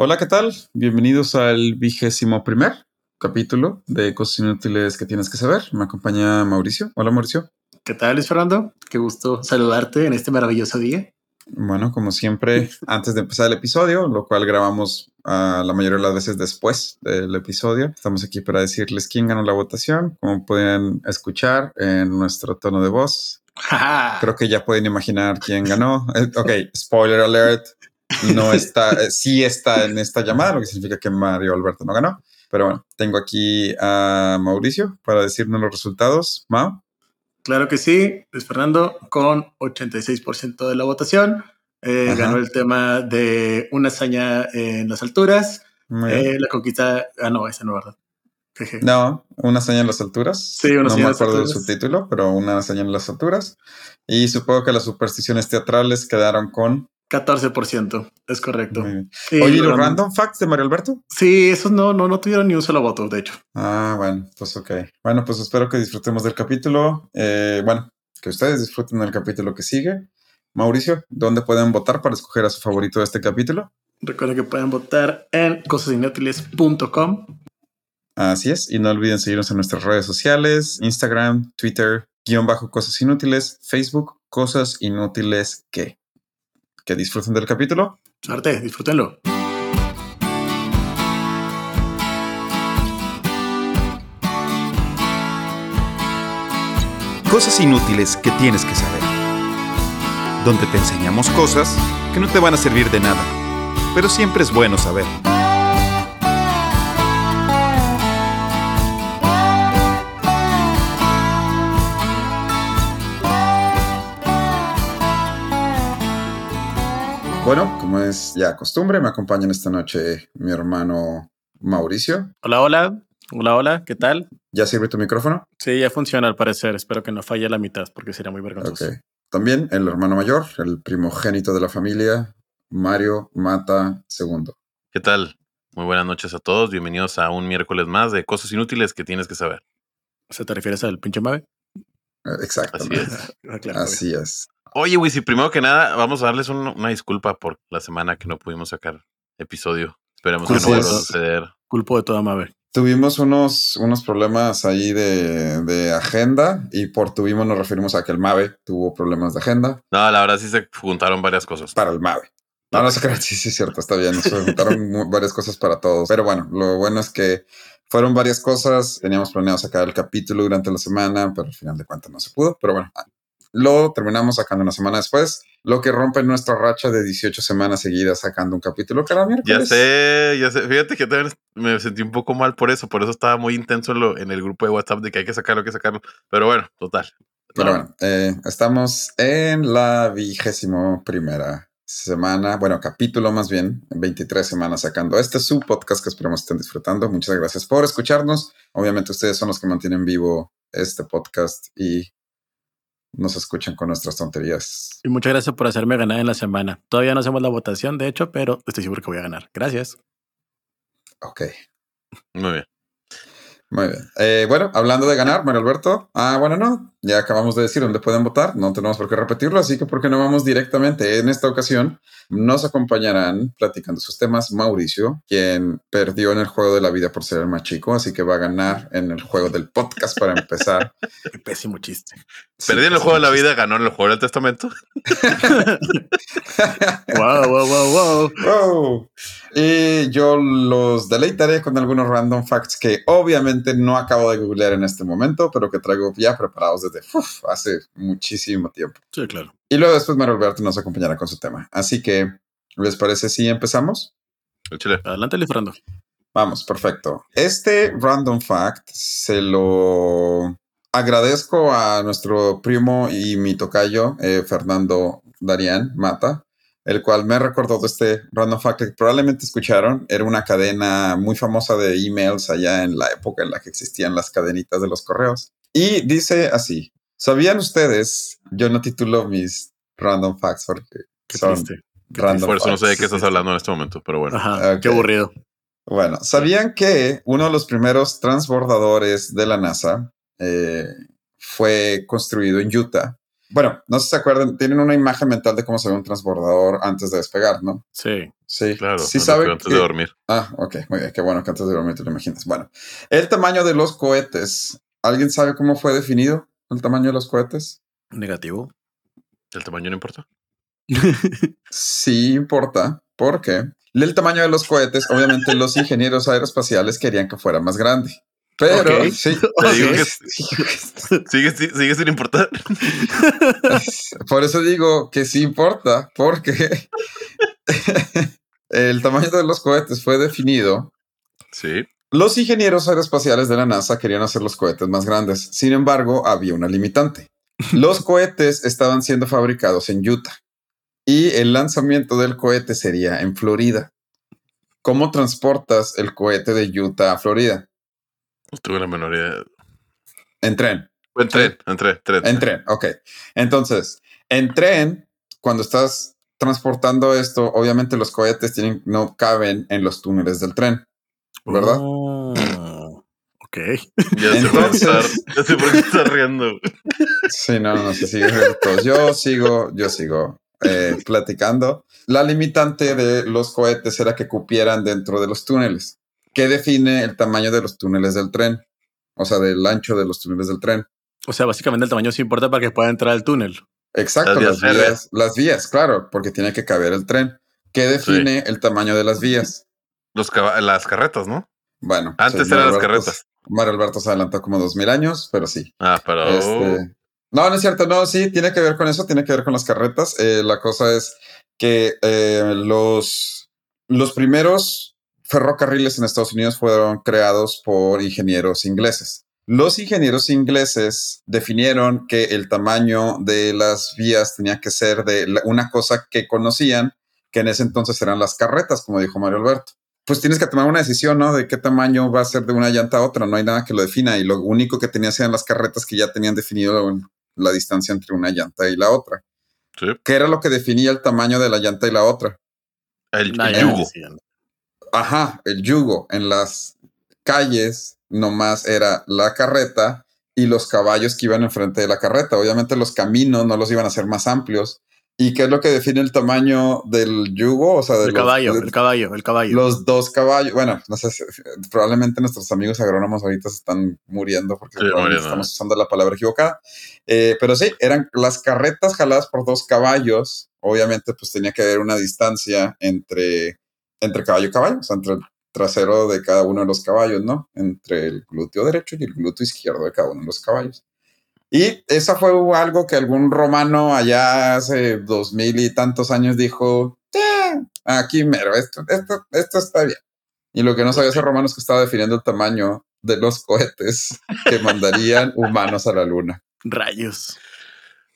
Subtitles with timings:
[0.00, 0.54] Hola, ¿qué tal?
[0.74, 2.86] Bienvenidos al vigésimo primer
[3.18, 5.64] capítulo de Cosas Inútiles que tienes que saber.
[5.72, 6.92] Me acompaña Mauricio.
[6.94, 7.50] Hola, Mauricio.
[7.82, 8.72] ¿Qué tal, Luis Fernando?
[8.88, 11.12] Qué gusto saludarte en este maravilloso día.
[11.48, 16.04] Bueno, como siempre, antes de empezar el episodio, lo cual grabamos uh, la mayoría de
[16.04, 20.16] las veces después del episodio, estamos aquí para decirles quién ganó la votación.
[20.20, 23.42] Como pueden escuchar en nuestro tono de voz,
[24.20, 26.06] creo que ya pueden imaginar quién ganó.
[26.14, 27.66] Eh, ok, spoiler alert.
[28.34, 31.92] No está, eh, sí está en esta llamada, lo que significa que Mario Alberto no
[31.92, 32.22] ganó.
[32.50, 36.46] Pero bueno, tengo aquí a Mauricio para decirnos los resultados.
[36.48, 36.82] Mau.
[37.42, 41.44] Claro que sí, Luis Fernando, con 86% de la votación.
[41.80, 45.62] Eh, ganó el tema de una hazaña en las alturas.
[46.08, 47.06] Eh, la conquista.
[47.20, 47.96] Ah, no, esa no, ¿verdad?
[48.82, 50.56] No, una hazaña en las alturas.
[50.56, 53.56] Sí, una No me acuerdo del subtítulo, pero una hazaña en las alturas.
[54.06, 58.84] Y supongo que las supersticiones teatrales quedaron con 14%, es correcto.
[59.10, 61.02] Sí, Oye, ¿y los random facts de Mario Alberto?
[61.08, 63.34] Sí, esos no, no, no tuvieron ni un solo voto, de hecho.
[63.54, 64.70] Ah, bueno, pues ok.
[65.02, 67.10] Bueno, pues espero que disfrutemos del capítulo.
[67.14, 67.88] Eh, bueno,
[68.20, 70.08] que ustedes disfruten del capítulo que sigue.
[70.54, 73.72] Mauricio, ¿dónde pueden votar para escoger a su favorito de este capítulo?
[74.00, 77.26] Recuerden que pueden votar en cosasinútiles.com.
[78.16, 83.00] Así es, y no olviden seguirnos en nuestras redes sociales, Instagram, Twitter, guion bajo Cosas
[83.00, 85.97] Inútiles, Facebook, Cosas Inútiles que
[86.88, 88.00] que disfruten del capítulo.
[88.22, 89.20] Suerte, disfrútenlo.
[97.30, 99.02] Cosas inútiles que tienes que saber.
[100.46, 101.76] Donde te enseñamos cosas
[102.14, 103.22] que no te van a servir de nada,
[103.94, 105.04] pero siempre es bueno saber.
[117.48, 122.30] Bueno, como es ya costumbre, me acompañan esta noche mi hermano Mauricio.
[122.42, 123.02] Hola, hola.
[123.32, 123.84] Hola, hola.
[123.86, 124.28] ¿Qué tal?
[124.52, 125.48] ¿Ya sirve tu micrófono?
[125.58, 126.74] Sí, ya funciona al parecer.
[126.74, 128.90] Espero que no falle la mitad porque sería muy vergonzoso.
[129.30, 132.36] También el hermano mayor, el primogénito de la familia,
[132.68, 134.52] Mario Mata II.
[134.92, 135.38] ¿Qué tal?
[135.74, 136.70] Muy buenas noches a todos.
[136.70, 139.62] Bienvenidos a un miércoles más de cosas inútiles que tienes que saber.
[140.28, 141.46] ¿Se te refieres al pinche Mave?
[142.42, 142.76] Exacto.
[142.76, 143.34] Así es.
[143.50, 144.48] Ah, claro, Así es.
[144.74, 148.16] Oye, güey, si primero que nada, vamos a darles un- una disculpa por la semana
[148.16, 149.04] que no pudimos sacar
[149.38, 149.98] episodio.
[150.16, 151.44] Esperemos que no vuelva a suceder.
[151.68, 152.54] Culpo de toda Mave.
[152.72, 158.12] Tuvimos unos, unos problemas ahí de, de agenda y por tuvimos nos referimos a que
[158.12, 161.72] el MAVE tuvo problemas de agenda No, la verdad sí se juntaron varias cosas.
[161.72, 162.30] para el MAVE.
[162.70, 164.14] No, no se crean, sí, sí, es cierto, está bien.
[164.20, 166.08] Se juntaron mu- varias cosas para todos.
[166.08, 167.46] Pero bueno, lo bueno es que
[167.88, 168.98] fueron varias cosas.
[169.00, 172.30] Teníamos planeado sacar el capítulo durante la semana, pero al final de cuentas no se
[172.30, 172.58] pudo.
[172.60, 172.92] Pero bueno,
[173.52, 178.20] lo terminamos sacando una semana después, lo que rompe nuestra racha de 18 semanas seguidas
[178.20, 179.68] sacando un capítulo cada Ya miércoles.
[179.68, 180.62] sé, ya sé.
[180.68, 182.88] Fíjate que también me sentí un poco mal por eso.
[182.88, 185.24] Por eso estaba muy intenso en, lo- en el grupo de WhatsApp de que hay
[185.24, 186.00] que sacarlo, hay que sacarlo.
[186.30, 187.06] Pero bueno, total.
[187.54, 194.46] Pero No, bueno, eh, estamos en la vigésimo primera semana, bueno, capítulo más bien, 23
[194.46, 195.18] semanas sacando.
[195.18, 197.08] Este es su podcast que esperamos estén disfrutando.
[197.10, 198.52] Muchas gracias por escucharnos.
[198.72, 202.12] Obviamente ustedes son los que mantienen vivo este podcast y
[203.12, 205.00] nos escuchan con nuestras tonterías.
[205.02, 206.82] Y muchas gracias por hacerme ganar en la semana.
[206.88, 209.50] Todavía no hacemos la votación, de hecho, pero estoy seguro que voy a ganar.
[209.52, 209.98] Gracias.
[211.20, 211.42] Ok,
[212.34, 212.64] muy bien.
[213.70, 214.10] muy bien.
[214.18, 216.10] Eh, bueno, hablando de ganar, Mario Alberto.
[216.14, 218.56] Ah, bueno, no, ya acabamos de decir dónde pueden votar.
[218.56, 221.18] No tenemos por qué repetirlo, así que ¿por qué no vamos directamente?
[221.18, 226.80] En esta ocasión nos acompañarán platicando sus temas Mauricio, quien perdió en el juego de
[226.80, 229.48] la vida por ser el más chico, así que va a ganar en el juego
[229.48, 230.92] del podcast para empezar.
[231.32, 232.16] Qué pésimo chiste.
[232.66, 234.68] Perdí en el juego de la vida, ganó en el juego del testamento.
[237.16, 238.32] wow, wow, wow, wow.
[238.44, 239.10] Wow.
[239.54, 244.84] Y yo los deleitaré con algunos random facts que obviamente no acabo de googlear en
[244.84, 249.00] este momento, pero que traigo ya preparados desde uf, hace muchísimo tiempo.
[249.12, 249.52] Sí, claro.
[249.68, 251.68] Y luego después Mario Alberto nos acompañará con su tema.
[251.72, 252.32] Así que,
[252.76, 254.14] ¿les parece si empezamos?
[254.78, 255.00] Chile.
[255.04, 255.72] Adelante, Fernando.
[256.34, 257.24] Vamos, perfecto.
[257.32, 260.56] Este random fact se lo
[260.92, 266.44] agradezco a nuestro primo y mi tocayo, eh, Fernando Darián Mata,
[266.84, 270.06] el cual me recordó de este random fact que probablemente escucharon.
[270.08, 274.14] Era una cadena muy famosa de emails allá en la época en la que existían
[274.14, 275.52] las cadenitas de los correos.
[275.72, 278.38] Y dice así, ¿sabían ustedes?
[278.50, 280.84] Yo no titulo mis random facts porque
[281.26, 281.80] Qué son triste.
[282.10, 282.98] random Por eso no sé de facts.
[283.00, 284.36] qué estás hablando en este momento, pero bueno.
[284.36, 285.32] Ajá, qué aburrido.
[285.86, 290.84] Bueno, ¿sabían que uno de los primeros transbordadores de la NASA eh,
[291.38, 293.16] fue construido en Utah
[293.50, 296.02] Bueno, no sé si se acuerdan, tienen una imagen mental de cómo se ve un
[296.04, 297.84] transbordador antes de despegar, ¿no?
[297.92, 298.30] Sí.
[298.46, 300.10] Sí, Claro, Sí antes- saben antes que- de dormir.
[300.28, 302.44] Ah, ok, muy bien, qué bueno que antes de dormir te lo imaginas.
[302.44, 302.70] Bueno,
[303.10, 304.78] el tamaño de los cohetes.
[305.02, 307.82] ¿Alguien sabe cómo fue definido el tamaño de los cohetes?
[308.10, 308.72] Negativo.
[309.52, 310.26] El tamaño no importa.
[311.70, 317.60] Sí importa, porque el tamaño de los cohetes, obviamente los ingenieros aeroespaciales querían que fuera
[317.60, 318.10] más grande.
[318.56, 319.36] Pero sí,
[321.30, 322.48] sigue sin importar.
[324.28, 326.88] por eso digo que sí importa, porque
[328.70, 330.92] el tamaño de los cohetes fue definido
[331.52, 331.86] Sí.
[332.10, 335.48] Los ingenieros aeroespaciales de la NASA querían hacer los cohetes más grandes.
[335.52, 337.26] Sin embargo, había una limitante.
[337.72, 340.38] Los cohetes estaban siendo fabricados en Utah
[341.04, 343.90] y el lanzamiento del cohete sería en Florida.
[344.80, 347.66] ¿Cómo transportas el cohete de Utah a Florida?
[348.52, 349.42] No tuve la menor idea.
[350.40, 350.88] En tren.
[351.16, 352.26] En tren, en tren, tren.
[352.26, 352.86] En tren, ok.
[353.34, 355.08] Entonces, en tren,
[355.40, 360.87] cuando estás transportando esto, obviamente los cohetes tienen, no caben en los túneles del tren,
[361.44, 361.76] ¿verdad?
[361.80, 363.04] Oh,
[363.40, 363.56] ok.
[364.16, 366.52] Ya sé por qué Entonces- está- ya sé por qué está riendo.
[367.28, 368.28] Sí, no, no sé, sigue
[368.60, 368.84] todos.
[368.84, 371.84] Yo sigo, yo sigo eh, platicando.
[372.06, 375.98] La limitante de los cohetes era que cupieran dentro de los túneles.
[376.34, 378.58] ¿Qué define el tamaño de los túneles del tren?
[379.14, 380.84] O sea, del ancho de los túneles del tren.
[381.26, 383.58] O sea, básicamente el tamaño sí importa para que pueda entrar al túnel.
[383.94, 385.08] Exacto, Las vías las vías, férreas.
[385.12, 387.38] las vías, claro, porque tiene que caber el tren.
[387.72, 389.66] ¿Qué define el tamaño de las vías?
[390.18, 391.48] Los las carretas, ¿no?
[391.80, 393.24] Bueno, Antes eran las carretas.
[393.48, 395.72] Mario Alberto se adelantó como dos mil años, pero sí.
[395.78, 396.28] Ah, pero.
[396.28, 396.94] Este,
[397.30, 399.52] no, no es cierto, no, sí, tiene que ver con eso, tiene que ver con
[399.52, 400.18] las carretas.
[400.18, 401.14] Eh, la cosa es
[401.56, 403.48] que eh, los,
[403.86, 409.24] los primeros ferrocarriles en Estados Unidos fueron creados por ingenieros ingleses.
[409.46, 415.70] Los ingenieros ingleses definieron que el tamaño de las vías tenía que ser de una
[415.70, 416.92] cosa que conocían,
[417.30, 419.72] que en ese entonces eran las carretas, como dijo Mario Alberto.
[420.08, 421.34] Pues tienes que tomar una decisión, ¿no?
[421.34, 423.26] De qué tamaño va a ser de una llanta a otra.
[423.26, 424.16] No hay nada que lo defina.
[424.16, 426.98] Y lo único que tenían eran las carretas que ya tenían definido
[427.36, 429.22] la distancia entre una llanta y la otra.
[429.78, 429.88] Sí.
[430.02, 432.40] ¿Qué era lo que definía el tamaño de la llanta y la otra?
[433.12, 433.86] El, yugo.
[434.94, 436.06] Ajá, el yugo.
[436.08, 436.78] En las
[437.22, 442.38] calles nomás era la carreta y los caballos que iban enfrente de la carreta.
[442.38, 444.80] Obviamente los caminos no los iban a hacer más amplios.
[445.20, 447.74] ¿Y qué es lo que define el tamaño del yugo?
[447.74, 449.52] O sea, de El los- caballo, de- el caballo, el caballo.
[449.56, 450.52] los dos caballos.
[450.54, 451.24] Bueno, no sé, si-
[451.70, 455.26] probablemente nuestros amigos agrónomos ahorita se están muriendo porque Sí, probablemente muriendo.
[455.28, 456.60] estamos usando la palabra equivocada.
[457.04, 460.50] Eh, pero sí, eran las carretas jaladas por dos caballos.
[460.60, 463.58] Obviamente, pues tenía que haber una distancia entre,
[464.00, 465.20] entre caballo y caballo, o sea, entre el
[465.52, 467.48] trasero de cada uno de los caballos, ¿no?
[467.56, 470.84] Entre el glúteo derecho y el glúteo izquierdo de cada uno de los caballos.
[471.50, 476.98] Y esa fue algo que algún romano allá hace dos mil y tantos años dijo,
[477.14, 477.54] "Eh,
[477.84, 479.98] aquí mero, esto, esto, esto está bien.
[480.52, 483.42] Y lo que no sabía ese romano es que estaba definiendo el tamaño de los
[483.44, 484.18] cohetes
[484.48, 486.42] que mandarían humanos a la luna.
[486.64, 487.38] Rayos.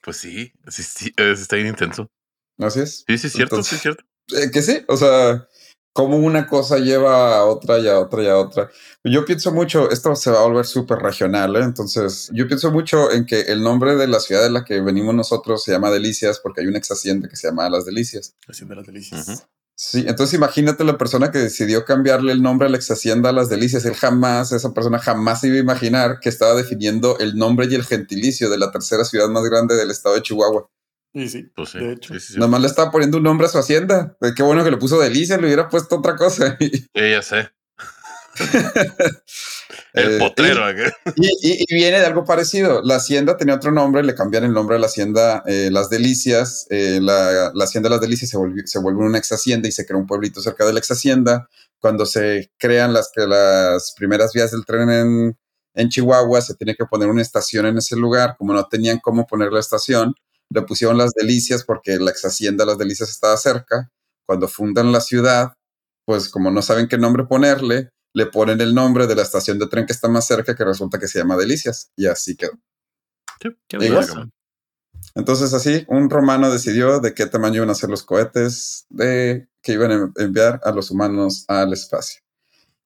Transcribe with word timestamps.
Pues 0.03 0.17
sí, 0.17 0.53
sí, 0.69 0.83
sí, 0.83 1.15
está 1.17 1.57
bien 1.57 1.69
intenso. 1.69 2.11
¿Así 2.59 2.81
es? 2.81 3.05
Sí, 3.07 3.17
sí, 3.19 3.27
es 3.29 3.33
cierto, 3.33 3.57
Entonces- 3.57 3.71
sí, 3.71 3.77
es 3.77 3.83
cierto. 3.83 4.05
Eh, 4.35 4.51
que 4.51 4.63
sí, 4.63 4.85
o 4.89 4.97
sea, 4.97 5.47
como 5.93 6.17
una 6.17 6.47
cosa 6.47 6.79
lleva 6.79 7.37
a 7.37 7.45
otra 7.45 7.79
y 7.79 7.89
a 7.89 7.99
otra 7.99 8.23
y 8.23 8.27
a 8.27 8.39
otra. 8.39 8.71
Yo 9.05 9.25
pienso 9.25 9.53
mucho, 9.53 9.91
esto 9.91 10.15
se 10.17 10.31
va 10.31 10.41
a 10.41 10.45
volver 10.45 10.65
súper 10.65 10.99
regional, 10.99 11.55
¿eh? 11.57 11.61
entonces 11.63 12.31
yo 12.33 12.47
pienso 12.47 12.71
mucho 12.71 13.11
en 13.11 13.27
que 13.27 13.43
el 13.43 13.63
nombre 13.63 13.97
de 13.97 14.07
la 14.07 14.21
ciudad 14.21 14.43
de 14.43 14.51
la 14.51 14.65
que 14.65 14.81
venimos 14.81 15.15
nosotros 15.15 15.63
se 15.63 15.73
llama 15.73 15.91
Delicias 15.91 16.41
porque 16.41 16.63
hay 16.63 16.67
una 16.67 16.79
ex 16.79 16.91
hacienda 16.91 17.29
que 17.29 17.37
se 17.37 17.49
llama 17.49 17.69
Las 17.69 17.85
Delicias. 17.85 18.35
Haciendo 18.49 18.75
las 18.75 18.87
delicias. 18.87 19.47
Sí, 19.75 20.05
entonces 20.07 20.35
imagínate 20.35 20.85
la 20.85 20.97
persona 20.97 21.31
que 21.31 21.39
decidió 21.39 21.85
cambiarle 21.85 22.33
el 22.33 22.43
nombre 22.43 22.69
a 22.69 22.71
la 22.71 22.77
ex 22.77 22.91
hacienda 22.91 23.31
a 23.31 23.33
Las 23.33 23.49
Delicias. 23.49 23.85
Él 23.85 23.95
jamás, 23.95 24.53
esa 24.53 24.73
persona 24.73 24.99
jamás 24.99 25.41
se 25.41 25.49
iba 25.49 25.57
a 25.57 25.61
imaginar 25.61 26.21
que 26.21 26.29
estaba 26.29 26.55
definiendo 26.55 27.19
el 27.19 27.37
nombre 27.37 27.67
y 27.69 27.75
el 27.75 27.85
gentilicio 27.85 28.49
de 28.49 28.59
la 28.59 28.71
tercera 28.71 29.05
ciudad 29.05 29.29
más 29.29 29.45
grande 29.45 29.75
del 29.75 29.91
estado 29.91 30.15
de 30.15 30.23
Chihuahua. 30.23 30.69
Y 31.15 31.29
sí, 31.29 31.51
Pues 31.55 31.71
sí. 31.71 31.79
de 31.79 31.93
hecho. 31.93 32.15
sí, 32.15 32.21
sí, 32.21 32.33
sí. 32.35 32.39
Nomás 32.39 32.61
le 32.63 32.67
estaba 32.69 32.91
poniendo 32.91 33.19
un 33.19 33.23
nombre 33.25 33.47
a 33.47 33.51
su 33.51 33.59
hacienda. 33.59 34.17
Eh, 34.23 34.33
Qué 34.35 34.43
bueno 34.43 34.65
que 34.65 34.71
le 34.71 34.77
puso 34.79 34.99
Delicias, 34.99 35.39
le 35.41 35.47
hubiera 35.47 35.69
puesto 35.69 35.97
otra 35.99 36.17
cosa. 36.17 36.57
Sí, 36.59 36.71
ya 36.95 37.23
sé. 37.23 37.51
El 39.95 40.13
Eh, 40.15 40.19
potrero. 40.19 40.65
acá. 40.65 40.91
Y, 41.17 41.27
y- 41.43 41.65
y 41.69 41.75
viene 41.75 41.99
de 42.01 42.07
algo 42.07 42.25
parecido. 42.25 42.81
La 42.83 42.97
hacienda 42.97 43.37
tenía 43.37 43.55
otro 43.57 43.73
nombre, 43.73 44.03
le 44.03 44.15
cambiaron 44.15 44.49
el 44.49 44.55
nombre 44.55 44.77
a 44.77 44.79
la 44.79 44.87
hacienda 44.87 45.43
eh, 45.47 45.69
Las 45.71 45.91
Delicias. 45.91 46.67
Eh, 46.71 46.99
la, 47.03 47.53
la 47.55 47.65
hacienda 47.65 47.91
Las 47.91 48.01
Delicias 48.01 48.31
se, 48.31 48.37
volvió, 48.39 48.63
se 48.67 48.79
vuelve 48.79 49.05
una 49.05 49.19
ex 49.19 49.33
hacienda 49.33 49.69
y 49.69 49.73
se 49.73 49.85
crea 49.85 49.99
un 49.99 50.07
pueblito 50.07 50.41
cerca 50.41 50.65
de 50.65 50.73
la 50.73 50.79
ex 50.79 50.91
hacienda. 50.91 51.49
Cuando 51.79 52.07
se 52.07 52.51
crean 52.59 52.93
las, 52.95 53.11
que 53.15 53.27
las 53.27 53.93
primeras 53.97 54.33
vías 54.33 54.51
del 54.53 54.65
tren 54.65 54.89
en, 54.89 55.39
en 55.75 55.89
Chihuahua, 55.91 56.41
se 56.41 56.55
tiene 56.55 56.75
que 56.75 56.87
poner 56.87 57.09
una 57.09 57.21
estación 57.23 57.67
en 57.67 57.77
ese 57.79 57.97
lugar. 57.97 58.37
Como 58.39 58.55
no 58.55 58.67
tenían 58.69 58.99
cómo 59.01 59.27
poner 59.27 59.53
la 59.53 59.61
estación, 59.61 60.15
le 60.53 60.63
pusieron 60.63 60.99
Las 60.99 61.13
Delicias 61.13 61.65
porque 61.65 61.99
la 61.99 62.11
ex 62.11 62.25
hacienda 62.25 62.65
Las 62.65 62.79
Delicias 62.79 63.11
estaba 63.11 63.37
cerca. 63.37 63.91
Cuando 64.27 64.49
fundan 64.49 64.93
la 64.93 65.01
ciudad, 65.01 65.55
pues 66.05 66.29
como 66.29 66.51
no 66.51 66.63
saben 66.63 66.89
qué 66.89 66.99
nombre 66.99 67.25
ponerle, 67.25 67.91
le 68.15 68.27
ponen 68.27 68.61
el 68.61 68.75
nombre 68.75 69.07
de 69.07 69.15
la 69.15 69.23
estación 69.23 69.59
de 69.59 69.67
tren 69.67 69.87
que 69.87 69.93
está 69.93 70.09
más 70.09 70.27
cerca, 70.27 70.55
que 70.55 70.65
resulta 70.65 70.99
que 70.99 71.09
se 71.09 71.19
llama 71.19 71.37
Delicias. 71.37 71.91
Y 71.97 72.07
así 72.07 72.37
quedó. 72.37 72.59
Qué. 73.41 73.57
Entonces 75.15 75.53
así, 75.53 75.85
un 75.89 76.09
romano 76.09 76.51
decidió 76.51 77.01
de 77.01 77.15
qué 77.15 77.27
tamaño 77.27 77.57
iban 77.57 77.71
a 77.71 77.75
ser 77.75 77.91
los 77.91 78.03
cohetes 78.03 78.87
de, 78.89 79.49
que 79.63 79.73
iban 79.73 79.93
a 79.93 80.13
enviar 80.17 80.61
a 80.65 80.71
los 80.73 80.91
humanos 80.91 81.45
al 81.49 81.73
espacio. 81.73 82.23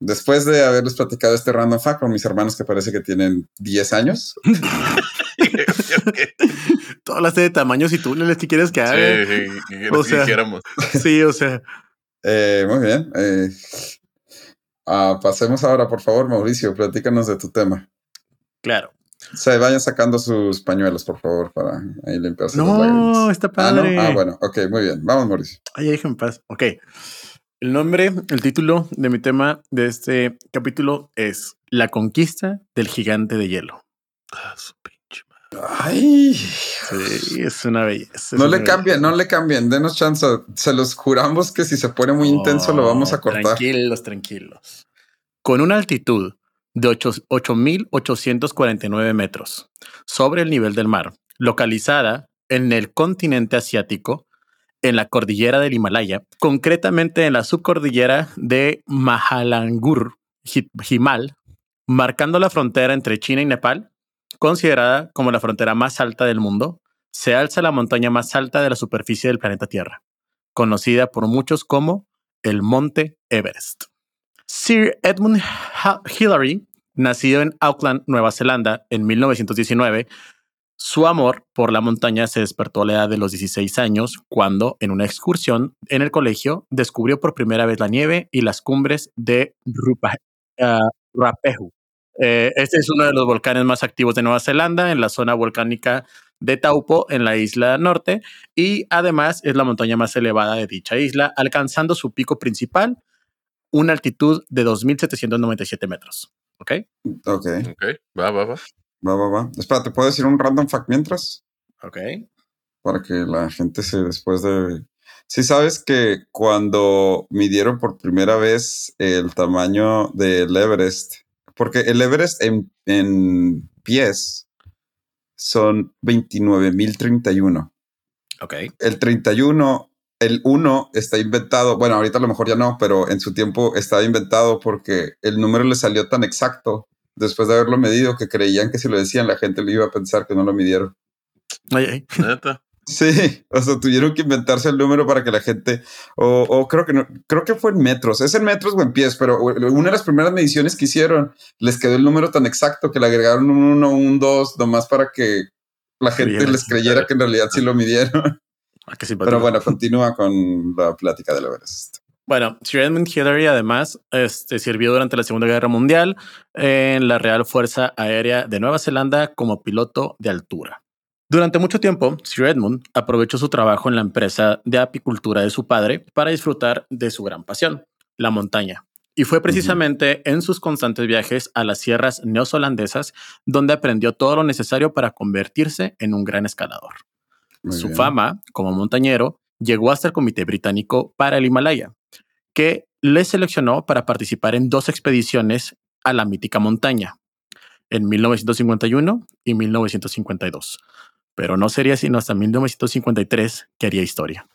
Después 0.01 0.45
de 0.45 0.65
haberles 0.65 0.95
platicado 0.95 1.35
este 1.35 1.53
random 1.53 1.81
fact 1.81 2.01
con 2.01 2.11
mis 2.11 2.25
hermanos 2.25 2.57
que 2.57 2.65
parece 2.65 2.93
que 2.93 3.01
tienen 3.01 3.49
10 3.59 3.93
años, 3.93 4.35
Tú 7.05 7.13
hablaste 7.13 7.41
de 7.43 7.51
tamaños 7.51 7.93
y 7.93 7.99
túneles 7.99 8.37
que 8.37 8.49
quieres 8.49 8.73
que 8.73 8.81
haga. 8.81 9.27
Sí, 9.27 9.47
sí, 9.49 9.59
que 9.69 9.91
O 9.91 10.03
sea- 10.05 10.21
dijéramos. 10.21 10.63
Sí, 11.03 11.23
o 11.23 11.33
sea, 11.33 11.63
eh, 12.23 12.65
muy 12.69 12.79
bien. 12.87 13.11
eh, 13.15 13.49
ah, 14.87 15.19
pasemos 15.23 15.63
ahora, 15.65 15.89
por 15.89 16.01
favor, 16.01 16.29
Mauricio, 16.29 16.75
platícanos 16.75 17.27
de 17.27 17.37
tu 17.37 17.51
tema. 17.51 17.89
claro. 18.63 18.93
Se 19.35 19.57
vayan 19.57 19.81
sacando 19.81 20.19
sus 20.21 20.61
pañuelos, 20.61 21.03
por 21.03 21.19
favor, 21.19 21.51
para 21.53 21.79
ahí 22.07 22.19
limpiarse. 22.21 22.57
No, 22.59 23.31
está 23.31 23.51
padre. 23.51 23.99
Ah, 23.99 24.11
bueno, 24.13 24.39
ok, 24.41 24.59
muy 24.71 24.83
bien. 24.85 25.01
Vamos, 25.05 25.27
Mauricio. 25.27 25.59
Ay, 25.75 25.87
déjenme 25.89 26.17
paz. 26.17 26.43
Ok. 26.49 26.63
El 27.61 27.73
nombre, 27.73 28.13
el 28.29 28.41
título 28.43 28.87
de 28.93 29.09
mi 29.09 29.19
tema 29.19 29.63
de 29.71 29.87
este 29.87 30.37
capítulo 30.53 31.11
es 31.17 31.57
La 31.71 31.89
conquista 31.89 32.61
del 32.77 32.87
gigante 32.89 33.37
de 33.37 33.49
hielo. 33.49 33.81
Ay, 35.79 36.35
Sí, 36.35 37.41
es 37.43 37.65
una 37.65 37.85
belleza. 37.85 38.37
no 38.37 38.47
le 38.49 38.63
cambien, 38.63 39.01
no 39.01 39.15
le 39.15 39.27
cambien, 39.27 39.69
denos 39.71 39.97
chance. 39.97 40.27
Se 40.55 40.73
los 40.73 40.95
juramos 40.95 41.53
que 41.53 41.65
si 41.65 41.77
se 41.77 41.89
pone 41.91 42.13
muy 42.13 42.29
intenso 42.29 42.73
lo 42.73 42.85
vamos 42.87 43.13
a 43.13 43.21
cortar. 43.21 43.43
Tranquilos, 43.43 44.03
tranquilos. 44.03 44.87
Con 45.43 45.61
una 45.61 45.77
altitud 45.77 46.35
de 46.75 46.89
ocho- 46.89 47.13
8.849 47.31 49.15
metros 49.15 49.71
sobre 50.07 50.43
el 50.43 50.51
nivel 50.51 50.75
del 50.75 50.89
mar, 50.89 51.15
localizada 51.39 52.27
en 52.49 52.73
el 52.73 52.93
continente 52.93 53.57
asiático, 53.57 54.27
en 54.83 54.95
la 54.97 55.07
cordillera 55.09 55.59
del 55.59 55.73
Himalaya, 55.75 56.23
concretamente 56.39 57.27
en 57.27 57.33
la 57.33 57.45
subcordillera 57.45 58.29
de 58.37 58.83
Mahalangur, 58.87 60.15
Hi- 60.45 60.71
Himal, 60.89 61.35
marcando 61.89 62.39
la 62.39 62.51
frontera 62.51 62.93
entre 62.95 63.19
China 63.19 63.43
y 63.43 63.47
Nepal, 63.47 63.91
considerada 64.39 65.11
como 65.13 65.31
la 65.31 65.41
frontera 65.41 65.75
más 65.75 66.01
alta 66.01 66.25
del 66.25 66.41
mundo, 66.41 66.81
se 67.13 67.35
alza 67.35 67.63
la 67.63 67.73
montaña 67.73 68.11
más 68.11 68.35
alta 68.35 68.63
de 68.63 68.71
la 68.71 68.77
superficie 68.77 69.29
del 69.29 69.39
planeta 69.39 69.67
Tierra, 69.67 70.03
conocida 70.55 71.09
por 71.09 71.27
muchos 71.29 71.65
como 71.65 72.07
el 72.43 72.63
Monte 72.63 73.17
Everest. 73.31 73.85
Sir 74.47 74.99
Edmund 75.03 75.43
Hillary, 76.19 76.67
nacido 76.95 77.43
en 77.43 77.55
Auckland, 77.61 78.03
Nueva 78.07 78.33
Zelanda, 78.33 78.87
en 78.91 79.07
1919, 79.07 80.07
su 80.79 81.07
amor 81.07 81.47
por 81.55 81.73
la 81.73 81.81
montaña 81.81 82.27
se 82.27 82.41
despertó 82.41 82.83
a 82.83 82.85
la 82.85 82.93
edad 82.93 83.09
de 83.09 83.17
los 83.17 83.33
16 83.33 83.79
años 83.79 84.19
cuando, 84.29 84.77
en 84.81 84.91
una 84.91 85.07
excursión 85.07 85.75
en 85.89 86.03
el 86.03 86.11
colegio, 86.11 86.67
descubrió 86.71 87.19
por 87.19 87.35
primera 87.35 87.65
vez 87.65 87.81
la 87.81 87.89
nieve 87.89 88.29
y 88.31 88.43
las 88.43 88.61
cumbres 88.61 89.11
de 89.17 89.55
Rupa- 89.65 90.17
Rapehu. 91.15 91.73
Eh, 92.21 92.53
este 92.57 92.79
es 92.79 92.89
uno 92.91 93.05
de 93.05 93.13
los 93.13 93.25
volcanes 93.27 93.65
más 93.65 93.83
activos 93.83 94.15
de 94.15 94.23
Nueva 94.23 94.41
Zelanda, 94.41 94.91
en 94.91 95.01
la 95.01 95.09
zona 95.09 95.35
volcánica 95.35 96.05
de 96.41 96.57
Taupo, 96.57 97.07
en 97.11 97.25
la 97.25 97.37
isla 97.37 97.79
norte, 97.79 98.21
y 98.55 98.87
además 98.91 99.41
es 99.45 99.57
la 99.57 99.65
montaña 99.65 99.97
más 99.97 100.15
elevada 100.17 100.55
de 100.57 100.67
dicha 100.67 100.97
isla, 100.99 101.33
alcanzando 101.37 101.95
su 101.95 102.13
pico 102.13 102.39
principal, 102.39 102.99
una 103.71 103.93
altitud 103.93 104.45
de 104.49 104.65
2.797 104.65 105.87
metros. 105.89 106.33
¿Ok? 106.59 106.73
Ok, 107.27 107.47
Ok, 107.71 107.85
va, 108.19 108.31
va, 108.31 108.45
va. 108.47 108.55
va, 109.07 109.15
va, 109.15 109.29
va. 109.29 109.51
Espera, 109.59 109.83
¿te 109.83 109.91
puedo 109.91 110.09
decir 110.09 110.25
un 110.25 110.39
random 110.39 110.69
fact 110.69 110.89
mientras? 110.89 111.45
Ok. 111.83 111.99
Para 112.83 113.03
que 113.03 113.15
la 113.15 113.51
gente 113.51 113.83
se 113.83 113.99
después 113.99 114.43
de... 114.43 114.85
Sí 115.29 115.43
sabes 115.43 115.83
que 115.85 116.21
cuando 116.31 117.27
midieron 117.31 117.79
por 117.79 117.99
primera 117.99 118.37
vez 118.37 118.95
el 118.99 119.35
tamaño 119.35 120.09
del 120.15 120.57
Everest, 120.57 121.26
porque 121.57 121.81
el 121.81 122.01
Everest 122.01 122.43
en, 122.43 122.71
en 122.85 123.69
pies 123.83 124.49
son 125.35 125.95
29.031. 126.03 127.73
Ok. 128.43 128.55
el 128.79 128.99
31, 128.99 129.91
el 130.19 130.41
1 130.45 130.91
está 130.93 131.19
inventado, 131.19 131.79
bueno, 131.79 131.95
ahorita 131.95 132.19
a 132.19 132.21
lo 132.21 132.29
mejor 132.29 132.49
ya 132.49 132.55
no, 132.55 132.77
pero 132.79 133.09
en 133.09 133.19
su 133.19 133.33
tiempo 133.33 133.75
estaba 133.77 134.03
inventado 134.03 134.61
porque 134.61 135.15
el 135.23 135.41
número 135.41 135.65
le 135.65 135.75
salió 135.75 136.09
tan 136.09 136.23
exacto 136.23 136.89
después 137.15 137.49
de 137.49 137.55
haberlo 137.55 137.79
medido 137.79 138.17
que 138.17 138.29
creían 138.29 138.71
que 138.71 138.79
si 138.79 138.89
lo 138.89 138.99
decían 138.99 139.27
la 139.27 139.39
gente 139.39 139.63
le 139.63 139.73
iba 139.73 139.87
a 139.87 139.91
pensar 139.91 140.27
que 140.27 140.35
no 140.35 140.45
lo 140.45 140.53
midieron. 140.53 140.95
Ay, 141.71 141.87
ay. 141.91 142.07
Sí, 142.89 143.45
o 143.51 143.61
sea, 143.61 143.81
tuvieron 143.81 144.15
que 144.15 144.23
inventarse 144.23 144.69
el 144.69 144.79
número 144.79 145.07
para 145.07 145.25
que 145.25 145.33
la 145.33 145.41
gente, 145.41 145.83
o, 146.17 146.47
o 146.49 146.69
creo 146.69 146.87
que 146.87 146.93
no, 146.93 147.07
creo 147.27 147.45
que 147.45 147.57
fue 147.57 147.73
en 147.73 147.79
metros, 147.79 148.21
es 148.21 148.33
en 148.37 148.45
metros 148.45 148.75
o 148.75 148.83
en 148.83 148.93
pies, 148.93 149.17
pero 149.17 149.41
una 149.43 149.87
de 149.87 149.91
las 149.91 150.05
primeras 150.05 150.33
mediciones 150.33 150.77
que 150.77 150.85
hicieron 150.85 151.35
les 151.59 151.81
quedó 151.81 151.97
el 151.97 152.05
número 152.05 152.31
tan 152.31 152.47
exacto 152.47 152.93
que 152.93 153.01
le 153.01 153.07
agregaron 153.07 153.51
un 153.51 153.63
1, 153.83 153.91
un 153.91 154.19
2, 154.21 154.59
nomás 154.59 154.87
para 154.87 155.11
que 155.13 155.47
la 155.99 156.13
gente 156.13 156.35
Creyera. 156.35 156.53
les 156.53 156.65
creyera 156.65 157.07
que 157.07 157.15
en 157.15 157.21
realidad 157.21 157.49
sí 157.51 157.61
lo 157.61 157.75
midieron. 157.75 158.41
Ah. 158.87 158.95
Pero 159.19 159.41
bueno, 159.41 159.61
continúa 159.61 160.15
con 160.15 160.75
la 160.77 160.95
plática 160.95 161.35
del 161.35 161.47
Everest. 161.47 161.97
Bueno, 162.25 162.57
Sir 162.63 162.83
Edmund 162.83 163.09
Hillary 163.09 163.47
además 163.47 163.99
este, 164.13 164.61
sirvió 164.61 164.93
durante 164.93 165.17
la 165.17 165.25
Segunda 165.25 165.49
Guerra 165.49 165.67
Mundial 165.67 166.17
en 166.55 167.09
la 167.09 167.19
Real 167.19 167.45
Fuerza 167.45 167.95
Aérea 167.97 168.47
de 168.47 168.61
Nueva 168.61 168.79
Zelanda 168.79 169.35
como 169.35 169.65
piloto 169.65 170.15
de 170.21 170.31
altura. 170.31 170.85
Durante 171.29 171.59
mucho 171.59 171.81
tiempo, 171.81 172.17
Sir 172.23 172.47
Edmund 172.47 172.85
aprovechó 172.95 173.37
su 173.37 173.49
trabajo 173.49 173.89
en 173.89 173.97
la 173.97 174.01
empresa 174.01 174.61
de 174.65 174.79
apicultura 174.79 175.43
de 175.43 175.51
su 175.51 175.67
padre 175.67 176.07
para 176.15 176.31
disfrutar 176.31 176.87
de 176.89 177.11
su 177.11 177.25
gran 177.25 177.43
pasión, 177.43 177.85
la 178.17 178.31
montaña. 178.31 178.87
Y 179.17 179.25
fue 179.25 179.43
precisamente 179.43 180.23
en 180.31 180.41
sus 180.41 180.61
constantes 180.61 181.07
viajes 181.09 181.51
a 181.55 181.65
las 181.65 181.81
sierras 181.81 182.23
neozelandesas 182.25 183.13
donde 183.45 183.73
aprendió 183.73 184.13
todo 184.13 184.37
lo 184.37 184.45
necesario 184.45 184.93
para 184.93 185.11
convertirse 185.11 185.97
en 185.99 186.15
un 186.15 186.23
gran 186.23 186.47
escalador. 186.47 186.95
Muy 187.63 187.77
Su 187.77 187.89
bien. 187.89 187.97
fama 187.97 188.43
como 188.53 188.71
montañero 188.73 189.41
llegó 189.59 189.91
hasta 189.91 190.09
el 190.09 190.13
Comité 190.13 190.45
Británico 190.45 191.13
para 191.17 191.39
el 191.39 191.47
Himalaya, 191.47 191.93
que 192.53 192.85
le 193.01 193.25
seleccionó 193.25 193.85
para 193.85 194.07
participar 194.07 194.55
en 194.55 194.69
dos 194.69 194.89
expediciones 194.89 195.77
a 196.05 196.13
la 196.13 196.25
mítica 196.25 196.61
montaña, 196.61 197.17
en 197.91 198.09
1951 198.09 199.27
y 199.45 199.55
1952. 199.55 200.79
Pero 201.37 201.57
no 201.57 201.69
sería 201.69 201.97
sino 201.97 202.19
hasta 202.19 202.35
1953 202.35 203.69
que 203.79 203.87
haría 203.87 204.03
historia. 204.03 204.49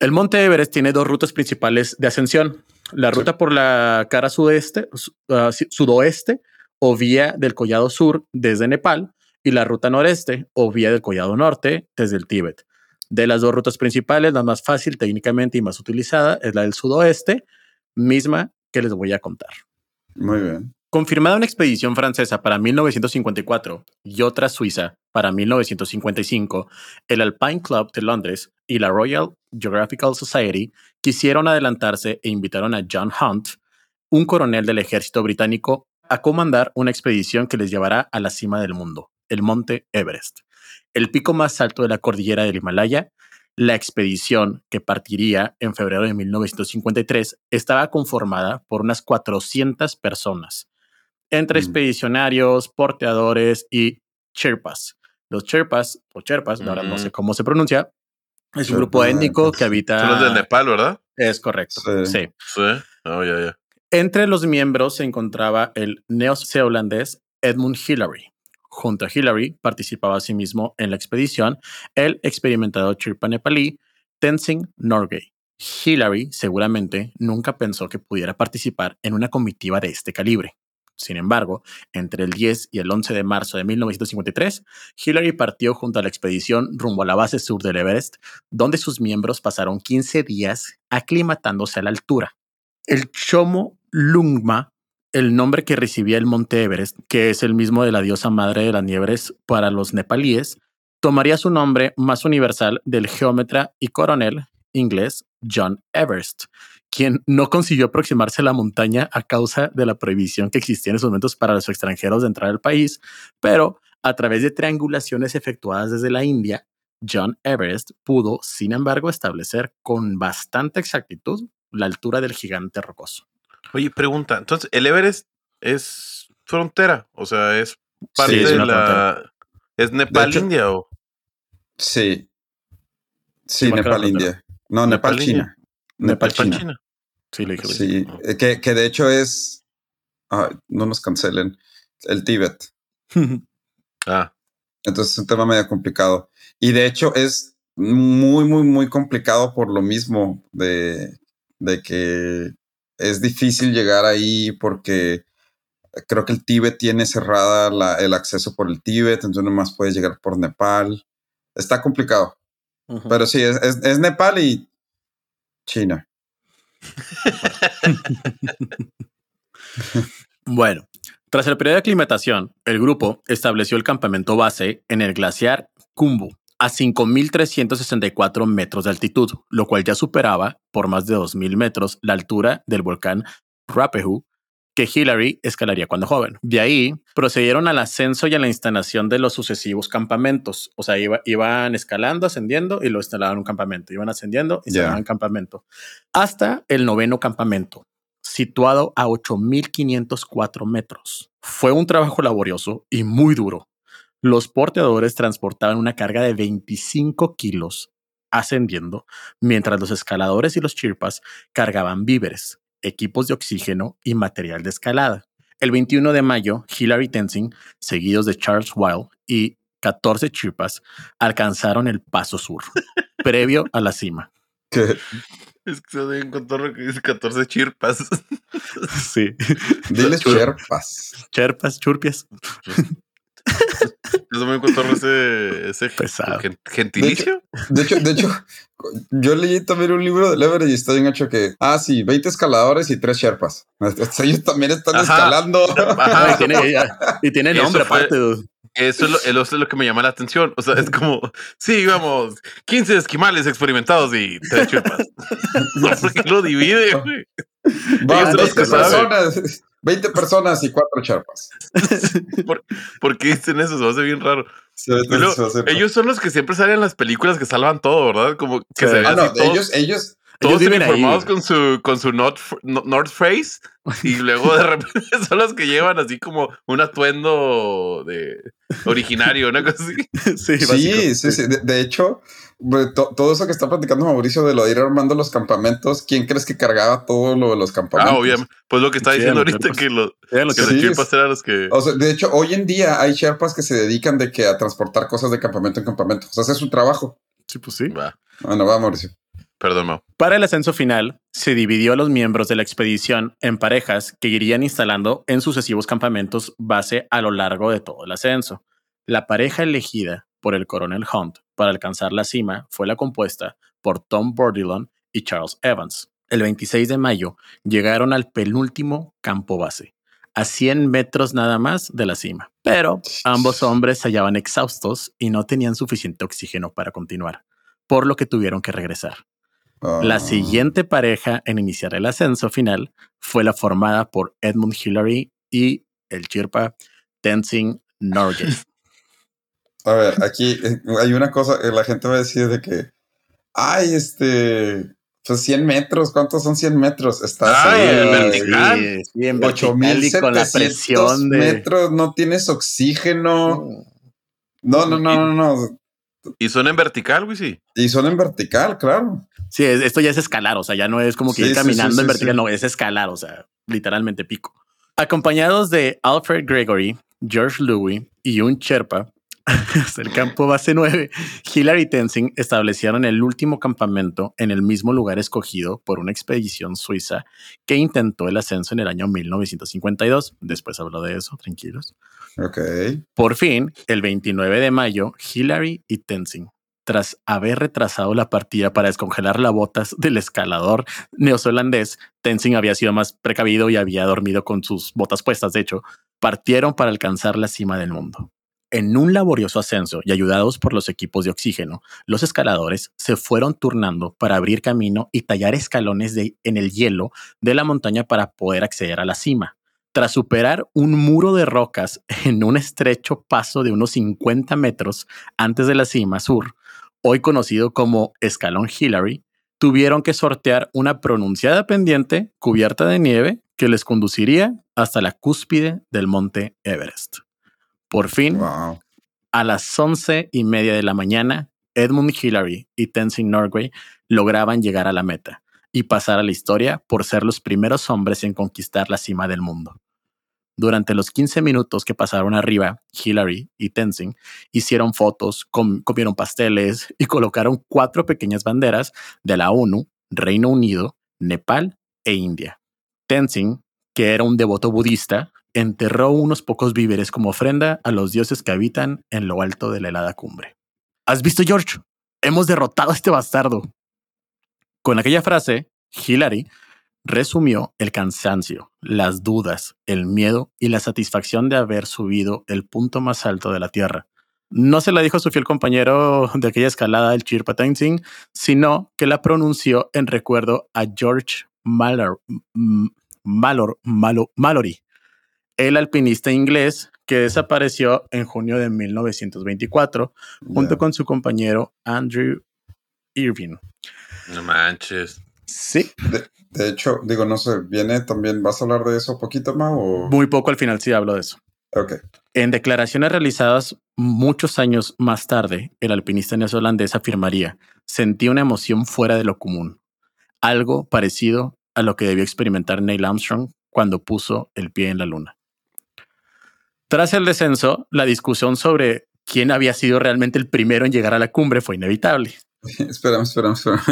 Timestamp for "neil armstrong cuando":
512.82-514.04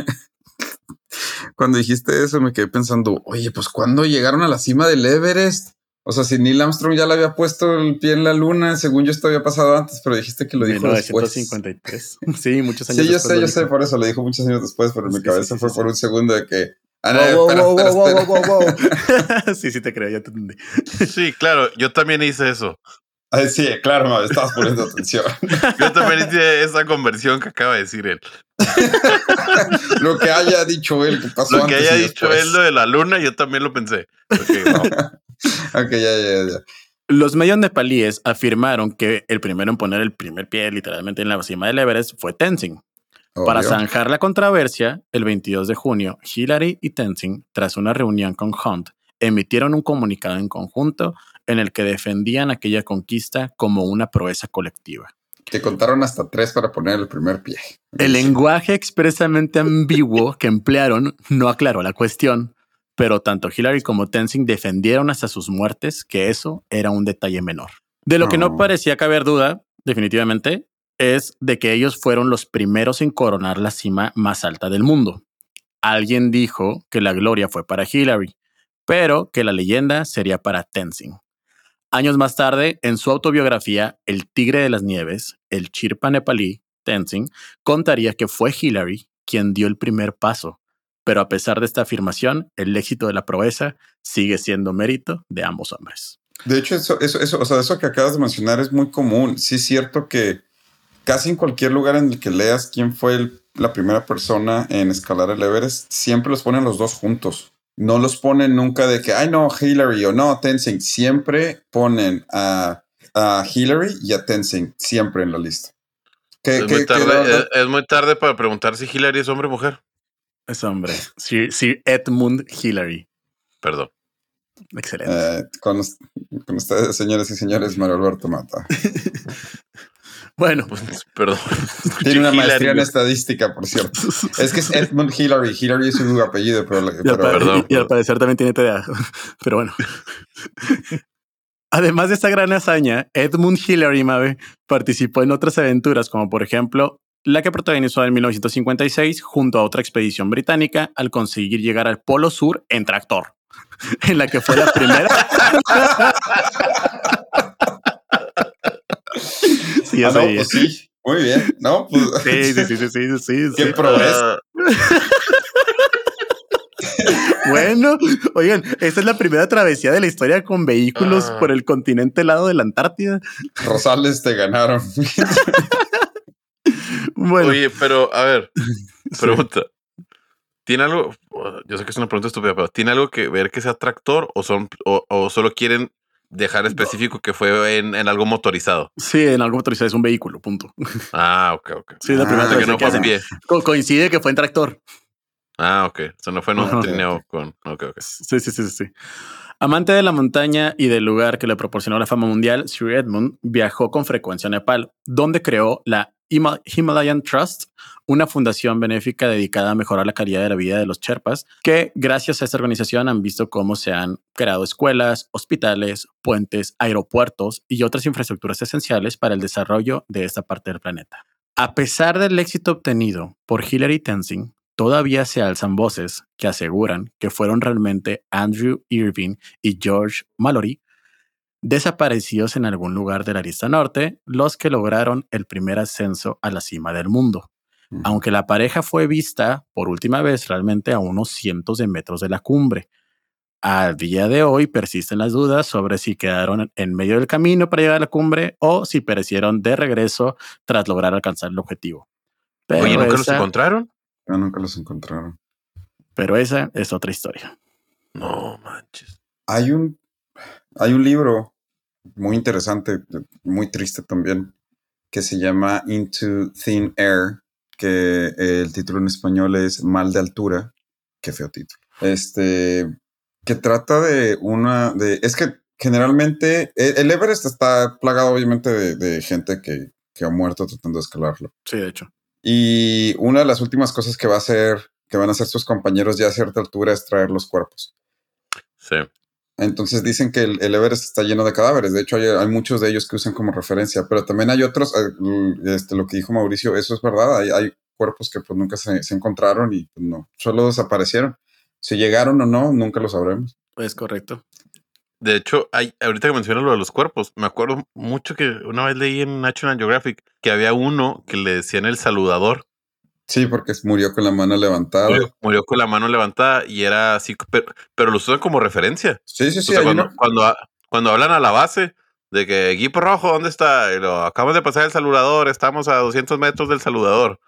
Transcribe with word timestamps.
cuando 1.55 1.78
dijiste 1.78 2.24
eso 2.24 2.40
me 2.40 2.52
quedé 2.52 2.68
pensando, 2.68 3.22
oye, 3.24 3.50
pues 3.50 3.68
cuando 3.68 4.05
llegaron 4.05 4.42
a 4.42 4.48
la 4.48 4.59
cima 4.59 4.88
del 4.88 5.05
Everest? 5.05 5.74
O 6.05 6.11
sea, 6.11 6.24
si 6.24 6.37
Neil 6.38 6.61
Armstrong 6.61 6.96
ya 6.96 7.07
le 7.07 7.14
había 7.14 7.37
puesto 7.37 7.78
el 7.78 8.00
pie 8.00 8.14
en 8.14 8.24
la 8.24 8.35
luna, 8.35 8.76
según 8.76 9.05
yo 9.05 9.12
esto 9.12 9.28
había 9.28 9.44
pasado 9.44 9.76
antes, 9.76 10.00
pero 10.02 10.16
dijiste 10.16 10.48
que 10.48 10.57
lo 10.57 10.66
dijo 10.66 10.81
1953. 10.81 12.18
después. 12.20 12.40
Sí, 12.42 12.61
muchos 12.62 12.90
años 12.90 13.07
Sí, 13.07 13.12
yo 13.12 13.18
sé, 13.20 13.40
yo 13.40 13.46
sé, 13.46 13.66
por 13.66 13.83
eso 13.83 13.96
lo 13.96 14.07
dijo 14.07 14.22
muchos 14.22 14.44
años 14.46 14.62
después, 14.62 14.90
pero 14.92 15.07
en 15.07 15.12
mi 15.12 15.22
cabeza 15.22 15.57
fue 15.57 15.72
por 15.72 15.87
un 15.87 15.94
segundo 15.94 16.35
de 16.35 16.46
que... 16.46 16.70
sí, 19.55 19.73
sí 19.73 19.81
te 19.81 19.93
creo, 19.93 20.09
ya 20.09 20.21
te 20.21 20.31
entendí. 20.31 20.55
Sí, 21.07 21.33
claro, 21.33 21.69
yo 21.77 21.93
también 21.93 22.23
hice 22.23 22.49
eso. 22.49 22.79
Ay, 23.35 23.49
sí, 23.49 23.67
claro, 23.83 24.11
me 24.11 24.27
estabas 24.27 24.53
poniendo 24.53 24.83
atención. 24.85 25.25
Yo 25.81 25.91
también 25.93 26.29
hice 26.29 26.65
esa 26.65 26.85
conversión 26.85 27.41
que 27.41 27.49
acaba 27.49 27.77
de 27.77 27.81
decir 27.81 28.07
él. 28.07 28.21
lo 30.03 30.19
que 30.19 30.31
haya 30.31 30.67
dicho 30.67 31.03
él, 31.07 31.19
que 31.19 31.29
pasó 31.29 31.57
Lo 31.57 31.67
que 31.67 31.77
haya 31.77 31.95
dicho 31.95 32.31
él 32.31 32.53
de 32.53 32.71
la 32.71 32.85
luna, 32.85 33.19
yo 33.19 33.35
también 33.35 33.62
lo 33.62 33.73
pensé. 33.73 34.07
ok, 34.31 35.91
ya, 35.91 36.19
ya, 36.19 36.47
ya. 36.47 36.59
Los 37.09 37.35
medios 37.35 37.57
nepalíes 37.57 38.21
afirmaron 38.25 38.93
que 38.93 39.25
el 39.29 39.41
primero 39.41 39.71
en 39.71 39.79
poner 39.79 40.03
el 40.03 40.12
primer 40.12 40.51
pie 40.51 40.71
literalmente 40.71 41.23
en 41.23 41.31
la 41.31 41.43
cima 41.43 41.69
del 41.69 41.79
Everest 41.79 42.12
fue 42.19 42.35
Para 43.35 43.62
zanjar 43.62 44.11
la 44.11 44.18
controversia, 44.18 45.03
el 45.11 45.25
22 45.25 45.66
de 45.66 45.75
junio, 45.75 46.18
Hillary 46.23 46.79
y 46.83 46.90
Tenzing, 46.90 47.47
tras 47.53 47.79
una 47.79 47.95
reunión 47.95 48.35
con 48.35 48.53
Hunt, 48.53 48.90
emitieron 49.21 49.73
un 49.75 49.83
comunicado 49.83 50.37
en 50.37 50.49
conjunto 50.49 51.14
en 51.47 51.59
el 51.59 51.73
que 51.73 51.83
defendían 51.83 52.51
aquella 52.51 52.83
conquista 52.83 53.51
como 53.57 53.85
una 53.85 54.09
proeza 54.09 54.49
colectiva. 54.49 55.09
Que 55.45 55.62
contaron 55.62 56.03
hasta 56.03 56.29
tres 56.29 56.53
para 56.53 56.71
poner 56.73 57.01
el 57.01 57.09
primer 57.09 57.42
pie. 57.42 57.57
El 57.97 58.12
lenguaje 58.12 58.75
expresamente 58.75 59.59
ambiguo 59.59 60.35
que 60.35 60.47
emplearon 60.47 61.16
no 61.31 61.49
aclaró 61.49 61.83
la 61.83 61.92
cuestión, 61.95 62.55
pero 62.95 63.21
tanto 63.21 63.49
Hillary 63.55 63.81
como 63.81 64.09
Tenzing 64.09 64.45
defendieron 64.45 65.09
hasta 65.09 65.27
sus 65.27 65.49
muertes 65.49 66.05
que 66.05 66.29
eso 66.29 66.64
era 66.68 66.90
un 66.90 67.05
detalle 67.05 67.42
menor. 67.42 67.71
De 68.05 68.18
lo 68.18 68.29
que 68.29 68.38
no 68.38 68.57
parecía 68.57 68.97
caber 68.97 69.25
duda, 69.25 69.62
definitivamente, 69.85 70.66
es 71.03 71.37
de 71.41 71.59
que 71.59 71.73
ellos 71.73 71.97
fueron 72.01 72.31
los 72.31 72.47
primeros 72.47 73.03
en 73.03 73.11
coronar 73.11 73.59
la 73.59 73.71
cima 73.71 74.12
más 74.15 74.45
alta 74.45 74.71
del 74.71 74.83
mundo. 74.83 75.23
Alguien 75.81 76.31
dijo 76.31 76.87
que 76.91 77.01
la 77.01 77.12
gloria 77.12 77.49
fue 77.49 77.67
para 77.67 77.87
Hillary, 77.91 78.37
pero 78.87 79.31
que 79.33 79.45
la 79.45 79.53
leyenda 79.53 80.05
sería 80.05 80.38
para 80.38 80.62
Tenzing. 80.62 81.19
Años 81.91 82.17
más 82.17 82.37
tarde, 82.37 82.79
en 82.83 82.97
su 82.97 83.11
autobiografía 83.11 83.99
El 84.07 84.27
Tigre 84.27 84.61
de 84.61 84.71
las 84.71 84.83
Nieves, 84.83 85.37
el 85.51 85.71
Chirpa 85.71 86.11
nepalí, 86.11 86.62
Tenzing, 86.85 87.29
contaría 87.62 88.15
que 88.15 88.29
fue 88.29 88.55
Hillary 88.59 89.09
quien 89.27 89.55
dio 89.55 89.67
el 89.67 89.77
primer 89.77 90.15
paso. 90.15 90.61
Pero 91.05 91.21
a 91.21 91.29
pesar 91.29 91.61
de 91.61 91.67
esta 91.67 91.83
afirmación, 91.83 92.51
el 92.57 92.77
éxito 92.77 93.09
de 93.09 93.12
la 93.12 93.27
proeza 93.27 93.77
sigue 94.03 94.38
siendo 94.38 94.73
mérito 94.73 95.25
de 95.29 95.45
ambos 95.45 95.73
hombres. 95.73 96.21
De 96.45 96.59
hecho, 96.59 96.77
eso, 96.77 97.01
eso, 97.01 97.21
eso, 97.21 97.38
o 97.41 97.45
sea, 97.45 97.61
eso 97.61 97.79
que 97.79 97.87
acabas 97.87 98.15
de 98.15 98.21
mencionar 98.21 98.61
es 98.61 98.73
muy 98.73 98.91
común. 98.91 99.38
Sí 99.38 99.57
es 99.57 99.67
cierto 99.67 100.09
que 100.09 100.41
casi 101.05 101.31
en 101.31 101.37
cualquier 101.37 101.73
lugar 101.73 101.97
en 101.97 102.12
el 102.12 102.21
que 102.21 102.31
leas 102.31 102.67
quién 102.67 102.95
fue 102.95 103.31
la 103.55 103.73
primera 103.73 104.07
persona 104.07 104.67
en 104.71 104.91
escalar 104.91 105.31
el 105.31 105.43
Everest, 105.43 105.93
siempre 105.93 106.31
los 106.31 106.43
ponen 106.43 106.65
los 106.65 106.79
dos 106.79 106.95
juntos 106.95 107.53
no 107.77 107.99
los 107.99 108.17
ponen 108.17 108.55
nunca 108.55 108.87
de 108.87 109.01
que, 109.01 109.12
ay, 109.12 109.31
no, 109.31 109.49
Hillary 109.49 110.05
o 110.05 110.12
no, 110.12 110.38
Tenzing. 110.41 110.81
Siempre 110.81 111.65
ponen 111.71 112.25
a, 112.33 112.85
Hillary 113.55 113.99
y 114.03 114.12
a 114.12 114.25
Tenzing, 114.25 114.75
siempre 114.77 115.23
en 115.23 115.33
la 115.33 115.38
lista. 115.38 115.71
es, 116.43 116.69
muy 116.69 116.87
tarde, 116.87 117.47
es, 117.53 117.67
muy 117.67 117.85
tarde, 117.87 118.17
para 118.17 118.37
preguntar 118.37 118.77
si 118.77 118.88
Hillary 118.93 119.21
es 119.21 119.29
hombre 119.29 119.49
o 119.49 119.51
mujer. 119.51 119.83
Es 120.47 120.65
hombre. 120.65 120.95
Sí, 121.17 121.49
Edmund 121.85 122.47
Hillary. 122.49 123.09
Perdón. 123.61 123.91
Excelente. 124.77 125.12
Eh, 125.15 125.45
con, 125.61 125.81
con, 126.47 126.57
ustedes, 126.57 126.97
señores 126.97 127.31
y 127.31 127.37
señores, 127.37 127.77
Mario 127.79 127.97
Alberto 127.97 128.29
Mata. 128.29 128.67
Bueno, 130.42 130.66
pues, 130.68 131.07
perdón. 131.14 131.38
Tiene 132.02 132.18
una 132.18 132.33
maestría 132.33 132.72
en 132.72 132.81
estadística, 132.81 133.55
por 133.55 133.64
cierto. 133.64 134.00
Es 134.38 134.52
que 134.52 134.59
es 134.59 134.74
Edmund 134.74 135.14
Hillary. 135.16 135.57
Hillary 135.57 135.87
es 135.87 135.94
su 135.94 136.20
apellido, 136.20 136.66
pero, 136.66 136.85
perdón, 137.16 137.64
y 137.68 137.76
al 137.76 137.87
parecer 137.87 138.18
también 138.18 138.37
tiene 138.37 138.52
TDA. 138.52 138.85
Pero 139.44 139.59
bueno. 139.59 139.72
Además 141.70 142.09
de 142.09 142.16
esta 142.16 142.28
gran 142.28 142.52
hazaña, 142.52 143.07
Edmund 143.14 143.57
Hillary 143.64 144.02
Mabe 144.02 144.37
participó 144.66 145.22
en 145.22 145.31
otras 145.31 145.59
aventuras, 145.59 146.11
como 146.11 146.28
por 146.28 146.42
ejemplo 146.42 146.96
la 147.22 147.42
que 147.42 147.52
protagonizó 147.52 148.05
en 148.05 148.12
1956 148.12 149.22
junto 149.22 149.61
a 149.61 149.62
otra 149.62 149.81
expedición 149.81 150.28
británica 150.28 150.90
al 150.96 151.11
conseguir 151.11 151.61
llegar 151.61 151.87
al 151.87 152.00
Polo 152.00 152.31
Sur 152.31 152.64
en 152.68 152.85
tractor, 152.85 153.37
en 154.09 154.18
la 154.18 154.26
que 154.26 154.40
fue 154.40 154.57
la 154.57 154.72
primera. 154.72 155.09
Sí, 159.92 160.02
ah, 160.05 160.11
no, 160.12 160.20
pues 160.35 160.48
sí. 160.48 160.90
Muy 161.05 161.22
bien, 161.22 161.55
¿no? 161.61 161.87
Pues, 161.88 162.02
sí, 162.24 162.55
sí, 162.55 162.64
sí, 162.64 162.76
sí, 162.76 162.88
sí, 162.88 163.18
sí. 163.18 163.52
Qué 163.57 163.66
proeza. 163.66 164.38
bueno, 167.50 167.98
oigan, 168.35 168.62
esta 168.81 169.00
es 169.00 169.07
la 169.07 169.18
primera 169.18 169.48
travesía 169.48 169.90
de 169.92 170.00
la 170.00 170.07
historia 170.07 170.44
con 170.44 170.64
vehículos 170.66 171.31
Ah. 171.31 171.38
por 171.38 171.50
el 171.50 171.64
continente 171.64 172.20
helado 172.22 172.46
de 172.46 172.55
la 172.55 172.62
Antártida. 172.62 173.20
Rosales 173.64 174.22
te 174.22 174.35
ganaron. 174.35 174.81
Bueno, 177.14 177.48
Oye, 177.50 177.70
pero 177.70 178.12
a 178.14 178.24
ver, 178.24 178.50
pregunta. 179.20 179.62
¿Tiene 180.64 180.85
algo? 180.85 181.14
Yo 181.66 181.76
sé 181.78 181.85
que 181.85 181.90
es 181.90 181.96
una 181.96 182.09
pregunta 182.09 182.28
estúpida, 182.28 182.55
pero 182.55 182.68
¿tiene 182.68 182.92
algo 182.92 183.09
que 183.11 183.28
ver 183.28 183.50
que 183.50 183.61
sea 183.61 183.74
tractor 183.74 184.28
o 184.35 184.42
son 184.44 184.68
o, 184.85 185.05
o 185.09 185.28
solo 185.31 185.52
quieren 185.52 185.90
dejar 186.33 186.66
específico 186.66 187.21
que 187.21 187.33
fue 187.33 187.77
en, 187.79 187.95
en 187.95 188.09
algo 188.09 188.27
motorizado? 188.27 188.90
sí, 188.97 189.21
en 189.27 189.40
algo 189.42 189.57
motorizado 189.59 189.87
es 189.87 189.95
un 189.95 190.03
vehículo, 190.03 190.40
punto. 190.40 190.75
Ah, 191.12 191.53
ok, 191.55 191.71
ok. 191.77 191.95
Sí, 192.01 192.14
la 192.14 192.25
Ah, 192.25 192.27
primera 192.27 192.47
O 192.47 192.51
sea, 192.51 192.59
que 192.59 192.66
no 192.66 192.77
que 192.77 192.85
hacen. 192.87 193.03
pie. 193.03 193.21
Co- 193.47 193.62
coincide 193.62 194.11
que 194.11 194.18
fue 194.21 194.31
en 194.33 194.37
tractor. 194.37 194.81
Ah, 195.59 195.87
ok. 195.88 196.01
O 196.18 196.23
sea, 196.23 196.33
no 196.33 196.42
fue 196.42 196.55
en 196.55 196.61
un 196.61 196.81
trineo 196.81 197.23
con. 197.29 197.49
Ok, 197.64 197.83
ok. 197.90 197.99
Sí, 198.01 198.40
sí, 198.40 198.51
sí, 198.51 198.68
sí. 198.71 198.85
Amante 199.61 199.92
de 199.92 200.03
la 200.03 200.11
montaña 200.11 200.75
y 200.77 200.88
del 200.88 201.05
lugar 201.05 201.38
que 201.38 201.47
le 201.47 201.55
proporcionó 201.55 201.99
la 201.99 202.07
fama 202.07 202.27
mundial, 202.27 202.68
Sir 202.68 202.90
Edmund 202.90 203.37
viajó 203.42 203.90
con 203.90 204.05
frecuencia 204.05 204.49
a 204.49 204.51
Nepal, 204.51 204.90
donde 205.07 205.40
creó 205.42 205.83
la 205.85 206.12
Himalayan 206.33 207.23
Trust, 207.23 207.64
una 208.07 208.27
fundación 208.27 208.81
benéfica 208.81 209.29
dedicada 209.29 209.71
a 209.71 209.75
mejorar 209.75 210.07
la 210.07 210.12
calidad 210.12 210.42
de 210.42 210.49
la 210.49 210.57
vida 210.57 210.79
de 210.79 210.87
los 210.87 211.01
Sherpas, 211.01 211.47
que 211.62 211.92
gracias 211.95 212.40
a 212.40 212.47
esta 212.47 212.57
organización 212.57 213.09
han 213.09 213.23
visto 213.23 213.51
cómo 213.51 213.77
se 213.77 213.92
han 213.92 214.16
creado 214.33 214.64
escuelas, 214.64 215.29
hospitales, 215.33 216.09
puentes, 216.23 216.75
aeropuertos 216.79 217.62
y 217.68 217.83
otras 217.83 218.07
infraestructuras 218.07 218.62
esenciales 218.62 219.16
para 219.16 219.35
el 219.35 219.40
desarrollo 219.40 220.05
de 220.09 220.25
esta 220.25 220.42
parte 220.42 220.71
del 220.71 220.81
planeta. 220.81 221.25
A 221.55 221.75
pesar 221.75 222.18
del 222.18 222.38
éxito 222.38 222.73
obtenido 222.73 223.37
por 223.45 223.62
Hillary 223.62 223.99
Tenzing, 223.99 224.55
todavía 224.75 225.27
se 225.27 225.42
alzan 225.42 225.77
voces 225.77 226.25
que 226.38 226.49
aseguran 226.49 227.12
que 227.18 227.31
fueron 227.31 227.61
realmente 227.61 228.25
Andrew 228.31 228.85
Irving 228.88 229.37
y 229.61 229.79
George 229.81 230.23
Mallory 230.38 230.81
desaparecidos 231.62 232.57
en 232.57 232.66
algún 232.66 232.92
lugar 232.92 233.25
de 233.25 233.35
la 233.35 233.40
lista 233.40 233.68
norte, 233.68 234.20
los 234.27 234.57
que 234.57 234.68
lograron 234.68 235.27
el 235.31 235.46
primer 235.46 235.79
ascenso 235.79 236.38
a 236.42 236.51
la 236.51 236.61
cima 236.61 236.92
del 236.92 237.09
mundo. 237.09 237.51
Aunque 238.05 238.31
la 238.31 238.46
pareja 238.46 238.83
fue 238.83 239.07
vista 239.07 239.66
por 239.75 239.90
última 239.90 240.22
vez 240.22 240.48
realmente 240.48 240.92
a 240.92 240.98
unos 240.98 241.29
cientos 241.29 241.77
de 241.77 241.87
metros 241.87 242.20
de 242.20 242.31
la 242.31 242.38
cumbre. 242.38 242.88
A 243.61 243.92
día 243.92 244.29
de 244.29 244.42
hoy 244.42 244.66
persisten 244.66 245.18
las 245.18 245.33
dudas 245.33 245.66
sobre 245.66 245.98
si 245.98 246.16
quedaron 246.16 246.72
en 246.75 246.94
medio 246.94 247.18
del 247.18 247.27
camino 247.27 247.68
para 247.68 247.83
llegar 247.83 247.96
a 247.96 248.01
la 248.01 248.07
cumbre 248.07 248.57
o 248.61 248.87
si 248.87 249.03
perecieron 249.03 249.61
de 249.61 249.77
regreso 249.77 250.37
tras 250.64 250.88
lograr 250.88 251.12
alcanzar 251.12 251.51
el 251.51 251.59
objetivo. 251.59 252.09
Pero 252.66 252.85
Oye, 252.85 252.96
¿nunca 252.96 253.18
los 253.18 253.29
encontraron? 253.29 253.92
Ya 254.27 254.37
nunca 254.38 254.59
los 254.59 254.77
encontraron. 254.79 255.38
pero 256.14 256.37
esa 256.37 256.70
es 256.75 256.92
otra 256.94 257.11
historia. 257.11 257.59
No 258.14 258.59
manches. 258.64 259.20
Hay 259.46 259.70
un, 259.70 259.98
hay 260.77 260.93
un 260.93 261.05
libro 261.05 261.55
muy 262.15 262.37
interesante, 262.37 263.01
muy 263.43 263.71
triste 263.71 264.03
también, 264.03 264.55
que 265.11 265.23
se 265.23 265.39
llama 265.39 265.83
Into 265.87 266.53
Thin 266.53 266.95
Air, 266.97 267.43
que 267.77 268.33
el 268.37 268.73
título 268.73 268.99
en 268.99 269.07
español 269.07 269.57
es 269.57 269.85
Mal 269.85 270.13
de 270.13 270.19
Altura. 270.21 270.75
Qué 271.21 271.33
feo 271.33 271.49
título. 271.49 271.81
Este, 272.01 272.87
que 273.45 273.55
trata 273.55 274.01
de 274.01 274.37
una, 274.41 274.93
de, 274.95 275.21
es 275.23 275.37
que 275.37 275.57
generalmente 275.79 276.73
el 276.77 276.97
el 276.97 277.11
Everest 277.11 277.45
está 277.45 277.99
plagado 278.01 278.31
obviamente 278.33 278.71
de, 278.71 278.97
de 278.97 279.21
gente 279.21 279.61
que, 279.61 279.93
que 280.15 280.25
ha 280.25 280.31
muerto 280.31 280.67
tratando 280.67 280.99
de 280.99 281.03
escalarlo. 281.03 281.53
Sí, 281.65 281.79
de 281.79 281.89
hecho. 281.89 282.09
Y 282.43 283.15
una 283.19 283.41
de 283.41 283.45
las 283.45 283.61
últimas 283.61 283.93
cosas 283.93 284.17
que 284.17 284.27
va 284.27 284.35
a 284.35 284.39
hacer, 284.39 284.91
que 285.09 285.17
van 285.17 285.29
a 285.29 285.33
hacer 285.33 285.47
sus 285.47 285.65
compañeros 285.65 286.17
ya 286.17 286.29
a 286.29 286.33
cierta 286.33 286.61
altura 286.61 286.93
es 286.93 287.05
traer 287.05 287.31
los 287.31 287.47
cuerpos. 287.47 287.95
Sí. 288.79 288.97
Entonces 289.62 290.03
dicen 290.03 290.33
que 290.33 290.40
el, 290.40 290.62
el 290.62 290.75
Everest 290.75 291.05
está 291.05 291.22
lleno 291.22 291.44
de 291.44 291.53
cadáveres. 291.53 291.92
De 291.92 292.01
hecho, 292.01 292.16
hay, 292.16 292.27
hay 292.27 292.48
muchos 292.48 292.81
de 292.81 292.90
ellos 292.90 293.09
que 293.09 293.16
usan 293.16 293.33
como 293.33 293.53
referencia, 293.53 294.07
pero 294.09 294.25
también 294.25 294.51
hay 294.51 294.62
otros, 294.62 294.94
eh, 294.96 295.75
este, 295.75 295.94
lo 295.94 296.07
que 296.07 296.16
dijo 296.16 296.33
Mauricio, 296.33 296.77
eso 296.77 296.94
es 296.94 297.03
verdad. 297.03 297.38
Hay, 297.38 297.51
hay 297.51 297.72
cuerpos 297.96 298.31
que 298.31 298.40
pues 298.40 298.59
nunca 298.59 298.77
se, 298.77 299.03
se 299.03 299.14
encontraron 299.14 299.72
y 299.72 299.87
pues, 299.87 300.07
no, 300.07 300.29
solo 300.37 300.66
desaparecieron. 300.66 301.37
Si 301.81 301.96
llegaron 301.96 302.40
o 302.40 302.46
no, 302.46 302.72
nunca 302.72 303.01
lo 303.01 303.09
sabremos. 303.09 303.57
Es 303.77 303.94
correcto. 303.94 304.44
De 305.22 305.37
hecho, 305.37 305.68
hay, 305.70 305.94
ahorita 306.01 306.29
que 306.29 306.35
mencionas 306.35 306.64
lo 306.64 306.72
de 306.72 306.79
los 306.79 306.90
cuerpos, 306.90 307.33
me 307.37 307.46
acuerdo 307.46 307.87
mucho 307.94 308.35
que 308.35 308.48
una 308.64 308.87
vez 308.87 308.96
leí 308.96 309.20
en 309.20 309.40
National 309.40 309.79
Geographic 309.79 310.25
que 310.40 310.51
había 310.51 310.72
uno 310.72 311.22
que 311.29 311.37
le 311.37 311.55
decían 311.55 311.85
el 311.85 311.96
saludador. 311.96 312.66
Sí, 313.33 313.47
porque 313.47 313.73
murió 313.85 314.12
con 314.12 314.25
la 314.25 314.31
mano 314.31 314.57
levantada. 314.57 315.09
Murió, 315.09 315.35
murió 315.40 315.64
con 315.64 315.79
la 315.79 315.87
mano 315.87 316.07
levantada 316.09 316.66
y 316.66 316.83
era 316.83 317.14
así, 317.16 317.35
pero, 317.51 317.73
pero 317.95 318.11
lo 318.11 318.18
usan 318.18 318.38
como 318.38 318.61
referencia. 318.61 319.21
Sí, 319.25 319.51
sí, 319.51 319.61
O 319.61 319.62
sí. 319.62 319.73
sea, 319.73 319.83
cuando, 319.83 320.11
cuando, 320.16 320.45
ha- 320.45 320.57
cuando 320.90 321.11
hablan 321.11 321.31
a 321.31 321.40
la 321.40 321.51
base 321.51 321.95
de 322.31 322.47
que 322.47 322.71
equipo 322.71 323.01
rojo, 323.01 323.33
¿dónde 323.33 323.49
está? 323.49 323.92
Y 323.95 324.01
lo, 324.01 324.25
acabamos 324.25 324.55
de 324.55 324.62
pasar 324.62 324.85
el 324.85 324.90
saludador, 324.90 325.49
estamos 325.49 325.88
a 325.88 325.97
200 325.97 326.38
metros 326.38 326.68
del 326.68 326.81
saludador. 326.81 327.40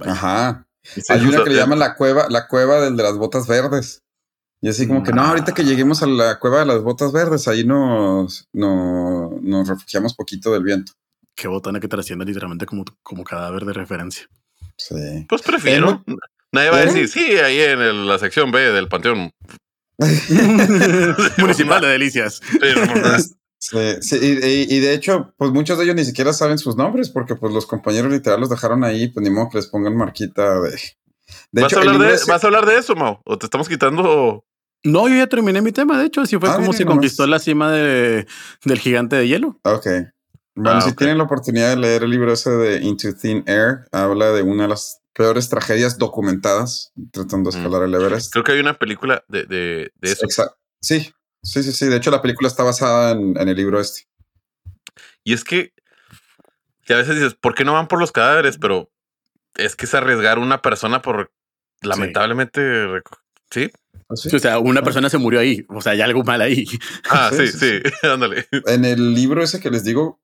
Ajá. 0.00 0.66
Sí, 0.82 1.00
Hay 1.08 1.24
una 1.24 1.42
que 1.44 1.50
le 1.50 1.56
llaman 1.56 1.78
la 1.78 1.94
cueva, 1.94 2.26
la 2.28 2.46
cueva 2.48 2.80
del 2.80 2.96
de 2.96 3.02
las 3.02 3.16
botas 3.16 3.46
verdes. 3.46 4.02
Y 4.60 4.68
así 4.68 4.86
como 4.88 5.02
que 5.02 5.12
no, 5.12 5.22
ahorita 5.22 5.52
que 5.52 5.64
lleguemos 5.64 6.02
a 6.02 6.06
la 6.06 6.38
cueva 6.38 6.60
de 6.60 6.66
las 6.66 6.82
botas 6.82 7.12
verdes, 7.12 7.46
ahí 7.48 7.64
nos, 7.64 8.48
no- 8.52 9.38
nos 9.42 9.68
refugiamos 9.68 10.14
poquito 10.14 10.52
del 10.52 10.62
viento. 10.62 10.92
Qué 11.36 11.48
botana 11.48 11.80
que 11.80 11.88
trasciende 11.88 12.24
literalmente 12.24 12.64
como, 12.66 12.84
como 13.02 13.24
cadáver 13.24 13.64
de 13.64 13.72
referencia. 13.72 14.26
Sí. 14.76 15.26
Pues 15.28 15.42
prefiero. 15.42 16.04
Nadie 16.52 16.70
va 16.70 16.76
a 16.78 16.82
¿Eh? 16.82 16.86
decir, 16.86 17.08
sí, 17.08 17.20
ahí 17.38 17.60
en 17.60 17.80
el- 17.80 18.06
la 18.06 18.18
sección 18.18 18.50
B 18.52 18.60
del 18.60 18.88
Panteón. 18.88 19.30
Municipal 21.38 21.80
de 21.80 21.88
Delicias. 21.88 22.40
Sí, 23.58 23.78
sí, 24.02 24.16
y, 24.20 24.78
de 24.80 24.92
hecho, 24.92 25.32
pues 25.38 25.50
muchos 25.50 25.78
de 25.78 25.84
ellos 25.84 25.96
ni 25.96 26.04
siquiera 26.04 26.32
saben 26.34 26.58
sus 26.58 26.76
nombres 26.76 27.08
porque 27.08 27.34
pues 27.34 27.52
los 27.52 27.64
compañeros 27.66 28.12
literal 28.12 28.40
los 28.40 28.50
dejaron 28.50 28.84
ahí, 28.84 29.08
pues 29.08 29.24
ni 29.24 29.30
modo 29.30 29.48
que 29.50 29.58
les 29.58 29.68
pongan 29.68 29.96
marquita 29.96 30.60
de... 30.60 30.70
De 31.50 31.62
¿Vas, 31.62 31.72
hecho, 31.72 31.78
a 31.78 31.82
hablar 31.82 31.98
de, 31.98 32.18
¿Vas 32.28 32.44
a 32.44 32.46
hablar 32.46 32.66
de 32.66 32.76
eso, 32.76 32.94
Mau? 32.94 33.20
¿O 33.24 33.38
te 33.38 33.46
estamos 33.46 33.68
quitando? 33.68 34.44
No, 34.84 35.08
yo 35.08 35.14
ya 35.16 35.26
terminé 35.28 35.62
mi 35.62 35.72
tema. 35.72 35.98
De 35.98 36.04
hecho, 36.06 36.20
así 36.20 36.36
fue 36.38 36.50
Ah, 36.50 36.56
como 36.56 36.74
se 36.74 36.84
nomás. 36.84 36.96
conquistó 36.96 37.26
la 37.26 37.38
cima 37.38 37.72
de, 37.72 38.26
del 38.64 38.78
gigante 38.78 39.16
de 39.16 39.26
hielo. 39.28 39.58
Ok. 39.64 39.86
Bueno, 40.56 40.78
Ah, 40.78 40.80
si 40.82 40.92
tienen 40.94 41.18
la 41.18 41.24
oportunidad 41.24 41.70
de 41.70 41.76
leer 41.76 42.04
el 42.04 42.10
libro 42.10 42.32
ese 42.32 42.50
de 42.50 42.78
Into 42.82 43.12
Thin 43.14 43.42
Air, 43.46 43.86
habla 43.92 44.30
de 44.32 44.42
una 44.42 44.64
de 44.64 44.68
las 44.68 45.00
peores 45.12 45.48
tragedias 45.48 45.98
documentadas 45.98 46.92
tratando 47.12 47.50
de 47.50 47.56
Mm. 47.56 47.60
escalar 47.60 47.82
el 47.88 47.94
Everest. 47.94 48.32
Creo 48.32 48.44
que 48.44 48.52
hay 48.52 48.60
una 48.60 48.74
película 48.78 49.24
de, 49.28 49.44
de, 49.44 49.92
de 50.00 50.12
eso. 50.12 50.26
Sí, 50.80 51.12
sí, 51.42 51.62
sí, 51.62 51.72
sí. 51.72 51.86
De 51.86 51.96
hecho, 51.96 52.10
la 52.10 52.22
película 52.22 52.48
está 52.48 52.62
basada 52.62 53.12
en, 53.12 53.36
en 53.36 53.48
el 53.48 53.56
libro 53.56 53.80
este. 53.80 54.02
Y 55.24 55.32
es 55.32 55.42
que, 55.44 55.72
que 56.84 56.94
a 56.94 56.98
veces 56.98 57.16
dices, 57.16 57.34
¿por 57.34 57.54
qué 57.54 57.64
no 57.64 57.72
van 57.72 57.88
por 57.88 57.98
los 57.98 58.12
cadáveres? 58.12 58.58
Pero 58.58 58.90
es 59.56 59.74
que 59.76 59.86
es 59.86 59.94
arriesgar 59.94 60.38
una 60.38 60.62
persona 60.62 61.00
por 61.02 61.32
lamentablemente. 61.82 62.60
reco- 62.86 63.18
Sí. 63.50 63.70
¿Ah, 64.08 64.16
sí? 64.16 64.30
Sí, 64.30 64.36
o 64.36 64.38
sea, 64.40 64.58
una 64.58 64.82
persona 64.82 65.08
se 65.08 65.18
murió 65.18 65.38
ahí. 65.40 65.64
O 65.68 65.80
sea, 65.80 65.92
hay 65.92 66.00
algo 66.00 66.22
mal 66.24 66.40
ahí. 66.40 66.64
Ah, 67.08 67.30
Sí, 67.32 67.46
sí, 67.48 67.58
sí, 67.58 67.80
sí. 67.84 67.92
Ándale. 68.06 68.46
En 68.66 68.84
el 68.84 69.14
libro 69.14 69.42
ese 69.42 69.60
que 69.60 69.70
les 69.70 69.84
digo, 69.84 70.20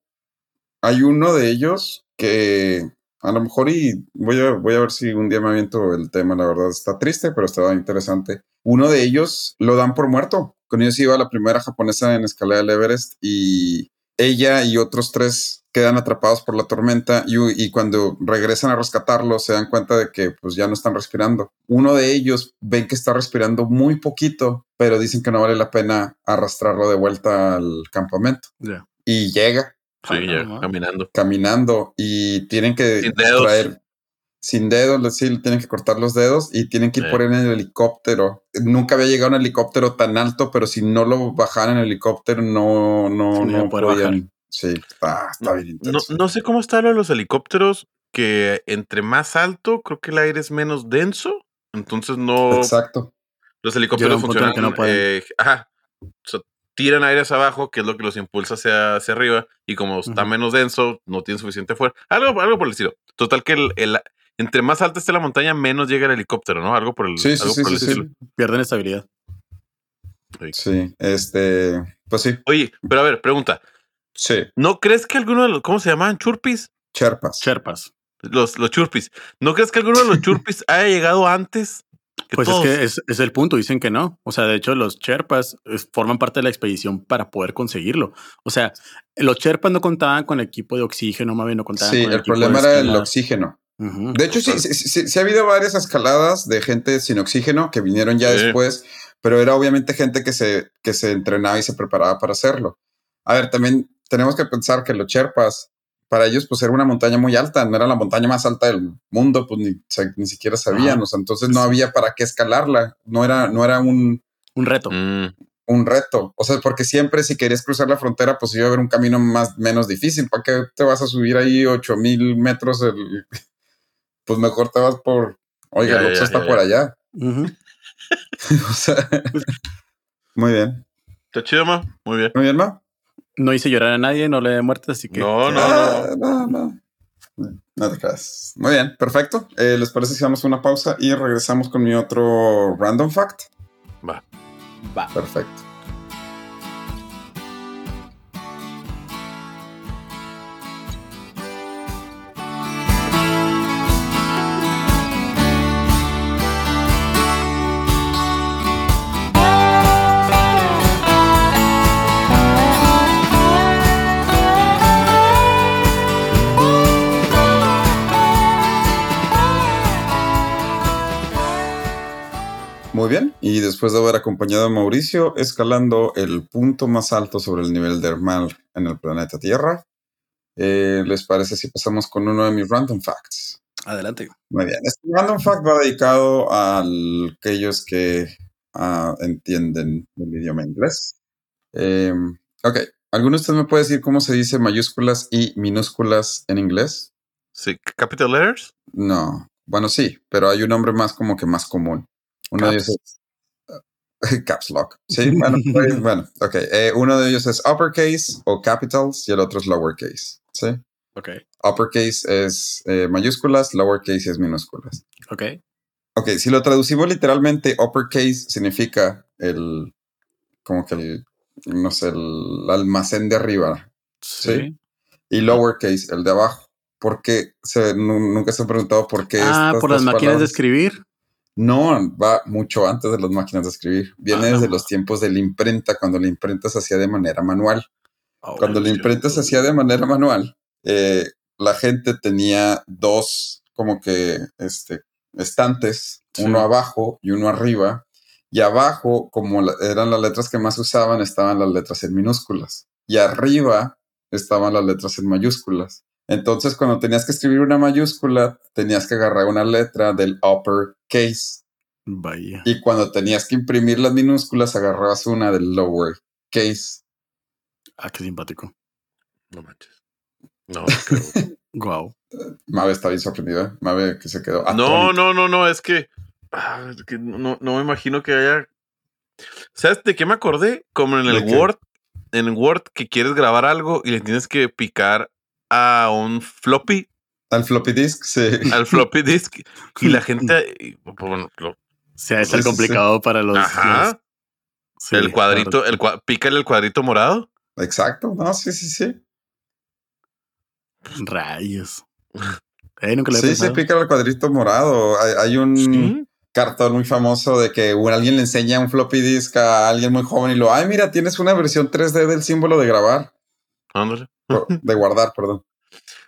hay 0.83 1.03
uno 1.03 1.35
de 1.35 1.51
ellos 1.51 2.05
que 2.17 2.91
a 3.23 3.33
lo 3.33 3.41
mejor 3.43 3.69
y 3.69 4.07
voy 4.15 4.41
a, 4.41 4.53
voy 4.53 4.75
a 4.75 4.81
ver 4.81 4.91
si 4.91 5.13
un 5.13 5.29
día 5.29 5.41
me 5.41 5.51
aviento 5.51 5.95
el 5.95 6.11
tema, 6.11 6.35
la 6.35 6.47
verdad 6.47 6.71
está 6.71 6.99
triste, 6.99 7.33
pero 7.33 7.47
estaba 7.47 7.75
interesante. 7.75 8.43
Uno 8.63 8.89
de 8.89 9.03
ellos 9.03 9.57
lo 9.59 9.77
dan 9.77 9.95
por 9.95 10.09
muerto. 10.09 10.57
Con 10.69 10.83
ellos 10.83 10.99
iba 10.99 11.19
la 11.19 11.29
primera 11.29 11.61
japonesa 11.61 12.15
en 12.15 12.25
escalar 12.25 12.59
el 12.59 12.71
Everest 12.71 13.15
y 13.21 13.91
ella 14.17 14.65
y 14.65 14.77
otros 14.77 15.13
tres 15.13 15.65
quedan 15.73 15.97
atrapados 15.97 16.43
por 16.43 16.57
la 16.57 16.65
tormenta 16.65 17.25
y, 17.27 17.37
y 17.63 17.71
cuando 17.71 18.17
regresan 18.21 18.71
a 18.71 18.77
rescatarlo 18.77 19.39
se 19.39 19.53
dan 19.53 19.71
cuenta 19.71 19.97
de 19.97 20.11
que 20.13 20.33
pues 20.33 20.55
ya 20.55 20.67
no 20.67 20.75
están 20.75 20.95
respirando. 20.95 21.53
Uno 21.69 21.95
de 21.95 22.13
ellos 22.13 22.55
ven 22.61 22.89
que 22.89 22.95
está 22.95 23.13
respirando 23.13 23.67
muy 23.67 24.01
poquito, 24.01 24.67
pero 24.77 24.99
dicen 24.99 25.23
que 25.23 25.31
no 25.31 25.41
vale 25.41 25.57
la 25.57 25.71
pena 25.71 26.17
arrastrarlo 26.25 26.89
de 26.89 26.97
vuelta 26.97 27.57
al 27.57 27.85
campamento. 27.91 28.49
Ya. 28.59 28.85
Y 29.05 29.33
llega 29.33 29.75
Sí, 30.03 30.15
Ah, 30.15 30.21
ya, 30.21 30.45
no, 30.45 30.61
caminando. 30.61 31.11
caminando 31.13 31.95
y 31.97 32.47
tienen 32.49 32.75
que 32.75 33.01
Sin 33.03 33.13
dedos. 33.13 33.43
traer 33.43 33.83
sin 34.43 34.71
dedos, 34.71 35.17
sí, 35.17 35.39
tienen 35.43 35.61
que 35.61 35.69
cortar 35.69 35.99
los 36.01 36.15
dedos 36.15 36.49
y 36.55 36.67
tienen 36.71 36.91
que 36.93 37.01
ir 37.01 37.07
Sí. 37.07 37.13
por 37.13 37.21
él 37.21 37.33
en 37.35 37.41
el 37.47 37.53
helicóptero. 37.53 38.45
Nunca 38.55 38.95
había 38.95 39.07
llegado 39.07 39.29
un 39.35 39.41
helicóptero 39.41 39.97
tan 39.97 40.17
alto, 40.17 40.51
pero 40.51 40.67
si 40.67 40.81
no 40.81 41.05
lo 41.05 41.33
bajaran 41.35 41.77
en 41.77 41.83
el 41.83 41.87
helicóptero, 41.89 42.41
no, 42.41 43.11
no, 43.11 43.37
Sí, 43.37 43.43
no 43.53 43.59
no 43.59 43.69
podían. 43.69 43.97
bajar. 43.99 44.31
Sí, 44.49 44.69
está, 44.69 45.29
está 45.31 45.53
bien 45.53 45.79
No, 45.83 45.91
intenso. 45.91 46.15
no 46.17 46.29
sé 46.31 46.41
cómo 46.43 46.59
está 46.61 46.81
lo 46.81 46.89
de 46.89 46.95
los 46.95 47.11
helicópteros, 47.11 47.87
que 48.15 48.63
entre 48.67 49.03
más 49.03 49.37
alto, 49.37 49.83
creo 49.83 50.01
que 50.01 50.11
el 50.11 50.17
aire 50.19 50.41
es 50.41 50.51
menos 50.51 50.89
denso. 50.89 51.43
Entonces 51.75 52.17
no. 52.17 52.57
Exacto. 52.57 53.13
Los 53.63 53.77
helicópteros 53.77 54.23
funcionan. 54.23 54.55
que 54.55 54.63
no 54.63 54.73
pueden. 54.73 54.97
eh, 55.19 55.25
ajá. 55.37 55.69
O 56.03 56.09
sea, 56.25 56.41
tiran 56.85 57.05
aire 57.05 57.21
hacia 57.21 57.37
abajo, 57.37 57.71
que 57.71 57.81
es 57.81 57.87
lo 57.87 57.97
que 57.97 58.03
los 58.05 58.17
impulsa 58.17 58.55
hacia, 58.55 58.97
hacia 58.97 59.15
arriba. 59.15 59.47
Y 59.67 59.75
como 59.77 60.01
está 60.01 60.25
menos 60.25 60.53
denso, 60.53 61.01
no 61.07 61.23
tiene 61.23 61.39
suficiente 61.39 61.75
fuerza. 61.77 61.97
Algo, 62.09 62.41
algo 62.41 62.59
por 62.59 62.67
el 62.67 62.73
estilo. 62.73 62.95
Total 63.17 63.43
que 63.43 63.53
el, 63.53 63.73
el- 63.77 64.01
entre 64.39 64.63
más 64.63 64.81
alta 64.81 64.99
esté 65.01 65.13
la 65.13 65.19
montaña, 65.21 65.53
menos 65.53 65.89
llega 65.89 66.07
el 66.07 66.13
helicóptero, 66.13 66.63
¿no? 66.63 66.75
Algo 66.75 66.95
por 66.95 67.07
el, 67.07 67.19
Sí, 67.19 67.37
sí, 67.37 67.43
algo 67.43 67.55
sí, 67.55 67.63
por 67.63 67.73
el 67.73 67.79
sí, 67.79 67.85
estilo. 67.87 68.05
sí. 68.07 68.27
Pierden 68.37 68.61
estabilidad. 68.63 69.07
Sí, 70.53 70.95
este, 70.99 71.83
pues 72.09 72.23
sí, 72.23 72.39
Oye, 72.47 72.73
pero 72.89 73.01
a 73.03 73.05
ver, 73.05 73.21
pregunta. 73.21 73.61
sí, 74.15 74.45
¿No 74.57 74.79
crees 74.81 75.07
que 75.07 75.19
alguno 75.19 75.43
de 75.43 75.49
los, 75.51 75.61
¿cómo 75.61 75.79
se 75.81 75.91
llaman? 75.91 76.17
Churpis. 76.19 76.71
Cherpas. 76.95 77.41
Sherpas. 77.45 77.93
Los, 78.23 78.59
los 78.59 78.71
churpis. 78.71 79.11
¿No 79.41 79.55
crees 79.55 79.71
que 79.73 79.81
alguno 79.81 79.99
de 79.99 80.07
los 80.07 80.21
churpis 80.21 80.65
haya 80.69 80.89
llegado 80.89 81.27
antes? 81.27 81.85
Que 82.31 82.37
Pues 82.37 82.49
todos? 82.49 82.65
es 82.65 82.79
que 82.79 82.85
es, 82.85 83.03
es 83.09 83.21
el 83.21 83.33
punto, 83.33 83.57
dicen 83.57 83.81
que 83.81 83.91
no. 83.91 84.19
O 84.23 84.31
sea, 84.33 84.45
de 84.45 84.55
hecho, 84.55 84.75
los 84.75 84.99
Sherpas 84.99 85.57
forman 85.93 86.19
parte 86.19 86.39
de 86.41 86.45
la 86.45 86.49
expedición 86.49 87.05
para 87.05 87.31
poder 87.31 87.55
conseguirlo. 87.55 88.13
O 88.45 88.51
sea, 88.51 88.73
los 89.17 89.37
Sherpas 89.39 89.73
no 89.73 89.81
contaban 89.81 90.25
con 90.25 90.41
equipo 90.41 90.77
de 90.77 90.83
oxígeno, 90.83 91.35
más 91.35 91.47
bien 91.47 91.59
no 91.59 91.65
contaban 91.65 91.93
Sí, 91.95 92.03
con 92.05 92.13
el 92.13 92.19
de 92.19 92.25
problema 92.25 92.61
era 92.61 92.79
el 92.81 92.95
oxígeno. 92.95 93.59
De 93.79 94.25
hecho, 94.27 94.41
sí, 94.43 94.59
sí, 94.59 94.75
sí, 94.75 95.09
sí 95.09 95.19
ha 95.19 95.23
habido 95.23 95.47
varias 95.47 95.75
escaladas 95.75 96.47
de 96.47 96.61
gente 96.61 97.01
sin 97.01 97.19
oxígeno 97.19 97.71
que 97.71 97.81
vinieron 97.81 98.19
ya 98.19 98.31
Sí. 98.37 98.45
después, 98.45 98.85
pero 99.23 99.41
era 99.41 99.55
obviamente 99.55 99.95
gente 99.95 100.23
que 100.23 100.33
se, 100.35 100.69
que 100.83 100.93
se 100.93 101.13
entrenaba 101.13 101.59
y 101.59 101.63
se 101.63 101.73
preparaba 101.73 102.19
para 102.19 102.33
hacerlo. 102.33 102.79
A 103.25 103.35
ver, 103.35 103.49
también 103.51 103.91
tenemos 104.11 104.37
que 104.37 104.45
pensar 104.45 104.85
que 104.85 104.93
los 104.93 105.07
Sherpas, 105.07 105.70
para 106.11 106.27
ellos, 106.27 106.47
pues 106.49 106.61
era 106.63 106.73
una 106.73 106.85
montaña 106.85 107.17
muy 107.19 107.37
alta, 107.37 107.65
no 107.65 107.77
era 107.77 107.87
la 107.87 107.95
montaña 107.95 108.27
más 108.29 108.45
alta 108.45 108.67
del 108.67 108.93
mundo, 109.11 109.47
pues 109.47 109.61
ni, 109.61 109.81
se- 109.89 110.13
ni 110.17 110.27
siquiera 110.27 110.57
sabían, 110.59 111.01
o 111.01 111.07
sea, 111.07 111.19
entonces 111.19 111.49
no 111.49 111.61
había 111.61 111.93
para 111.93 112.15
qué 112.17 112.25
escalarla, 112.25 112.97
no 113.07 113.25
era, 113.25 113.47
no 113.49 113.65
era 113.65 113.79
un, 113.81 114.23
Un 114.55 114.67
reto. 114.67 114.91
Mm, 114.91 115.27
un 115.67 115.87
reto. 115.87 116.35
O 116.37 116.43
sea, 116.45 116.59
porque 116.61 116.83
siempre 116.85 117.23
si 117.23 117.37
querías 117.37 117.63
cruzar 117.63 117.89
la 117.89 117.97
frontera, 117.97 118.39
pues 118.39 118.53
iba 118.57 118.65
a 118.65 118.67
haber 118.69 118.81
un 118.81 118.89
camino 118.89 119.21
más, 119.21 119.57
menos 119.57 119.87
difícil. 119.87 120.29
¿Para 120.29 120.43
qué 120.43 120.63
te 120.75 120.83
vas 120.83 121.01
a 121.01 121.07
subir 121.07 121.37
ahí 121.37 121.65
8000 121.65 122.37
metros? 122.37 122.83
el- 122.83 123.27
Pues 124.25 124.39
mejor 124.39 124.69
te 124.71 124.81
vas 124.81 124.97
por, 124.97 125.39
oiga, 125.71 126.01
Ya, 126.03 126.09
el 126.09 126.15
ya, 126.15 126.25
está 126.25 126.41
ya, 126.41 126.47
por 126.47 126.57
ya. 126.59 126.63
allá. 126.63 126.95
O 128.69 128.73
sea, 128.73 128.97
muy 130.35 130.53
bien. 130.53 130.85
¿Está 131.27 131.45
chido, 131.45 131.65
ma? 131.65 131.83
Muy 132.05 132.17
bien. 132.19 132.33
Muy 132.35 132.45
bien, 132.45 132.57
¿no? 132.57 132.80
No 133.41 133.55
hice 133.55 133.71
llorar 133.71 133.95
a 133.95 133.99
nadie, 133.99 134.29
no 134.29 134.43
le 134.43 134.51
de 134.51 134.61
muerte, 134.61 134.93
así 134.93 135.09
que. 135.09 135.21
No, 135.21 135.51
no, 135.51 135.61
Ah, 135.63 136.07
no, 136.19 136.47
no. 136.47 136.79
No 137.75 137.91
te 137.91 137.99
creas. 137.99 138.53
Muy 138.57 138.73
bien, 138.73 138.95
perfecto. 138.99 139.49
Eh, 139.57 139.77
¿Les 139.79 139.91
parece 139.91 140.13
si 140.13 140.21
damos 140.21 140.45
una 140.45 140.61
pausa 140.61 140.97
y 140.99 141.15
regresamos 141.15 141.71
con 141.71 141.83
mi 141.83 141.95
otro 141.95 142.77
random 142.79 143.11
fact? 143.11 143.45
Va. 144.07 144.23
Va. 144.97 145.09
Perfecto. 145.15 145.70
Y 173.51 173.59
después 173.59 173.93
de 173.93 173.99
haber 173.99 174.15
acompañado 174.15 174.67
a 174.67 174.71
Mauricio 174.71 175.35
escalando 175.37 176.13
el 176.15 176.47
punto 176.47 176.87
más 176.87 177.13
alto 177.13 177.41
sobre 177.41 177.63
el 177.63 177.73
nivel 177.73 178.01
del 178.01 178.17
mar 178.19 178.47
en 178.75 178.87
el 178.87 179.01
planeta 179.01 179.41
Tierra, 179.41 179.85
eh, 180.57 181.03
¿les 181.05 181.27
parece 181.27 181.57
si 181.57 181.69
pasamos 181.69 182.07
con 182.07 182.29
uno 182.29 182.45
de 182.45 182.53
mis 182.53 182.69
random 182.69 183.01
facts? 183.01 183.61
Adelante. 183.87 184.29
Muy 184.51 184.67
bien, 184.67 184.79
este 184.85 185.01
random 185.11 185.41
fact 185.41 185.67
va 185.67 185.79
dedicado 185.81 186.53
a 186.53 186.85
aquellos 187.33 187.85
que 187.85 188.29
ah, 188.75 189.17
entienden 189.21 190.07
el 190.17 190.35
idioma 190.35 190.63
inglés. 190.63 191.17
Eh, 191.73 192.15
ok, 192.63 192.79
¿alguno 193.11 193.37
de 193.37 193.41
ustedes 193.41 193.59
me 193.59 193.67
puede 193.67 193.83
decir 193.83 194.01
cómo 194.01 194.21
se 194.21 194.35
dice 194.35 194.61
mayúsculas 194.61 195.27
y 195.33 195.55
minúsculas 195.57 196.45
en 196.47 196.59
inglés? 196.59 197.15
Sí, 197.53 197.77
capital 197.97 198.31
letters. 198.31 198.75
No, 198.93 199.49
bueno, 199.67 199.89
sí, 199.89 200.19
pero 200.29 200.51
hay 200.51 200.63
un 200.63 200.69
nombre 200.69 200.93
más 200.93 201.13
como 201.15 201.37
que 201.37 201.47
más 201.47 201.67
común. 201.67 202.07
Uno 202.53 202.67
de 202.69 202.75
ellos 202.75 202.89
es 202.89 203.20
Caps 204.47 204.71
Lock. 204.71 204.97
Sí, 205.09 205.31
bueno, 205.31 205.59
pues, 205.73 206.01
bueno, 206.03 206.29
ok. 206.41 206.55
Eh, 206.55 206.93
uno 206.95 207.19
de 207.19 207.31
ellos 207.31 207.47
es 207.47 207.63
uppercase 207.71 208.41
o 208.45 208.61
capitals 208.63 209.29
y 209.29 209.33
el 209.33 209.41
otro 209.41 209.61
es 209.61 209.67
lowercase. 209.67 210.41
Sí. 210.53 210.67
Ok. 211.15 211.29
Uppercase 211.65 212.47
es 212.47 212.83
eh, 212.87 213.09
mayúsculas, 213.09 213.75
lowercase 213.75 214.31
es 214.31 214.39
minúsculas. 214.39 215.05
Ok. 215.31 215.43
Ok, 216.17 216.29
si 216.39 216.51
lo 216.51 216.61
traducimos 216.63 217.09
literalmente, 217.09 217.77
uppercase 217.79 218.35
significa 218.49 219.27
el, 219.39 219.93
como 220.63 220.85
que 220.85 220.95
el, 220.95 221.25
no 221.67 221.91
sé, 221.91 222.09
el 222.09 222.67
almacén 222.69 223.29
de 223.29 223.37
arriba. 223.37 223.91
Sí. 224.21 224.77
Y 225.31 225.41
lowercase, 225.41 226.15
el 226.15 226.25
de 226.25 226.31
abajo. 226.31 226.67
Porque 226.99 227.55
se, 227.63 227.95
nu- 227.95 228.35
nunca 228.35 228.53
se 228.53 228.61
han 228.63 228.69
preguntado 228.69 229.07
por 229.09 229.27
qué. 229.27 229.41
Ah, 229.41 229.69
estas 229.69 229.81
por 229.81 229.91
las 229.91 230.03
máquinas 230.03 230.39
de 230.41 230.45
escribir. 230.45 231.03
No, 231.57 232.17
va 232.17 232.43
mucho 232.47 232.87
antes 232.87 233.11
de 233.11 233.19
las 233.19 233.31
máquinas 233.31 233.65
de 233.65 233.71
escribir. 233.71 234.15
Viene 234.19 234.49
Ah. 234.49 234.53
desde 234.53 234.69
los 234.69 234.87
tiempos 234.87 235.21
de 235.21 235.31
la 235.31 235.39
imprenta, 235.39 235.97
cuando 235.99 236.19
la 236.19 236.29
imprenta 236.29 236.69
se 236.69 236.79
hacía 236.79 236.97
de 236.97 237.09
manera 237.09 237.43
manual. 237.43 237.85
Cuando 238.59 238.81
la 238.81 238.89
imprenta 238.89 239.29
se 239.29 239.41
hacía 239.41 239.61
de 239.61 239.73
manera 239.75 240.07
manual, 240.07 240.57
eh, 240.85 241.27
la 241.59 241.75
gente 241.75 242.15
tenía 242.15 242.83
dos 242.87 243.63
como 243.75 244.01
que 244.01 244.39
este, 244.59 245.03
estantes, 245.35 246.23
Sí. 246.35 246.45
uno 246.45 246.61
abajo 246.61 247.19
y 247.23 247.33
uno 247.33 247.49
arriba. 247.49 248.07
Y 248.51 248.61
abajo, 248.61 249.29
como 249.31 249.61
la- 249.63 249.75
eran 249.83 250.11
las 250.11 250.21
letras 250.21 250.49
que 250.49 250.59
más 250.59 250.79
usaban, 250.79 251.21
estaban 251.21 251.59
las 251.59 251.69
letras 251.69 252.03
en 252.05 252.15
minúsculas. 252.15 252.87
Y 253.07 253.19
arriba 253.19 253.99
estaban 254.31 254.73
las 254.75 254.85
letras 254.85 255.19
en 255.19 255.29
mayúsculas. 255.29 256.05
Entonces, 256.31 256.77
cuando 256.77 257.01
tenías 257.01 257.27
que 257.27 257.33
escribir 257.33 257.59
una 257.59 257.77
mayúscula, 257.77 258.61
tenías 258.73 259.09
que 259.09 259.15
agarrar 259.17 259.47
una 259.47 259.65
letra 259.65 260.13
del 260.13 260.39
upper 260.43 260.95
case. 261.09 261.65
Vaya. 262.07 262.63
Y 262.65 262.81
cuando 262.81 263.11
tenías 263.11 263.49
que 263.49 263.57
imprimir 263.57 263.99
las 263.99 264.13
minúsculas, 264.13 264.77
agarrabas 264.77 265.27
una 265.27 265.51
del 265.51 265.75
lower 265.75 266.15
case. 266.49 267.03
Ah, 267.97 268.11
qué 268.11 268.23
simpático. 268.23 268.73
No 269.51 269.63
manches. 269.63 270.03
No, 270.69 270.85
creo. 271.07 271.23
Wow. 271.73 272.17
Mave 272.67 272.93
está 272.93 273.09
bien 273.09 273.21
sorprendida. 273.21 273.77
Mave 273.81 274.19
que 274.19 274.29
se 274.29 274.43
quedó. 274.43 274.65
no, 274.75 275.13
no, 275.13 275.33
no, 275.33 275.47
no, 275.47 275.69
es 275.69 275.81
que, 275.81 276.09
ah, 276.51 276.91
es 276.91 277.05
que 277.05 277.17
no, 277.17 277.59
no 277.61 277.77
me 277.77 277.81
imagino 277.81 278.25
que 278.25 278.35
haya. 278.35 278.69
¿Sabes 279.73 280.03
de 280.05 280.17
qué 280.17 280.27
me 280.27 280.35
acordé? 280.35 280.85
Como 280.93 281.19
en 281.19 281.27
¿De 281.27 281.39
el 281.39 281.45
qué? 281.45 281.57
Word, 281.57 281.79
en 282.33 282.47
el 282.47 282.55
Word 282.55 282.83
que 282.93 283.09
quieres 283.09 283.35
grabar 283.35 283.65
algo 283.65 284.03
y 284.05 284.11
le 284.11 284.21
tienes 284.21 284.49
que 284.49 284.69
picar 284.69 285.31
a 285.71 286.11
un 286.13 286.43
floppy, 286.43 287.09
Al 287.51 287.65
floppy 287.65 287.93
disk, 287.93 288.25
sí. 288.25 288.49
al 288.73 288.87
floppy 288.87 289.23
disk, 289.23 289.61
y 290.01 290.09
la 290.09 290.21
gente, 290.23 290.99
bueno, 291.05 291.49
lo- 291.59 291.77
Se 292.15 292.35
ha 292.35 292.39
de 292.41 292.45
Sí, 292.45 292.51
sí, 292.53 292.59
sí. 292.63 292.69
complicado 292.69 293.21
para 293.21 293.43
los. 293.43 293.57
ajá, 293.57 294.05
los- 294.05 294.17
sí, 294.99 295.17
el 295.17 295.33
cuadrito, 295.33 295.85
el 295.87 295.99
cua- 295.99 296.21
pícale 296.25 296.59
el 296.59 296.65
cuadrito 296.65 297.03
morado. 297.03 297.51
Exacto. 297.77 298.35
No, 298.37 298.53
sí, 298.53 298.73
sí, 298.73 298.89
sí. 298.91 299.17
Rayos. 301.27 302.05
Eh, 303.01 303.17
nunca 303.17 303.33
lo 303.33 303.39
he 303.39 303.41
Sí, 303.41 303.47
se 303.49 303.53
pensado. 303.53 303.73
pica 303.73 303.99
el 303.99 304.07
cuadrito 304.07 304.51
morado. 304.51 305.19
Hay, 305.21 305.33
hay 305.39 305.57
un 305.57 305.77
Sí. 305.77 306.27
cartón 306.53 306.93
muy 306.93 307.05
famoso 307.05 307.59
de 307.59 307.73
que 307.73 307.93
alguien 308.13 308.35
le 308.37 308.43
enseña 308.43 308.81
un 308.81 308.91
floppy 308.91 309.21
disk 309.21 309.57
a 309.57 309.89
alguien 309.89 310.13
muy 310.13 310.23
joven 310.23 310.53
y 310.53 310.57
lo, 310.57 310.73
ay, 310.73 310.87
mira, 310.87 311.11
tienes 311.11 311.39
una 311.39 311.55
versión 311.55 311.91
3D 311.91 312.27
del 312.27 312.43
símbolo 312.43 312.79
de 312.79 312.87
grabar, 312.87 313.33
Ándale. 313.95 314.29
De 314.69 314.95
guardar, 314.95 315.33
perdón. 315.37 315.65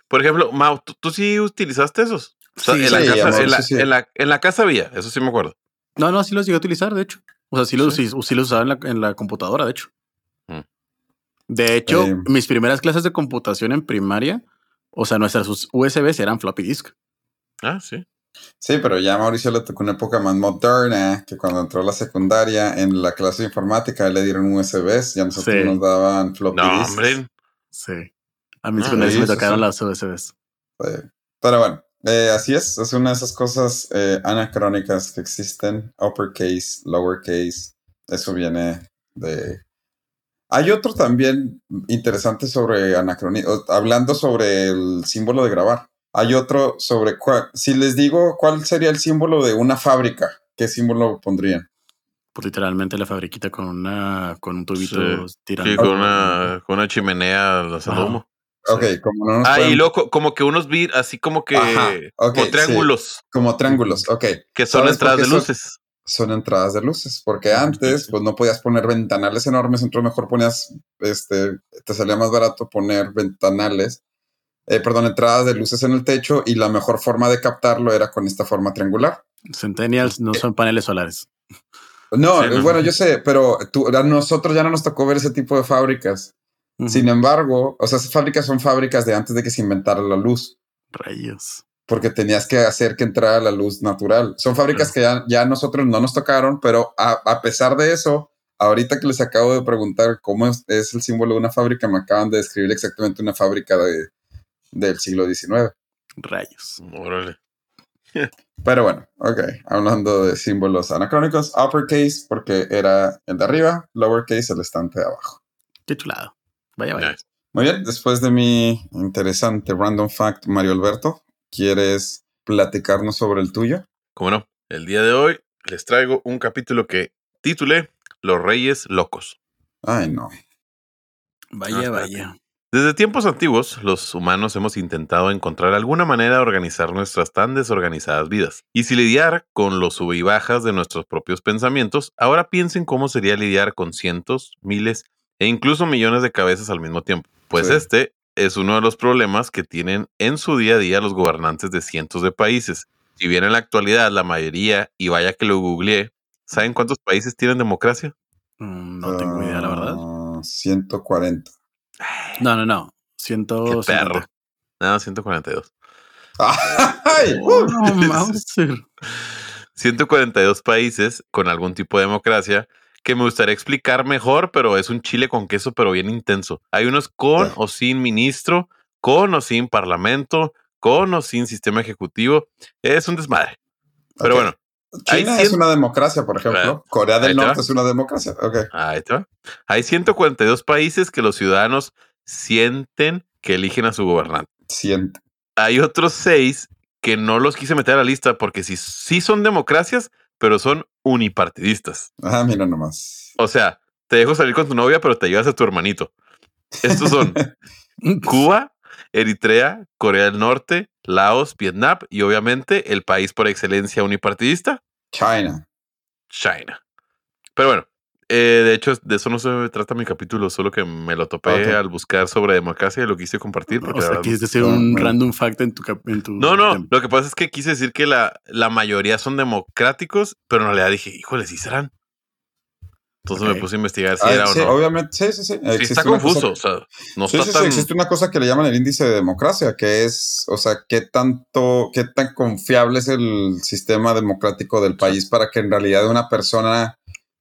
Por 0.07 0.21
ejemplo, 0.21 0.51
Mau, 0.51 0.79
¿tú, 0.85 0.93
tú 0.99 1.09
sí 1.11 1.39
utilizaste 1.39 2.01
esos? 2.03 2.37
O 2.55 2.59
sea, 2.61 2.75
Sí, 2.75 2.85
en, 2.85 2.91
la 2.91 3.01
sí, 3.01 3.07
casa, 3.07 3.27
amor, 3.29 3.41
en, 3.41 3.51
la, 3.51 3.61
sí, 3.61 3.75
sí. 3.75 3.81
en 3.81 3.89
la- 3.89 4.07
en 4.13 4.29
la 4.29 4.39
casa 4.39 4.63
había, 4.63 4.91
eso 4.95 5.09
sí 5.09 5.19
me 5.19 5.27
acuerdo. 5.29 5.55
No, 5.95 6.11
no, 6.11 6.23
sí 6.23 6.35
los 6.35 6.45
llegué 6.45 6.55
a 6.55 6.57
utilizar, 6.57 6.93
de 6.93 7.01
hecho. 7.01 7.19
O 7.49 7.57
sea, 7.57 7.65
sí 7.65 7.77
los, 7.77 7.95
Sí. 7.95 8.07
sí, 8.09 8.15
sí 8.21 8.35
los 8.35 8.47
usaba 8.47 8.61
en 8.63 8.69
la, 8.69 8.79
en 8.83 9.01
la 9.01 9.13
computadora, 9.15 9.65
de 9.65 9.71
hecho. 9.71 9.89
Mm. 10.47 10.59
De 11.47 11.75
hecho, 11.75 12.03
Eh. 12.03 12.17
mis 12.27 12.47
primeras 12.47 12.81
clases 12.81 13.03
de 13.03 13.11
computación 13.11 13.71
en 13.71 13.85
primaria, 13.85 14.43
o 14.91 15.05
sea, 15.05 15.17
nuestras 15.19 15.47
us- 15.47 15.67
USBs 15.71 16.19
eran 16.19 16.39
floppy 16.39 16.63
disk. 16.63 16.89
Ah, 17.61 17.79
sí. 17.79 18.05
Sí, 18.59 18.79
pero 18.81 18.99
ya 18.99 19.15
a 19.15 19.17
Mauricio 19.19 19.51
le 19.51 19.61
tocó 19.61 19.83
una 19.83 19.91
época 19.93 20.19
más 20.19 20.33
moderna, 20.35 21.23
que 21.25 21.37
cuando 21.37 21.61
entró 21.61 21.81
a 21.81 21.85
la 21.85 21.91
secundaria, 21.91 22.73
en 22.79 22.99
la 23.01 23.11
clase 23.13 23.43
de 23.43 23.49
informática 23.49 24.09
le 24.09 24.23
dieron 24.23 24.51
USBs 24.53 25.17
y 25.17 25.19
a 25.19 25.25
nosotros 25.25 25.55
Sí. 25.55 25.63
nos 25.63 25.79
daban 25.79 26.35
floppy 26.35 26.57
No, 26.57 26.79
disks. 26.79 26.89
hombre. 26.89 27.27
Sí. 27.73 28.13
A 28.61 28.71
mí 28.71 28.81
Ah, 28.81 28.85
secundaria 28.85 29.11
sí 29.11 29.15
sí, 29.15 29.21
me 29.21 29.27
tocaron 29.27 29.57
sí. 29.57 29.61
las 29.61 29.81
USBs. 29.81 30.35
Sí. 30.79 31.09
Pero 31.41 31.59
bueno, 31.59 31.83
eh, 32.05 32.29
así 32.33 32.53
es, 32.53 32.77
es 32.77 32.93
una 32.93 33.09
de 33.09 33.15
esas 33.15 33.33
cosas 33.33 33.89
eh, 33.91 34.21
anacrónicas 34.23 35.11
que 35.11 35.21
existen, 35.21 35.93
uppercase, 35.99 36.81
lowercase, 36.85 37.73
eso 38.07 38.33
viene 38.33 38.87
de... 39.15 39.61
Hay 40.49 40.69
otro 40.69 40.93
también 40.93 41.61
interesante 41.87 42.47
sobre 42.47 42.95
anacronismo, 42.95 43.63
hablando 43.69 44.13
sobre 44.13 44.67
el 44.67 45.03
símbolo 45.05 45.43
de 45.43 45.49
grabar. 45.49 45.87
Hay 46.13 46.35
otro 46.35 46.75
sobre 46.77 47.17
cuál. 47.17 47.49
Si 47.55 47.73
les 47.73 47.95
digo 47.95 48.37
cuál 48.37 48.63
sería 48.63 48.91
el 48.91 48.99
símbolo 48.99 49.43
de 49.43 49.55
una 49.55 49.77
fábrica, 49.77 50.29
¿qué 50.55 50.67
símbolo 50.67 51.19
pondrían? 51.19 51.67
Pues 52.33 52.45
literalmente 52.45 52.97
la 52.97 53.05
fabriquita 53.05 53.49
con 53.51 53.67
una 53.67 54.35
con 54.39 54.57
un 54.57 54.65
tubito 54.65 55.27
Sí. 55.27 55.35
tirando. 55.43 55.71
Sí, 55.71 55.77
con 55.77 55.87
una, 55.89 56.63
con 56.65 56.79
una 56.79 56.87
chimenea 56.87 57.63
lanzando 57.63 58.01
Ajá. 58.01 58.09
humo. 58.09 58.27
Ok, 58.69 58.83
como 59.03 59.25
no 59.29 59.39
nos 59.39 59.47
Ah, 59.47 59.61
y 59.61 59.75
loco, 59.75 60.09
como 60.09 60.33
que 60.33 60.43
unos 60.43 60.67
vir, 60.67 60.89
así 60.95 61.19
como 61.19 61.43
que 61.45 61.57
Ajá, 61.57 61.91
como 62.15 62.45
sí. 62.45 62.51
triángulos, 62.51 63.19
como 63.31 63.55
triángulos, 63.57 64.09
ok. 64.09 64.25
que 64.53 64.65
son 64.65 64.81
¿Sabes 64.81 64.97
por 64.97 65.07
entradas 65.09 65.17
de 65.17 65.25
son? 65.25 65.33
luces. 65.35 65.79
Son 66.05 66.31
entradas 66.31 66.73
de 66.73 66.81
luces, 66.81 67.21
porque 67.23 67.53
antes 67.53 68.07
pues 68.09 68.23
no 68.23 68.35
podías 68.35 68.61
poner 68.61 68.87
ventanales 68.87 69.45
enormes, 69.47 69.83
entonces 69.83 70.09
mejor 70.09 70.27
ponías, 70.27 70.73
este, 70.99 71.59
te 71.85 71.93
salía 71.93 72.15
más 72.17 72.31
barato 72.31 72.67
poner 72.69 73.11
ventanales, 73.13 74.03
eh, 74.67 74.79
perdón, 74.79 75.05
entradas 75.05 75.45
de 75.45 75.53
luces 75.55 75.83
en 75.83 75.91
el 75.91 76.03
techo 76.03 76.43
y 76.45 76.55
la 76.55 76.67
mejor 76.69 76.99
forma 76.99 77.29
de 77.29 77.39
captarlo 77.41 77.93
era 77.93 78.11
con 78.11 78.25
esta 78.27 78.43
forma 78.45 78.73
triangular. 78.73 79.23
Centennials 79.53 80.19
no 80.21 80.33
son 80.33 80.53
paneles 80.53 80.85
solares. 80.85 81.27
No, 82.17 82.41
Sí, 82.43 82.49
no. 82.49 82.61
bueno, 82.63 82.79
yo 82.81 82.91
sé, 82.91 83.19
pero 83.19 83.57
tú- 83.71 83.87
a 83.87 84.03
nosotros 84.03 84.55
ya 84.55 84.63
no 84.63 84.69
nos 84.69 84.83
tocó 84.83 85.05
ver 85.05 85.17
ese 85.17 85.31
tipo 85.31 85.55
de 85.57 85.63
fábricas. 85.63 86.35
Sin 86.87 87.07
embargo, 87.07 87.75
o 87.79 87.87
sea, 87.87 87.97
esas 87.99 88.11
fábricas 88.11 88.45
son 88.47 88.59
fábricas 88.59 89.05
de 89.05 89.13
antes 89.13 89.35
de 89.35 89.43
que 89.43 89.51
se 89.51 89.61
inventara 89.61 90.01
la 90.01 90.15
luz. 90.15 90.57
Rayos. 90.91 91.65
porque 91.85 92.09
tenías 92.09 92.47
que 92.47 92.59
hacer 92.59 92.95
que 92.95 93.03
entrara 93.03 93.39
la 93.41 93.51
luz 93.51 93.81
natural. 93.81 94.35
Son 94.37 94.55
fábricas 94.55 94.91
que 94.91 95.01
ya, 95.01 95.23
ya 95.27 95.43
nosotros 95.45 95.85
no 95.85 95.99
nos 95.99 96.13
tocaron, 96.13 96.59
pero 96.61 96.93
a, 96.97 97.11
a 97.25 97.41
pesar 97.41 97.75
de 97.75 97.91
eso, 97.91 98.31
ahorita 98.57 98.99
que 99.01 99.07
les 99.07 99.19
acabo 99.19 99.53
de 99.53 99.63
preguntar 99.63 100.19
cómo 100.21 100.47
es, 100.47 100.63
es 100.67 100.93
el 100.93 101.01
símbolo 101.01 101.33
de 101.33 101.39
una 101.41 101.51
fábrica, 101.51 101.87
me 101.89 101.97
acaban 101.97 102.29
de 102.29 102.37
describir 102.37 102.71
exactamente 102.71 103.21
una 103.21 103.33
fábrica 103.33 103.75
de, 103.77 104.07
del 104.71 104.97
siglo 104.99 105.25
XIX. 105.27 105.73
Rayos. 106.15 106.81
Órale. 106.93 107.37
Pero 108.63 108.83
bueno, 108.83 109.07
ok, 109.17 109.39
hablando 109.65 110.25
de 110.25 110.35
símbolos 110.35 110.91
anacrónicos, 110.91 111.53
uppercase 111.55 112.25
porque 112.27 112.67
era 112.69 113.19
el 113.25 113.37
de 113.37 113.43
arriba, 113.43 113.89
lowercase 113.93 114.53
el 114.53 114.61
estante 114.61 114.99
de 114.99 115.05
abajo. 115.05 115.41
Qué 115.85 115.97
chulado. 115.97 116.35
Vaya, 116.77 116.95
vaya. 116.95 117.11
Nice. 117.11 117.25
Muy 117.53 117.65
bien, 117.65 117.83
después 117.83 118.21
de 118.21 118.31
mi 118.31 118.89
interesante 118.91 119.73
random 119.73 120.09
fact, 120.09 120.47
Mario 120.47 120.71
Alberto, 120.71 121.23
¿quieres 121.51 122.25
platicarnos 122.45 123.17
sobre 123.17 123.41
el 123.41 123.51
tuyo? 123.51 123.85
Como 124.13 124.31
no, 124.31 124.47
el 124.69 124.85
día 124.85 125.01
de 125.01 125.13
hoy 125.13 125.39
les 125.65 125.85
traigo 125.85 126.21
un 126.23 126.39
capítulo 126.39 126.87
que 126.87 127.13
titulé 127.41 127.91
Los 128.21 128.41
Reyes 128.41 128.85
Locos. 128.89 129.39
Ay, 129.81 130.09
no. 130.09 130.29
Vaya, 131.51 131.89
vaya. 131.89 132.35
Desde 132.73 132.95
tiempos 132.95 133.27
antiguos, 133.27 133.83
los 133.83 134.15
humanos 134.15 134.55
hemos 134.55 134.77
intentado 134.77 135.29
encontrar 135.29 135.75
alguna 135.75 136.05
manera 136.05 136.37
de 136.37 136.41
organizar 136.41 136.91
nuestras 136.91 137.31
tan 137.31 137.53
desorganizadas 137.53 138.29
vidas. 138.29 138.63
Y 138.73 138.85
si 138.85 138.95
lidiar 138.95 139.45
con 139.53 139.79
los 139.79 139.93
sub 139.93 140.11
y 140.13 140.23
bajas 140.23 140.63
de 140.63 140.73
nuestros 140.73 141.05
propios 141.05 141.43
pensamientos, 141.43 142.13
ahora 142.17 142.49
piensen 142.49 142.83
cómo 142.83 143.09
sería 143.09 143.35
lidiar 143.35 143.75
con 143.75 143.93
cientos, 143.93 144.53
miles 144.61 145.05
e 145.37 145.45
incluso 145.45 145.85
millones 145.85 146.23
de 146.23 146.31
cabezas 146.31 146.71
al 146.71 146.79
mismo 146.79 147.03
tiempo. 147.03 147.29
Pues 147.47 147.67
Sí. 147.67 147.73
este 147.73 148.15
es 148.35 148.57
uno 148.57 148.73
de 148.73 148.81
los 148.81 148.95
problemas 148.95 149.51
que 149.51 149.63
tienen 149.63 150.07
en 150.17 150.39
su 150.39 150.57
día 150.57 150.73
a 150.73 150.79
día 150.79 150.99
los 150.99 151.13
gobernantes 151.13 151.69
de 151.69 151.79
cientos 151.79 152.23
de 152.23 152.31
países. 152.31 152.87
Si 153.13 153.27
bien 153.27 153.43
en 153.43 153.51
la 153.51 153.59
actualidad 153.59 154.11
la 154.11 154.23
mayoría, 154.23 154.89
y 154.97 155.09
vaya 155.09 155.33
que 155.33 155.45
lo 155.45 155.59
googleé, 155.59 156.09
¿saben 156.47 156.73
cuántos 156.73 156.97
países 156.97 157.35
tienen 157.35 157.59
democracia? 157.59 158.15
Mm, 158.57 158.97
No 158.99 159.15
tengo 159.15 159.43
idea, 159.43 159.61
la 159.61 159.67
verdad. 159.69 159.95
Ah, 159.95 160.39
140. 160.41 161.51
No, 162.39 162.55
no, 162.55 162.65
no. 162.65 162.89
¡Qué 163.17 163.25
Ciento 163.25 163.81
perro! 163.85 164.25
No, 164.79 164.99
142. 164.99 165.73
¡Ay! 166.39 167.39
Oh, 167.41 167.63
¡Uh! 167.63 167.67
no, 167.67 167.95
Mauser. 168.07 168.75
142 169.75 170.61
países 170.61 171.23
con 171.31 171.47
algún 171.47 171.73
tipo 171.73 171.97
de 171.99 172.05
democracia 172.05 172.67
que 173.03 173.15
me 173.15 173.23
gustaría 173.23 173.53
explicar 173.53 174.05
mejor, 174.05 174.51
pero 174.51 174.77
es 174.77 174.89
un 174.89 175.01
chile 175.01 175.27
con 175.27 175.47
queso, 175.47 175.71
pero 175.73 175.91
bien 175.91 176.09
intenso. 176.09 176.61
Hay 176.71 176.85
unos 176.85 177.09
con 177.09 177.47
Sí. 177.47 177.53
o 177.57 177.67
sin 177.67 178.01
ministro, 178.01 178.69
con 179.01 179.33
o 179.33 179.41
sin 179.41 179.67
parlamento, 179.67 180.53
con 180.79 181.13
o 181.13 181.21
sin 181.21 181.47
sistema 181.47 181.81
ejecutivo. 181.81 182.47
Es 182.81 183.07
un 183.07 183.15
desmadre. 183.15 183.57
Pero 184.17 184.35
bueno, 184.35 184.53
China 185.05 185.41
es 185.41 185.51
una 185.51 185.69
democracia, 185.69 186.25
por 186.25 186.37
ejemplo. 186.37 186.83
Corea 186.89 187.19
del 187.19 187.35
Norte 187.35 187.61
es 187.61 187.69
una 187.69 187.83
democracia. 187.83 188.33
Ok. 188.41 188.57
ahí 188.71 189.01
va. 189.11 189.27
Hay 189.67 189.83
142 189.83 190.63
países 190.63 191.11
que 191.11 191.21
los 191.21 191.35
ciudadanos 191.35 191.93
sienten 192.25 193.25
que 193.41 193.55
eligen 193.55 193.85
a 193.85 193.93
su 193.93 194.05
gobernante. 194.05 194.51
Siente. 194.69 195.19
Hay 195.55 195.79
otros 195.79 196.13
seis 196.13 196.69
que 197.01 197.17
no 197.17 197.39
los 197.39 197.55
quise 197.55 197.75
meter 197.75 197.95
a 197.95 197.97
la 197.97 198.03
lista 198.03 198.37
porque 198.37 198.63
sí, 198.63 198.77
sí 198.77 199.19
son 199.19 199.43
democracias, 199.43 200.11
pero 200.37 200.57
son 200.59 200.85
unipartidistas. 201.03 202.13
Ah, 202.21 202.43
mira 202.45 202.65
nomás. 202.65 203.33
O 203.37 203.47
sea, 203.47 203.79
te 204.07 204.17
dejo 204.17 204.35
salir 204.35 204.53
con 204.53 204.67
tu 204.67 204.75
novia, 204.75 205.01
pero 205.01 205.17
te 205.17 205.27
llevas 205.27 205.47
a 205.47 205.53
tu 205.53 205.63
hermanito. 205.63 206.13
Estos 206.81 207.09
son 207.09 207.33
Cuba, 208.25 208.72
Eritrea, 209.11 209.85
Corea 209.97 210.25
del 210.25 210.39
Norte, 210.39 210.87
Laos, 211.03 211.55
Vietnam 211.57 211.97
y 212.09 212.21
obviamente 212.21 212.93
el 212.93 213.03
país 213.03 213.33
por 213.33 213.47
excelencia 213.47 214.03
unipartidista, 214.03 214.81
China. 215.11 215.67
China. 216.29 216.79
Pero 217.53 217.69
bueno, 217.69 217.87
eh, 218.29 218.61
de 218.65 218.73
hecho, 218.73 218.93
de 219.03 219.15
eso 219.17 219.29
no 219.29 219.37
se 219.37 219.69
trata 219.69 219.93
mi 219.93 220.05
capítulo, 220.05 220.49
solo 220.49 220.71
que 220.71 220.83
me 220.83 221.15
lo 221.15 221.27
topé 221.27 221.75
al 221.75 221.87
buscar 221.89 222.27
sobre 222.27 222.55
democracia 222.55 223.03
y 223.03 223.07
lo 223.07 223.15
quise 223.17 223.37
compartir. 223.37 223.79
Porque 223.81 223.99
O 223.99 224.01
sea, 224.01 224.19
decir 224.21 224.63
Ah, 224.63 224.67
un 224.67 224.93
bueno. 224.93 225.05
random 225.07 225.33
fact 225.33 225.61
en 225.61 225.73
tu, 225.73 225.83
cap- 225.83 226.07
en 226.07 226.23
tu 226.23 226.31
No, 226.33 226.55
no, 226.55 226.73
tema. 226.73 226.87
lo 226.89 227.01
que 227.01 227.09
pasa 227.09 227.27
es 227.27 227.35
que 227.35 227.49
quise 227.49 227.71
decir 227.71 227.91
que 227.91 228.07
la, 228.07 228.39
la 228.45 228.69
mayoría 228.69 229.17
son 229.19 229.37
democráticos, 229.37 230.35
pero 230.47 230.63
en 230.63 230.67
realidad 230.69 230.89
dije, 230.89 231.11
híjole, 231.15 231.45
sí 231.45 231.57
serán. 231.57 231.91
Entonces 233.25 233.47
me 233.47 233.55
puse 233.55 233.75
a 233.75 233.77
investigar 233.77 234.17
si 234.17 234.23
Ah, 234.27 234.33
era 234.33 234.47
sí, 234.47 234.59
o 234.59 234.65
no. 234.65 234.71
obviamente, 234.73 235.09
sí, 235.13 235.31
sí, 235.31 235.43
sí. 235.45 235.53
Sí, 235.63 235.83
está 235.83 236.03
cosa 236.03 236.09
confuso, 236.19 236.41
que- 236.41 236.47
o 236.47 236.55
sea, 236.57 236.87
no 237.15 237.27
Sí, 237.29 237.37
está 237.37 237.45
sí, 237.45 237.51
sí, 237.51 237.57
tan... 237.57 237.65
existe 237.67 237.93
una 237.93 238.07
cosa 238.09 238.29
que 238.29 238.39
le 238.39 238.47
llaman 238.47 238.65
el 238.65 238.75
índice 238.75 239.05
de 239.05 239.11
democracia, 239.15 239.75
que 239.77 240.03
es, 240.03 240.43
o 240.49 240.57
sea, 240.57 240.79
qué 240.89 241.01
tanto, 241.01 241.89
qué 241.93 242.03
tan 242.03 242.33
confiable 242.33 242.99
es 242.99 243.07
el 243.07 243.59
sistema 243.61 244.13
democrático 244.13 244.81
del 244.81 244.97
país 244.97 245.29
para 245.29 245.49
que 245.49 245.61
en 245.61 245.71
realidad 245.71 246.09
una 246.09 246.27
persona 246.27 246.95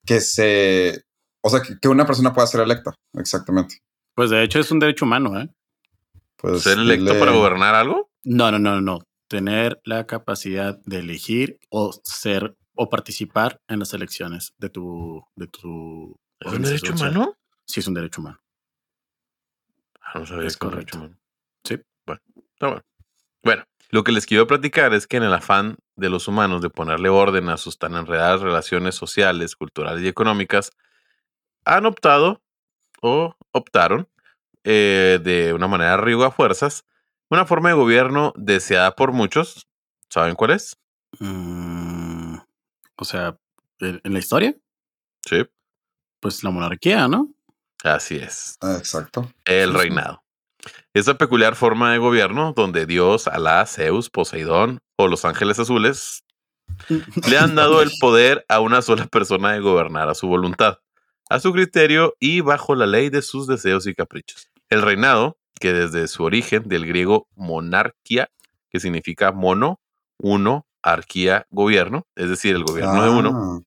que 0.06 0.20
se, 0.20 1.02
o 1.42 1.50
sea, 1.50 1.62
que, 1.62 1.74
que 1.80 1.88
una 1.88 2.06
persona 2.06 2.32
pueda 2.32 2.46
ser 2.46 2.60
electa. 2.60 2.94
Exactamente. 3.14 3.78
Pues 4.14 4.30
de 4.30 4.44
hecho 4.44 4.60
es 4.60 4.70
un 4.70 4.78
derecho 4.78 5.04
humano, 5.04 5.40
¿eh? 5.40 5.48
Pues, 6.36 6.62
¿Ser 6.62 6.78
electo 6.78 7.06
dile- 7.12 7.18
para 7.18 7.32
gobernar 7.32 7.74
algo? 7.74 8.08
No, 8.22 8.52
no, 8.52 8.58
no, 8.60 8.80
no. 8.80 9.00
Tener 9.28 9.80
la 9.84 10.06
capacidad 10.06 10.78
de 10.84 10.98
elegir 11.00 11.58
o 11.70 11.92
ser 12.04 12.54
o 12.74 12.88
participar 12.88 13.60
en 13.68 13.78
las 13.78 13.92
elecciones 13.94 14.54
de 14.58 14.70
tu 14.70 15.24
de 15.36 15.46
tu 15.46 16.18
¿Es 16.40 16.52
un 16.52 16.62
derecho 16.62 16.92
social. 16.92 17.10
humano? 17.10 17.36
Sí, 17.64 17.80
es 17.80 17.86
un 17.86 17.94
derecho 17.94 18.20
humano. 18.20 18.40
Ah, 20.00 20.18
no 20.18 20.26
sabía 20.26 20.46
Es 20.46 20.56
que 20.56 20.66
era 20.66 20.74
un 20.74 20.78
derecho 20.80 20.98
humano. 20.98 21.18
Sí. 21.64 21.80
Bueno, 22.06 22.20
está 22.54 22.66
bueno. 22.66 22.82
Bueno, 23.42 23.64
lo 23.90 24.04
que 24.04 24.12
les 24.12 24.26
quiero 24.26 24.46
platicar 24.46 24.94
es 24.94 25.06
que 25.06 25.16
en 25.16 25.24
el 25.24 25.34
afán 25.34 25.76
de 25.96 26.10
los 26.10 26.28
humanos 26.28 26.62
de 26.62 26.70
ponerle 26.70 27.08
orden 27.08 27.48
a 27.48 27.56
sus 27.56 27.78
tan 27.78 27.94
enredadas 27.94 28.40
relaciones 28.40 28.94
sociales, 28.94 29.56
culturales 29.56 30.02
y 30.02 30.08
económicas, 30.08 30.70
han 31.64 31.86
optado 31.86 32.42
o 33.00 33.36
optaron 33.52 34.08
eh, 34.64 35.20
de 35.22 35.52
una 35.52 35.68
manera 35.68 35.96
rigo 35.96 36.24
a 36.24 36.30
fuerzas 36.30 36.84
una 37.32 37.46
forma 37.46 37.70
de 37.70 37.74
gobierno 37.74 38.34
deseada 38.36 38.94
por 38.94 39.12
muchos. 39.12 39.66
¿Saben 40.10 40.34
cuál 40.34 40.50
es? 40.50 40.76
Mm, 41.18 41.71
o 42.96 43.04
sea, 43.04 43.36
en 43.80 44.12
la 44.12 44.18
historia, 44.18 44.54
Sí, 45.24 45.44
pues 46.20 46.42
la 46.42 46.50
monarquía, 46.50 47.08
¿no? 47.08 47.32
así 47.84 48.16
es. 48.16 48.56
Ah, 48.60 48.76
exacto. 48.78 49.32
El 49.44 49.74
reinado. 49.74 50.22
Esa 50.94 51.18
peculiar 51.18 51.56
forma 51.56 51.92
de 51.92 51.98
gobierno 51.98 52.52
donde 52.54 52.86
Dios, 52.86 53.26
Alá, 53.26 53.66
Zeus, 53.66 54.08
Poseidón 54.08 54.78
o 54.96 55.08
los 55.08 55.24
ángeles 55.24 55.58
azules 55.58 56.22
le 57.28 57.38
han 57.38 57.56
dado 57.56 57.82
el 57.82 57.90
poder 58.00 58.44
a 58.48 58.60
una 58.60 58.82
sola 58.82 59.06
persona 59.06 59.52
de 59.52 59.60
gobernar 59.60 60.08
a 60.08 60.14
su 60.14 60.28
voluntad, 60.28 60.78
a 61.28 61.40
su 61.40 61.52
criterio 61.52 62.14
y 62.20 62.40
bajo 62.40 62.76
la 62.76 62.86
ley 62.86 63.10
de 63.10 63.22
sus 63.22 63.48
deseos 63.48 63.86
y 63.88 63.94
caprichos. 63.94 64.48
El 64.68 64.82
reinado, 64.82 65.38
que 65.60 65.72
desde 65.72 66.06
su 66.06 66.22
origen 66.22 66.68
del 66.68 66.86
griego 66.86 67.26
monarquía, 67.34 68.30
que 68.70 68.78
significa 68.78 69.32
mono, 69.32 69.80
uno, 70.18 70.66
arquía, 70.82 71.46
gobierno, 71.50 72.06
es 72.16 72.28
decir, 72.28 72.56
el 72.56 72.64
gobierno 72.64 73.02
de 73.02 73.10
uno. 73.10 73.30
Ah. 73.34 73.60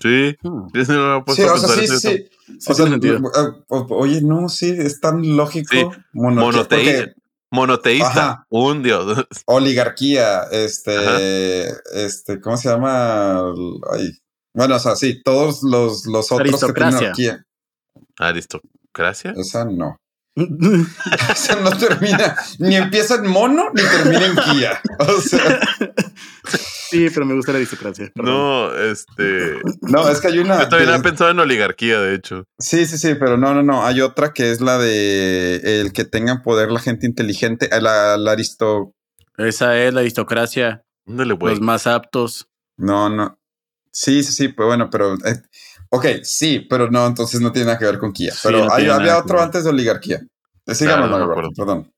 Sí, 0.00 0.36
Hmm. 0.42 0.66
sí, 0.74 0.92
no 0.92 1.14
me 1.14 1.18
Sí, 1.18 1.24
puesto 1.24 1.48
a 1.48 1.54
o 1.54 1.58
sea, 1.58 1.68
pensar 1.68 1.78
sí, 1.78 1.84
eso. 1.84 1.98
sí. 1.98 2.28
Sí, 2.60 2.70
O 2.70 2.74
sea, 2.74 2.86
tiene 2.86 2.90
sentido. 2.92 3.20
o- 3.68 3.86
oye, 3.96 4.20
no, 4.22 4.48
sí, 4.48 4.70
es 4.76 5.00
tan 5.00 5.36
lógico. 5.36 5.68
Sí, 5.72 5.84
monarquía, 6.12 6.62
Monotei- 6.62 6.68
porque 6.68 7.14
monoteísta, 7.50 8.08
Ajá. 8.30 8.46
un 8.50 8.82
dios. 8.82 9.26
oligarquía, 9.46 10.42
este, 10.52 11.70
este, 11.94 12.40
¿cómo 12.40 12.56
se 12.56 12.68
llama? 12.68 13.40
Ay, 13.92 14.12
Bueno, 14.54 14.76
o 14.76 14.78
sea, 14.78 14.96
sí, 14.96 15.22
todos 15.22 15.62
los, 15.62 16.06
los 16.06 16.30
otros 16.30 16.60
que 16.64 16.72
tienen 16.72 16.94
monarquía. 16.94 17.44
Aristocracia. 18.18 19.32
Esa 19.36 19.64
no. 19.64 19.96
O 20.36 21.34
sea, 21.34 21.56
no 21.56 21.70
termina, 21.78 22.36
ni 22.58 22.76
empieza 22.76 23.14
en 23.14 23.26
mono, 23.26 23.70
ni 23.74 23.82
termina 23.82 24.26
en 24.26 24.36
Kia. 24.36 24.80
O 24.98 25.20
sea. 25.20 25.60
Sí, 26.90 27.08
pero 27.12 27.26
me 27.26 27.34
gusta 27.34 27.52
la 27.52 27.58
aristocracia. 27.58 28.12
No, 28.14 28.72
este. 28.74 29.60
No, 29.80 30.08
es 30.08 30.20
que 30.20 30.28
hay 30.28 30.38
una. 30.38 30.60
Yo 30.62 30.68
también 30.68 30.94
he 30.94 31.00
pensado 31.00 31.30
en 31.30 31.40
oligarquía, 31.40 32.00
de 32.00 32.14
hecho. 32.14 32.44
Sí, 32.58 32.86
sí, 32.86 32.98
sí, 32.98 33.14
pero 33.14 33.36
no, 33.36 33.54
no, 33.54 33.62
no. 33.62 33.84
Hay 33.86 34.02
otra 34.02 34.32
que 34.32 34.50
es 34.50 34.60
la 34.60 34.78
de 34.78 35.80
el 35.80 35.92
que 35.92 36.04
tengan 36.04 36.42
poder 36.42 36.70
la 36.70 36.80
gente 36.80 37.06
inteligente, 37.06 37.68
la, 37.80 38.16
la 38.16 38.32
aristo. 38.32 38.94
Esa 39.38 39.78
es 39.78 39.94
la 39.94 40.00
aristocracia. 40.00 40.84
Los 41.06 41.60
más 41.60 41.86
aptos. 41.86 42.48
No, 42.76 43.08
no. 43.08 43.38
Sí, 43.90 44.22
sí, 44.22 44.32
sí, 44.32 44.48
pues 44.48 44.66
bueno, 44.66 44.90
pero. 44.90 45.14
Eh, 45.14 45.42
ok, 45.96 46.06
sí, 46.22 46.60
pero 46.60 46.90
no, 46.90 47.06
entonces 47.06 47.40
no 47.40 47.52
tiene 47.52 47.66
nada 47.66 47.78
que 47.78 47.84
ver 47.84 47.98
con 47.98 48.12
Kia. 48.12 48.32
pero 48.42 48.70
había 48.72 49.18
otro 49.18 49.40
antes 49.40 49.64
de 49.64 49.70
oligarquía. 49.70 50.20
Sigamos, 50.66 51.10
perdón. 51.56 51.92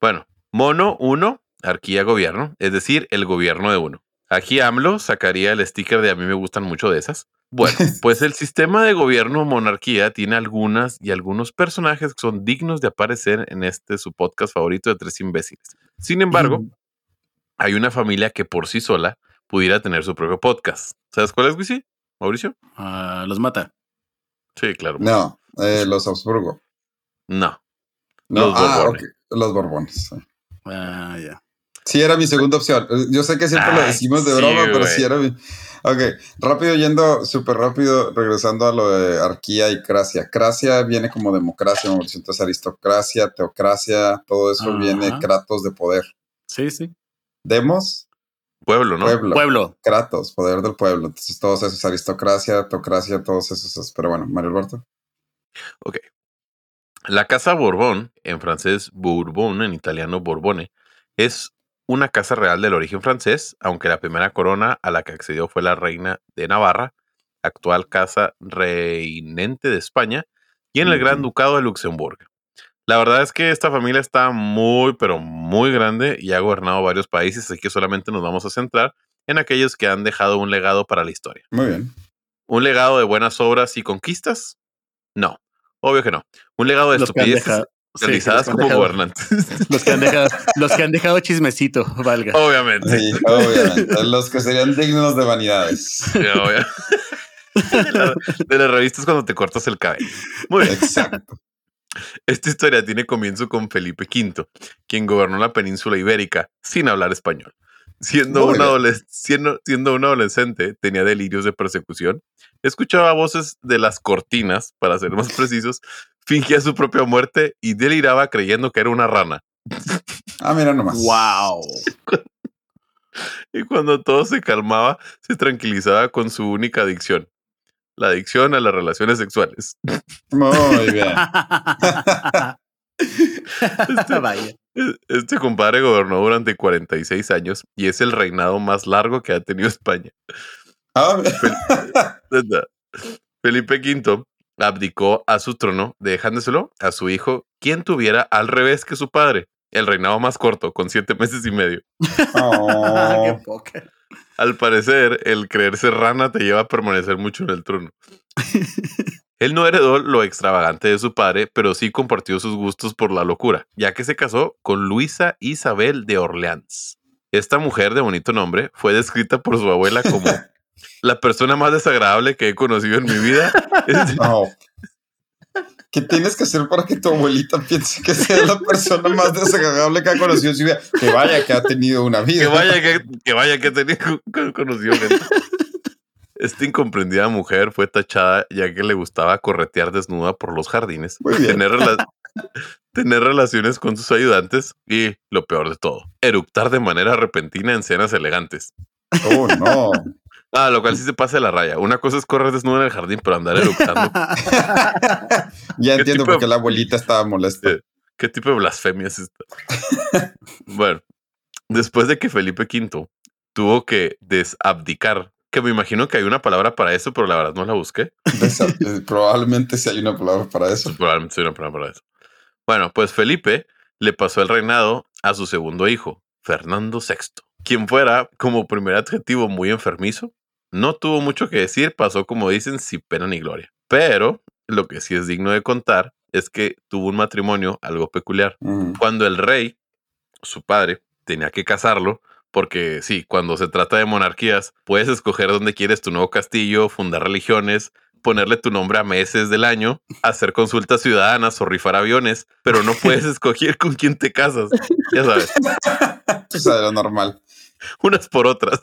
Bueno, 0.00 0.26
mono 0.52 0.96
uno, 0.98 1.42
arquía 1.62 2.02
gobierno, 2.04 2.54
es 2.58 2.72
decir, 2.72 3.06
el 3.10 3.24
gobierno 3.24 3.70
de 3.70 3.76
uno. 3.76 4.02
Aquí 4.30 4.60
AMLO 4.60 4.98
sacaría 4.98 5.52
el 5.52 5.66
sticker 5.66 6.02
de 6.02 6.10
a 6.10 6.14
mí 6.14 6.24
me 6.24 6.34
gustan 6.34 6.62
mucho 6.62 6.90
de 6.90 6.98
esas. 6.98 7.26
Bueno, 7.50 7.78
pues 8.02 8.20
el 8.20 8.34
sistema 8.34 8.84
de 8.84 8.92
gobierno 8.92 9.44
monarquía 9.44 10.12
tiene 10.12 10.36
algunas 10.36 10.98
y 11.00 11.10
algunos 11.10 11.52
personajes 11.52 12.14
que 12.14 12.20
son 12.20 12.44
dignos 12.44 12.80
de 12.80 12.88
aparecer 12.88 13.46
en 13.48 13.64
este 13.64 13.96
su 13.96 14.12
podcast 14.12 14.52
favorito 14.52 14.90
de 14.90 14.96
tres 14.96 15.20
imbéciles. 15.20 15.76
Sin 15.98 16.20
embargo, 16.20 16.64
hay 17.56 17.74
una 17.74 17.90
familia 17.90 18.30
que 18.30 18.44
por 18.44 18.66
sí 18.66 18.80
sola 18.80 19.18
pudiera 19.46 19.80
tener 19.80 20.04
su 20.04 20.14
propio 20.14 20.38
podcast. 20.38 20.92
¿Sabes 21.10 21.32
cuál 21.32 21.48
es, 21.48 21.56
Wisi? 21.56 21.84
Mauricio. 22.20 22.56
Ah, 22.76 23.24
los 23.28 23.38
mata. 23.38 23.74
Sí, 24.56 24.74
claro. 24.74 24.98
No, 25.00 25.38
eh, 25.58 25.84
los 25.86 26.06
Habsburgo. 26.06 26.60
No. 27.28 27.60
Los 28.28 28.54
ah, 28.56 28.78
Borbones. 28.78 29.12
Los 29.30 29.52
Borbones. 29.52 30.10
Ah, 30.64 31.16
ya. 31.18 31.42
Sí, 31.84 32.02
era 32.02 32.16
mi 32.16 32.26
segunda 32.26 32.58
opción. 32.58 32.86
Yo 33.10 33.22
sé 33.22 33.38
que 33.38 33.48
siempre 33.48 33.72
lo 33.74 33.82
decimos 33.82 34.24
de 34.24 34.34
broma, 34.34 34.64
pero 34.72 34.86
sí 34.86 35.02
era 35.02 35.16
mi. 35.16 35.34
Ok, 35.84 35.98
rápido 36.38 36.74
yendo, 36.74 37.24
súper 37.24 37.56
rápido, 37.56 38.12
regresando 38.12 38.66
a 38.66 38.72
lo 38.72 38.90
de 38.90 39.20
arquía 39.20 39.70
y 39.70 39.82
cracia. 39.82 40.28
Cracia 40.28 40.82
viene 40.82 41.08
como 41.08 41.32
democracia, 41.32 41.88
Mauricio. 41.88 42.18
Entonces, 42.18 42.42
aristocracia, 42.42 43.30
teocracia, 43.30 44.22
todo 44.26 44.52
eso 44.52 44.76
viene 44.76 45.18
kratos 45.18 45.62
de 45.62 45.70
poder. 45.70 46.02
Sí, 46.46 46.70
sí. 46.70 46.92
Demos. 47.42 48.07
Pueblo, 48.64 48.98
¿no? 48.98 49.06
Pueblo. 49.32 49.78
Kratos, 49.82 50.34
poder 50.34 50.60
del 50.60 50.74
pueblo. 50.74 51.06
Entonces, 51.06 51.38
todos 51.38 51.62
esos, 51.62 51.84
aristocracia, 51.84 52.68
teocracia, 52.68 53.22
todos 53.22 53.50
esos. 53.50 53.92
Pero 53.92 54.10
bueno, 54.10 54.26
Mario 54.26 54.50
Alberto. 54.50 54.84
Ok. 55.84 55.98
La 57.06 57.24
casa 57.26 57.54
Borbón, 57.54 58.12
en 58.22 58.40
francés 58.40 58.90
Bourbon, 58.92 59.62
en 59.62 59.72
italiano 59.72 60.20
Borbone, 60.20 60.70
es 61.16 61.54
una 61.86 62.08
casa 62.08 62.34
real 62.34 62.60
del 62.60 62.74
origen 62.74 63.00
francés, 63.00 63.56
aunque 63.60 63.88
la 63.88 64.00
primera 64.00 64.30
corona 64.30 64.78
a 64.82 64.90
la 64.90 65.02
que 65.02 65.12
accedió 65.12 65.48
fue 65.48 65.62
la 65.62 65.74
reina 65.74 66.20
de 66.36 66.48
Navarra, 66.48 66.92
actual 67.42 67.88
casa 67.88 68.34
reinente 68.40 69.68
de 69.70 69.78
España, 69.78 70.24
y 70.74 70.80
en 70.80 70.88
el 70.88 70.98
Gran 70.98 71.22
Ducado 71.22 71.56
de 71.56 71.62
Luxemburgo. 71.62 72.26
La 72.88 72.96
verdad 72.96 73.22
es 73.22 73.32
que 73.32 73.50
esta 73.50 73.70
familia 73.70 74.00
está 74.00 74.30
muy, 74.30 74.94
pero 74.94 75.18
muy 75.18 75.70
grande 75.70 76.16
y 76.18 76.32
ha 76.32 76.40
gobernado 76.40 76.82
varios 76.82 77.06
países, 77.06 77.44
así 77.44 77.60
que 77.60 77.68
solamente 77.68 78.10
nos 78.10 78.22
vamos 78.22 78.46
a 78.46 78.50
centrar 78.50 78.94
en 79.26 79.36
aquellos 79.36 79.76
que 79.76 79.86
han 79.86 80.04
dejado 80.04 80.38
un 80.38 80.50
legado 80.50 80.86
para 80.86 81.04
la 81.04 81.10
historia. 81.10 81.44
Muy 81.50 81.66
bien. 81.66 81.92
¿Un 82.46 82.64
legado 82.64 82.96
de 82.96 83.04
buenas 83.04 83.42
obras 83.42 83.76
y 83.76 83.82
conquistas? 83.82 84.56
No, 85.14 85.36
obvio 85.80 86.02
que 86.02 86.10
no. 86.10 86.22
Un 86.56 86.66
legado 86.66 86.92
de 86.92 86.96
estupideces 86.96 87.64
realizadas 88.00 88.48
como 88.48 88.66
gobernantes. 88.70 89.28
Los 89.68 89.84
que, 89.84 89.90
han 89.90 90.00
dejado, 90.00 90.28
los 90.56 90.72
que 90.72 90.82
han 90.82 90.90
dejado 90.90 91.20
chismecito, 91.20 91.84
valga. 92.02 92.32
Obviamente. 92.38 92.98
Sí, 92.98 93.12
obviamente. 93.26 94.02
Los 94.04 94.30
que 94.30 94.40
serían 94.40 94.74
dignos 94.74 95.14
de 95.14 95.24
vanidades. 95.26 96.10
de, 96.14 96.32
las 98.58 98.70
revistas 98.70 99.04
cuando 99.04 99.26
te 99.26 99.34
cortas 99.34 99.66
el 99.66 99.76
cabello. 99.76 100.08
Muy 100.48 100.64
bien. 100.64 100.72
Exacto. 100.72 101.38
Esta 102.26 102.50
historia 102.50 102.84
tiene 102.84 103.04
comienzo 103.04 103.48
con 103.48 103.70
Felipe 103.70 104.04
V, 104.04 104.46
quien 104.86 105.06
gobernó 105.06 105.38
la 105.38 105.52
península 105.52 105.96
ibérica 105.96 106.50
sin 106.62 106.88
hablar 106.88 107.12
español. 107.12 107.54
Siendo 108.00 108.46
un, 108.46 108.56
siendo, 109.08 109.60
siendo 109.64 109.94
un 109.94 110.04
adolescente, 110.04 110.74
tenía 110.74 111.02
delirios 111.02 111.44
de 111.44 111.52
persecución, 111.52 112.22
escuchaba 112.62 113.12
voces 113.12 113.58
de 113.62 113.78
las 113.78 113.98
cortinas, 113.98 114.74
para 114.78 114.98
ser 114.98 115.10
más 115.12 115.32
precisos, 115.36 115.80
fingía 116.24 116.60
su 116.60 116.74
propia 116.74 117.02
muerte 117.04 117.54
y 117.60 117.74
deliraba 117.74 118.28
creyendo 118.28 118.70
que 118.70 118.80
era 118.80 118.90
una 118.90 119.06
rana. 119.06 119.40
Ah, 120.40 120.54
mira 120.54 120.72
nomás. 120.72 120.96
Wow. 121.02 121.62
Y 123.52 123.64
cuando 123.64 124.02
todo 124.02 124.24
se 124.24 124.40
calmaba, 124.40 124.98
se 125.20 125.34
tranquilizaba 125.34 126.08
con 126.08 126.30
su 126.30 126.48
única 126.48 126.82
adicción. 126.82 127.28
La 127.98 128.08
adicción 128.08 128.54
a 128.54 128.60
las 128.60 128.72
relaciones 128.72 129.18
sexuales. 129.18 129.76
Muy 130.30 130.90
bien. 130.92 131.12
Este, 132.98 134.56
este, 135.08 135.38
compadre 135.38 135.80
gobernó 135.80 136.20
durante 136.20 136.54
46 136.54 137.30
años 137.32 137.64
y 137.76 137.86
es 137.86 138.00
el 138.00 138.12
reinado 138.12 138.60
más 138.60 138.86
largo 138.86 139.22
que 139.22 139.32
ha 139.32 139.40
tenido 139.40 139.68
España. 139.68 140.10
Ah, 140.94 141.20
Felipe 143.42 143.76
V 143.78 144.22
abdicó 144.58 145.24
a 145.26 145.40
su 145.40 145.54
trono, 145.54 145.94
dejándoselo 145.98 146.70
a 146.78 146.92
su 146.92 147.08
hijo, 147.08 147.46
quien 147.60 147.82
tuviera 147.82 148.22
al 148.22 148.46
revés 148.48 148.84
que 148.84 148.96
su 148.96 149.08
padre, 149.08 149.46
el 149.72 149.86
reinado 149.86 150.20
más 150.20 150.38
corto, 150.38 150.72
con 150.72 150.88
siete 150.88 151.14
meses 151.14 151.44
y 151.46 151.50
medio. 151.50 151.80
Oh. 152.34 153.40
Al 154.38 154.56
parecer, 154.56 155.20
el 155.24 155.48
creerse 155.48 155.90
rana 155.90 156.30
te 156.30 156.38
lleva 156.38 156.60
a 156.60 156.68
permanecer 156.68 157.18
mucho 157.18 157.42
en 157.42 157.50
el 157.50 157.64
trono. 157.64 157.90
Él 159.40 159.52
no 159.52 159.66
heredó 159.66 159.98
lo 159.98 160.22
extravagante 160.22 160.86
de 160.88 160.98
su 161.00 161.12
padre, 161.12 161.48
pero 161.48 161.74
sí 161.74 161.90
compartió 161.90 162.38
sus 162.38 162.54
gustos 162.54 162.94
por 162.94 163.10
la 163.10 163.24
locura, 163.24 163.66
ya 163.74 163.94
que 163.94 164.04
se 164.04 164.14
casó 164.14 164.56
con 164.62 164.88
Luisa 164.88 165.36
Isabel 165.40 166.06
de 166.06 166.18
Orleans. 166.18 166.98
Esta 167.32 167.58
mujer 167.58 167.94
de 167.94 168.00
bonito 168.00 168.32
nombre 168.32 168.70
fue 168.74 168.94
descrita 168.94 169.42
por 169.42 169.58
su 169.58 169.68
abuela 169.70 170.04
como 170.04 170.26
la 171.02 171.18
persona 171.18 171.56
más 171.56 171.72
desagradable 171.72 172.36
que 172.36 172.48
he 172.48 172.54
conocido 172.54 172.98
en 172.98 173.04
mi 173.04 173.18
vida. 173.18 173.52
¿Qué 175.90 176.02
tienes 176.02 176.36
que 176.36 176.44
hacer 176.44 176.68
para 176.68 176.84
que 176.84 176.96
tu 176.96 177.08
abuelita 177.08 177.60
piense 177.60 178.02
que 178.02 178.14
sea 178.14 178.44
la 178.44 178.58
persona 178.58 179.08
más 179.08 179.32
desagradable 179.32 180.02
que 180.02 180.10
ha 180.10 180.18
conocido 180.18 180.52
su 180.52 180.64
vida? 180.64 180.78
Que 181.00 181.10
vaya 181.10 181.44
que 181.46 181.52
ha 181.54 181.62
tenido 181.62 182.04
una 182.04 182.20
vida. 182.20 182.42
Que 182.42 182.48
vaya 182.48 182.82
que, 183.24 183.32
vaya 183.32 183.58
que 183.58 183.68
ha 183.68 183.72
tenido 183.72 184.20
conocido 184.52 184.92
Esta 186.34 186.64
incomprendida 186.64 187.28
mujer 187.28 187.72
fue 187.72 187.86
tachada 187.86 188.46
ya 188.50 188.72
que 188.74 188.82
le 188.82 188.94
gustaba 188.94 189.38
corretear 189.38 189.90
desnuda 189.90 190.34
por 190.34 190.54
los 190.54 190.68
jardines, 190.68 191.16
tener, 191.38 191.72
tener 192.92 193.22
relaciones 193.22 193.78
con 193.78 193.96
sus 193.96 194.12
ayudantes 194.12 194.74
y, 194.86 195.16
lo 195.30 195.46
peor 195.46 195.70
de 195.70 195.76
todo, 195.76 196.04
eructar 196.20 196.68
de 196.68 196.80
manera 196.80 197.16
repentina 197.16 197.72
en 197.72 197.82
cenas 197.82 198.12
elegantes. 198.12 198.74
Oh, 199.32 199.48
no. 199.48 199.90
Ah, 200.52 200.70
lo 200.70 200.80
cual 200.80 200.96
sí 200.96 201.04
se 201.04 201.12
pasa 201.12 201.36
de 201.36 201.42
la 201.42 201.50
raya. 201.50 201.78
Una 201.78 201.98
cosa 201.98 202.16
es 202.16 202.24
correr 202.24 202.52
desnudo 202.52 202.78
en 202.78 202.84
el 202.84 202.90
jardín, 202.90 203.20
pero 203.22 203.36
andar 203.36 203.56
eructando. 203.56 204.10
ya 205.78 205.94
entiendo 205.94 206.24
por 206.24 206.38
qué 206.38 206.46
la 206.46 206.54
abuelita 206.54 206.96
estaba 206.96 207.24
molesta. 207.24 207.78
¿Qué 208.16 208.28
tipo 208.28 208.48
de 208.48 208.56
blasfemia 208.56 209.06
es 209.06 209.18
esta? 209.18 209.44
bueno, 210.66 211.00
después 211.68 212.08
de 212.08 212.18
que 212.18 212.30
Felipe 212.30 212.62
V 212.62 213.08
tuvo 213.52 213.84
que 213.84 214.16
desabdicar, 214.20 215.32
que 215.50 215.60
me 215.60 215.70
imagino 215.70 216.08
que 216.08 216.16
hay 216.16 216.24
una 216.24 216.40
palabra 216.40 216.74
para 216.74 216.94
eso, 216.94 217.12
pero 217.12 217.26
la 217.26 217.36
verdad 217.36 217.54
no 217.54 217.64
la 217.64 217.74
busqué. 217.74 218.12
Eh, 218.24 219.00
probablemente 219.06 219.76
sí 219.76 219.88
hay 219.90 219.98
una 219.98 220.16
palabra 220.16 220.48
para 220.48 220.72
eso. 220.72 220.94
probablemente 220.96 221.34
sí 221.34 221.40
hay 221.42 221.46
una 221.46 221.54
palabra 221.54 221.78
para 221.78 221.92
eso. 221.92 222.00
Bueno, 222.66 222.90
pues 222.92 223.12
Felipe 223.12 223.66
le 224.00 224.12
pasó 224.12 224.42
el 224.42 224.48
reinado 224.48 225.06
a 225.22 225.34
su 225.34 225.46
segundo 225.46 225.88
hijo, 225.88 226.22
Fernando 226.42 227.00
VI, 227.00 227.42
quien 227.64 227.86
fuera 227.86 228.30
como 228.38 228.66
primer 228.66 228.94
adjetivo 228.94 229.48
muy 229.48 229.70
enfermizo 229.70 230.32
no 230.70 230.94
tuvo 230.94 231.20
mucho 231.20 231.48
que 231.48 231.58
decir, 231.58 231.94
pasó 231.96 232.26
como 232.26 232.50
dicen 232.50 232.78
sin 232.78 233.00
pena 233.00 233.26
ni 233.26 233.40
gloria. 233.40 233.72
Pero 233.88 234.42
lo 234.66 234.86
que 234.86 235.00
sí 235.00 235.14
es 235.14 235.26
digno 235.26 235.50
de 235.50 235.62
contar 235.62 236.12
es 236.32 236.50
que 236.50 236.76
tuvo 236.88 237.08
un 237.08 237.16
matrimonio 237.16 237.78
algo 237.82 238.10
peculiar. 238.10 238.56
Cuando 238.98 239.26
el 239.26 239.36
rey, 239.36 239.78
su 240.42 240.62
padre, 240.62 241.02
tenía 241.24 241.50
que 241.50 241.64
casarlo, 241.64 242.20
porque 242.50 243.00
sí, 243.02 243.24
cuando 243.26 243.56
se 243.56 243.68
trata 243.68 243.96
de 243.96 244.04
monarquías, 244.04 244.74
puedes 244.84 245.08
escoger 245.08 245.48
dónde 245.48 245.74
quieres 245.74 246.00
tu 246.00 246.10
nuevo 246.10 246.30
castillo, 246.30 246.88
fundar 246.88 247.22
religiones, 247.22 247.92
ponerle 248.22 248.56
tu 248.56 248.70
nombre 248.70 248.98
a 248.98 249.04
meses 249.04 249.48
del 249.48 249.64
año, 249.64 250.02
hacer 250.22 250.52
consultas 250.52 251.02
ciudadanas 251.02 251.60
o 251.60 251.64
rifar 251.64 251.96
aviones, 251.96 252.46
pero 252.62 252.82
no 252.82 252.94
puedes 252.94 253.24
escoger 253.24 253.78
con 253.78 253.94
quién 253.94 254.16
te 254.16 254.32
casas. 254.32 254.70
Ya 255.12 255.24
sabes. 255.24 255.52
Eso 256.52 256.74
es 256.74 256.80
lo 256.80 256.92
normal. 256.92 257.40
Unas 258.02 258.28
por 258.28 258.46
otras. 258.46 258.82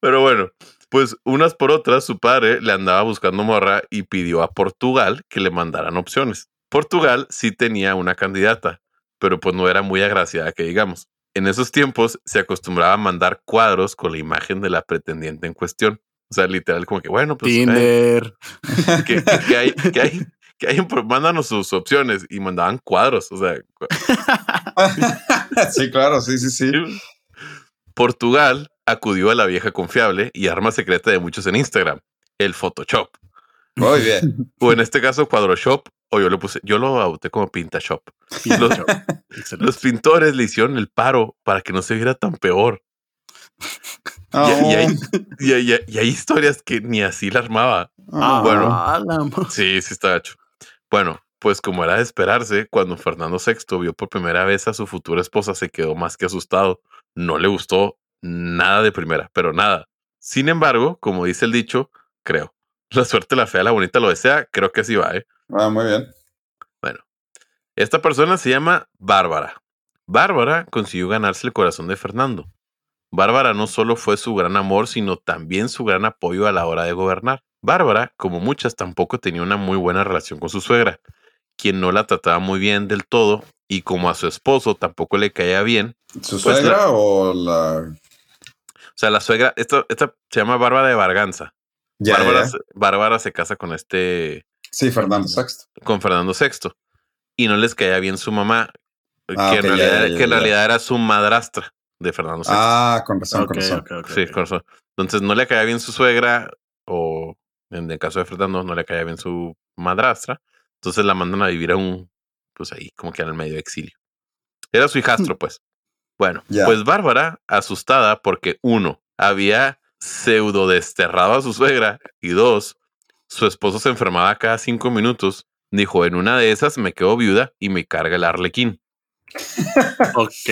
Pero 0.00 0.22
bueno, 0.22 0.50
pues 0.90 1.16
unas 1.24 1.54
por 1.54 1.70
otras, 1.70 2.04
su 2.04 2.18
padre 2.18 2.60
le 2.60 2.72
andaba 2.72 3.02
buscando 3.02 3.42
morra 3.44 3.82
y 3.90 4.04
pidió 4.04 4.42
a 4.42 4.52
Portugal 4.52 5.22
que 5.28 5.40
le 5.40 5.50
mandaran 5.50 5.96
opciones. 5.96 6.48
Portugal 6.70 7.26
sí 7.30 7.52
tenía 7.52 7.94
una 7.94 8.14
candidata, 8.14 8.80
pero 9.18 9.40
pues 9.40 9.54
no 9.54 9.68
era 9.68 9.82
muy 9.82 10.02
agraciada 10.02 10.52
que 10.52 10.64
digamos. 10.64 11.08
En 11.34 11.46
esos 11.46 11.70
tiempos 11.70 12.18
se 12.24 12.40
acostumbraba 12.40 12.94
a 12.94 12.98
mandar 12.98 13.42
cuadros 13.44 13.94
con 13.96 14.12
la 14.12 14.18
imagen 14.18 14.60
de 14.60 14.70
la 14.70 14.82
pretendiente 14.82 15.46
en 15.46 15.54
cuestión. 15.54 16.00
O 16.30 16.34
sea, 16.34 16.46
literal, 16.46 16.84
como 16.84 17.00
que 17.00 17.08
bueno, 17.08 17.38
pues. 17.38 17.52
Tinder. 17.52 18.34
que, 19.06 19.22
que 19.46 19.56
hay, 19.56 19.72
que 19.72 20.00
hay, 20.00 20.26
que 20.58 20.66
hay, 20.68 20.86
mándanos 21.04 21.46
sus 21.46 21.72
opciones 21.72 22.26
y 22.28 22.40
mandaban 22.40 22.78
cuadros. 22.78 23.30
O 23.30 23.38
sea, 23.38 23.54
sí, 25.72 25.90
claro, 25.90 26.20
sí, 26.20 26.38
sí, 26.38 26.50
sí. 26.50 26.72
Portugal 27.94 28.68
acudió 28.90 29.30
a 29.30 29.34
la 29.34 29.46
vieja 29.46 29.70
confiable 29.70 30.30
y 30.34 30.48
arma 30.48 30.72
secreta 30.72 31.10
de 31.10 31.18
muchos 31.18 31.46
en 31.46 31.56
Instagram, 31.56 32.00
el 32.38 32.54
Photoshop. 32.54 33.10
Muy 33.76 34.00
bien. 34.00 34.52
O 34.60 34.72
en 34.72 34.80
este 34.80 35.00
caso, 35.00 35.28
Cuadroshop, 35.28 35.88
o 36.10 36.20
yo 36.20 36.28
le 36.28 36.38
puse, 36.38 36.60
yo 36.62 36.78
lo 36.78 37.00
auté 37.00 37.30
como 37.30 37.48
Pintashop. 37.48 38.02
Los, 38.58 38.72
los 39.58 39.78
pintores 39.78 40.34
le 40.34 40.44
hicieron 40.44 40.76
el 40.76 40.88
paro 40.88 41.36
para 41.44 41.60
que 41.60 41.72
no 41.72 41.82
se 41.82 41.94
viera 41.94 42.14
tan 42.14 42.34
peor. 42.34 42.82
Y, 45.38 45.52
hay, 45.52 46.08
historias 46.08 46.62
que 46.62 46.80
ni 46.80 47.02
así 47.02 47.30
la 47.30 47.40
armaba. 47.40 47.90
Ah, 48.12 48.40
bueno, 48.42 49.30
sí, 49.50 49.80
sí 49.80 49.94
está 49.94 50.16
hecho. 50.16 50.34
Bueno, 50.90 51.20
pues 51.38 51.60
como 51.60 51.84
era 51.84 51.96
de 51.96 52.02
esperarse, 52.02 52.66
cuando 52.68 52.96
Fernando 52.96 53.38
VI 53.38 53.78
vio 53.78 53.92
por 53.92 54.08
primera 54.08 54.44
vez 54.44 54.68
a 54.68 54.74
su 54.74 54.86
futura 54.86 55.20
esposa, 55.20 55.54
se 55.54 55.68
quedó 55.68 55.94
más 55.94 56.16
que 56.16 56.26
asustado. 56.26 56.80
No 57.14 57.38
le 57.38 57.48
gustó 57.48 57.98
nada 58.22 58.82
de 58.82 58.92
primera, 58.92 59.30
pero 59.32 59.52
nada. 59.52 59.88
Sin 60.18 60.48
embargo, 60.48 60.98
como 61.00 61.24
dice 61.24 61.44
el 61.44 61.52
dicho, 61.52 61.90
creo. 62.22 62.54
La 62.90 63.04
suerte, 63.04 63.36
la 63.36 63.46
fea, 63.46 63.62
la 63.62 63.70
bonita 63.70 64.00
lo 64.00 64.08
desea. 64.08 64.46
Creo 64.46 64.72
que 64.72 64.80
así 64.80 64.96
va, 64.96 65.14
¿eh? 65.14 65.26
Ah, 65.50 65.68
muy 65.68 65.84
bien. 65.84 66.08
Bueno, 66.80 67.00
esta 67.76 68.00
persona 68.00 68.38
se 68.38 68.48
llama 68.48 68.88
Bárbara. 68.98 69.62
Bárbara 70.06 70.64
consiguió 70.70 71.08
ganarse 71.08 71.46
el 71.46 71.52
corazón 71.52 71.86
de 71.88 71.96
Fernando. 71.96 72.48
Bárbara 73.10 73.52
no 73.52 73.66
solo 73.66 73.94
fue 73.96 74.16
su 74.16 74.34
gran 74.34 74.56
amor, 74.56 74.88
sino 74.88 75.16
también 75.16 75.68
su 75.68 75.84
gran 75.84 76.06
apoyo 76.06 76.46
a 76.46 76.52
la 76.52 76.66
hora 76.66 76.84
de 76.84 76.92
gobernar. 76.92 77.42
Bárbara, 77.62 78.12
como 78.16 78.40
muchas, 78.40 78.74
tampoco 78.74 79.18
tenía 79.18 79.42
una 79.42 79.56
muy 79.56 79.76
buena 79.76 80.04
relación 80.04 80.38
con 80.38 80.48
su 80.48 80.60
suegra, 80.60 81.00
quien 81.56 81.80
no 81.80 81.92
la 81.92 82.06
trataba 82.06 82.38
muy 82.38 82.58
bien 82.58 82.88
del 82.88 83.06
todo, 83.06 83.44
y 83.68 83.82
como 83.82 84.08
a 84.08 84.14
su 84.14 84.26
esposo 84.26 84.74
tampoco 84.74 85.18
le 85.18 85.32
caía 85.32 85.62
bien. 85.62 85.94
¿Su 86.22 86.40
pues 86.40 86.58
suegra 86.58 86.90
o 86.90 87.34
la...? 87.34 87.94
O 88.98 89.00
sea, 89.00 89.10
la 89.10 89.20
suegra, 89.20 89.54
esta, 89.54 89.86
esta 89.88 90.12
se 90.28 90.40
llama 90.40 90.56
Bárbara 90.56 90.88
de 90.88 90.96
Barganza. 90.96 91.54
Bárbara, 92.00 92.50
Bárbara 92.74 93.18
se 93.20 93.32
casa 93.32 93.54
con 93.54 93.72
este... 93.72 94.44
Sí, 94.72 94.90
Fernando 94.90 95.28
VI. 95.28 95.84
Con 95.84 96.00
Fernando 96.00 96.32
VI. 96.32 96.72
Y 97.36 97.46
no 97.46 97.56
les 97.56 97.76
caía 97.76 98.00
bien 98.00 98.18
su 98.18 98.32
mamá, 98.32 98.70
ah, 99.36 99.50
que, 99.52 99.58
en 99.58 100.30
realidad, 100.30 100.64
era 100.64 100.80
su 100.80 100.98
madrastra 100.98 101.72
de 102.00 102.12
Fernando 102.12 102.40
VI. 102.40 102.50
Ah, 102.50 103.04
con 103.06 103.20
razón, 103.20 103.46
con 103.46 103.54
razón. 103.54 103.84
sí, 104.08 104.26
con 104.26 104.42
razón. 104.42 104.64
Entonces 104.96 105.22
no 105.22 105.36
le 105.36 105.46
caía 105.46 105.62
bien 105.62 105.78
su 105.78 105.92
suegra, 105.92 106.50
o 106.84 107.36
en 107.70 107.88
el 107.88 108.00
caso 108.00 108.18
de 108.18 108.24
Fernando 108.24 108.64
no 108.64 108.74
le 108.74 108.84
caía 108.84 109.04
bien 109.04 109.16
su 109.16 109.56
madrastra. 109.76 110.40
Entonces 110.82 111.04
la 111.04 111.14
mandan 111.14 111.42
a 111.42 111.46
vivir 111.46 111.70
a 111.70 111.76
un, 111.76 112.10
pues 112.52 112.72
ahí, 112.72 112.90
como 112.96 113.12
que 113.12 113.22
en 113.22 113.28
el 113.28 113.34
medio 113.34 113.52
de 113.52 113.60
exilio. 113.60 113.96
Era 114.72 114.88
su 114.88 114.98
hijastro, 114.98 115.38
pues. 115.38 115.60
Bueno, 116.18 116.42
pues 116.48 116.82
Bárbara, 116.84 117.40
asustada 117.46 118.20
porque 118.22 118.58
uno, 118.60 119.00
había 119.16 119.80
pseudo 120.00 120.66
desterrado 120.66 121.34
a 121.34 121.42
su 121.42 121.52
suegra 121.52 122.00
y 122.20 122.30
dos, 122.30 122.76
su 123.28 123.46
esposo 123.46 123.78
se 123.78 123.88
enfermaba 123.88 124.34
cada 124.36 124.58
cinco 124.58 124.90
minutos, 124.90 125.46
dijo, 125.70 126.04
en 126.06 126.14
una 126.14 126.36
de 126.36 126.50
esas 126.50 126.78
me 126.78 126.92
quedo 126.92 127.16
viuda 127.16 127.52
y 127.58 127.68
me 127.68 127.86
carga 127.86 128.16
el 128.16 128.24
arlequín. 128.24 128.80
ok. 130.14 130.48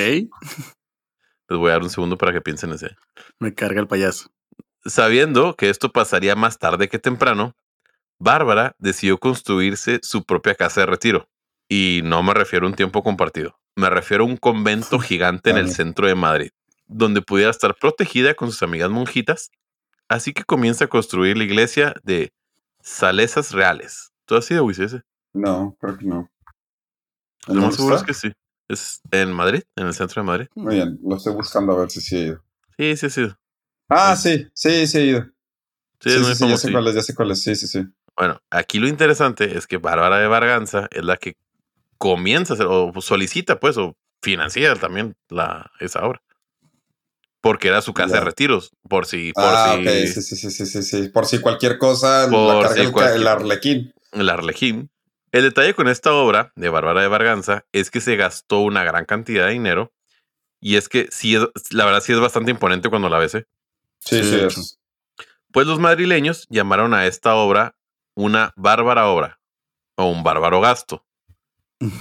Les 1.49 1.59
voy 1.59 1.71
a 1.71 1.75
dar 1.75 1.83
un 1.83 1.91
segundo 1.91 2.19
para 2.19 2.33
que 2.33 2.41
piensen 2.41 2.73
ese. 2.73 2.97
Me 3.41 3.55
carga 3.55 3.81
el 3.81 3.89
payaso. 3.89 4.31
Sabiendo 4.85 5.57
que 5.57 5.71
esto 5.71 5.91
pasaría 5.91 6.37
más 6.37 6.59
tarde 6.59 6.89
que 6.89 6.99
temprano, 6.99 7.57
Bárbara 8.19 8.77
decidió 8.79 9.19
construirse 9.19 10.01
su 10.03 10.25
propia 10.25 10.55
casa 10.55 10.81
de 10.83 10.87
retiro. 10.87 11.29
Y 11.69 12.03
no 12.05 12.23
me 12.23 12.35
refiero 12.35 12.67
a 12.67 12.71
un 12.71 12.77
tiempo 12.77 13.03
compartido, 13.03 13.59
me 13.77 13.91
refiero 13.91 14.25
a 14.25 14.27
un 14.27 14.37
convento 14.37 14.99
gigante 14.99 15.51
en 15.51 15.59
el 15.59 15.71
centro 15.71 16.09
de 16.09 16.15
Madrid, 16.15 16.51
donde 16.87 17.21
pudiera 17.23 17.51
estar 17.51 17.75
protegida 17.75 18.35
con 18.35 18.51
sus 18.51 18.63
amigas 18.63 18.91
monjitas. 18.91 19.51
Así 20.09 20.33
que 20.33 20.45
comienza 20.45 20.87
a 20.87 20.89
construir 20.89 21.37
la 21.37 21.45
iglesia 21.45 21.95
de 22.03 22.33
Salesas 22.81 23.53
Reales. 23.53 24.13
¿Tú 24.25 24.37
has 24.37 24.51
ido, 24.51 24.69
ese? 24.71 25.03
No, 25.33 25.77
creo 25.81 25.99
que 25.99 26.07
no. 26.07 26.31
Lo 27.49 27.63
más 27.63 27.77
seguro 27.77 27.97
es 27.97 28.03
que 28.03 28.15
sí. 28.15 28.33
Es 28.69 29.01
en 29.13 29.33
Madrid, 29.33 29.63
en 29.77 29.87
el 29.87 29.95
centro 29.95 30.23
de 30.23 30.27
Madrid. 30.27 30.49
Muy 30.57 30.75
bien, 30.75 30.99
lo 31.05 31.17
estoy 31.17 31.35
buscando 31.35 31.73
a 31.73 31.81
ver 31.81 31.91
si 31.91 32.01
sí 32.01 32.17
he 32.17 32.21
ido. 32.23 32.43
Sí, 32.77 32.97
sí, 32.97 33.11
sí. 33.11 33.29
Ah, 33.89 34.17
sí, 34.17 34.49
sí, 34.55 34.87
sí 34.87 34.99
he 34.99 35.05
ido. 35.05 35.25
Sí, 36.01 36.11
sí, 36.11 36.35
sí, 36.35 36.49
ya 36.49 36.57
sé 36.57 36.73
cuál 36.73 36.89
es, 36.89 36.95
ya 36.95 37.03
sé 37.03 37.15
cuál 37.15 37.31
es, 37.31 37.43
sí, 37.43 37.55
sí, 37.55 37.69
sí. 37.69 37.87
Bueno, 38.17 38.41
aquí 38.51 38.79
lo 38.79 38.89
interesante 38.89 39.57
es 39.57 39.67
que 39.67 39.77
Bárbara 39.77 40.19
de 40.19 40.27
Barganza 40.27 40.89
es 40.91 41.05
la 41.05 41.17
que 41.17 41.37
comienza 41.99 42.53
a 42.53 42.55
hacer, 42.55 42.67
o 42.69 42.93
solicita, 43.01 43.59
pues, 43.61 43.77
o 43.77 43.97
financia 44.23 44.75
también 44.77 45.17
la, 45.29 45.71
esa 45.81 46.05
obra. 46.05 46.23
Porque 47.41 47.69
era 47.69 47.81
su 47.81 47.95
casa 47.95 48.17
de 48.17 48.25
retiros, 48.25 48.73
por 48.89 49.07
si... 49.07 49.33
Por 49.33 49.45
ah, 49.45 49.77
si, 49.79 50.09
sí, 50.09 50.23
sí, 50.23 50.51
sí, 50.51 50.67
sí, 50.67 50.83
sí, 50.83 51.09
Por 51.09 51.27
si 51.27 51.39
cualquier 51.41 51.79
cosa 51.79 52.27
la 52.27 52.61
carga 52.63 53.15
el, 53.15 53.27
arlequín. 53.27 53.93
El 54.13 54.29
arlequín. 54.29 54.91
El 55.31 55.43
detalle 55.43 55.75
con 55.75 55.87
esta 55.87 56.13
obra 56.13 56.53
de 56.57 56.69
Bárbara 56.71 57.03
de 57.03 57.09
Barganza 57.09 57.65
es 57.73 57.91
que 57.91 58.01
se 58.01 58.17
gastó 58.17 58.61
una 58.61 58.85
gran 58.85 59.05
cantidad 59.05 59.47
de 59.47 59.53
dinero 59.53 59.93
y 60.61 60.77
es 60.77 60.89
que 60.89 61.09
sí, 61.13 61.37
la 61.71 61.85
verdad 61.85 62.01
sí 62.01 62.13
es 62.13 62.21
bastante 62.21 62.51
imponente 62.51 62.89
cuando 62.89 63.09
la 63.09 63.19
ves. 63.19 63.37
¿eh? 63.37 63.47
Sí, 64.01 64.23
sí, 64.25 64.77
Pues 65.53 65.67
los 65.67 65.79
madrileños 65.79 66.47
llamaron 66.49 66.95
a 66.95 67.07
esta 67.07 67.37
obra 67.37 67.77
una 68.17 68.53
bárbara 68.57 69.09
obra 69.09 69.41
o 69.97 70.07
un 70.07 70.25
bárbaro 70.25 70.61
gasto. 70.61 71.06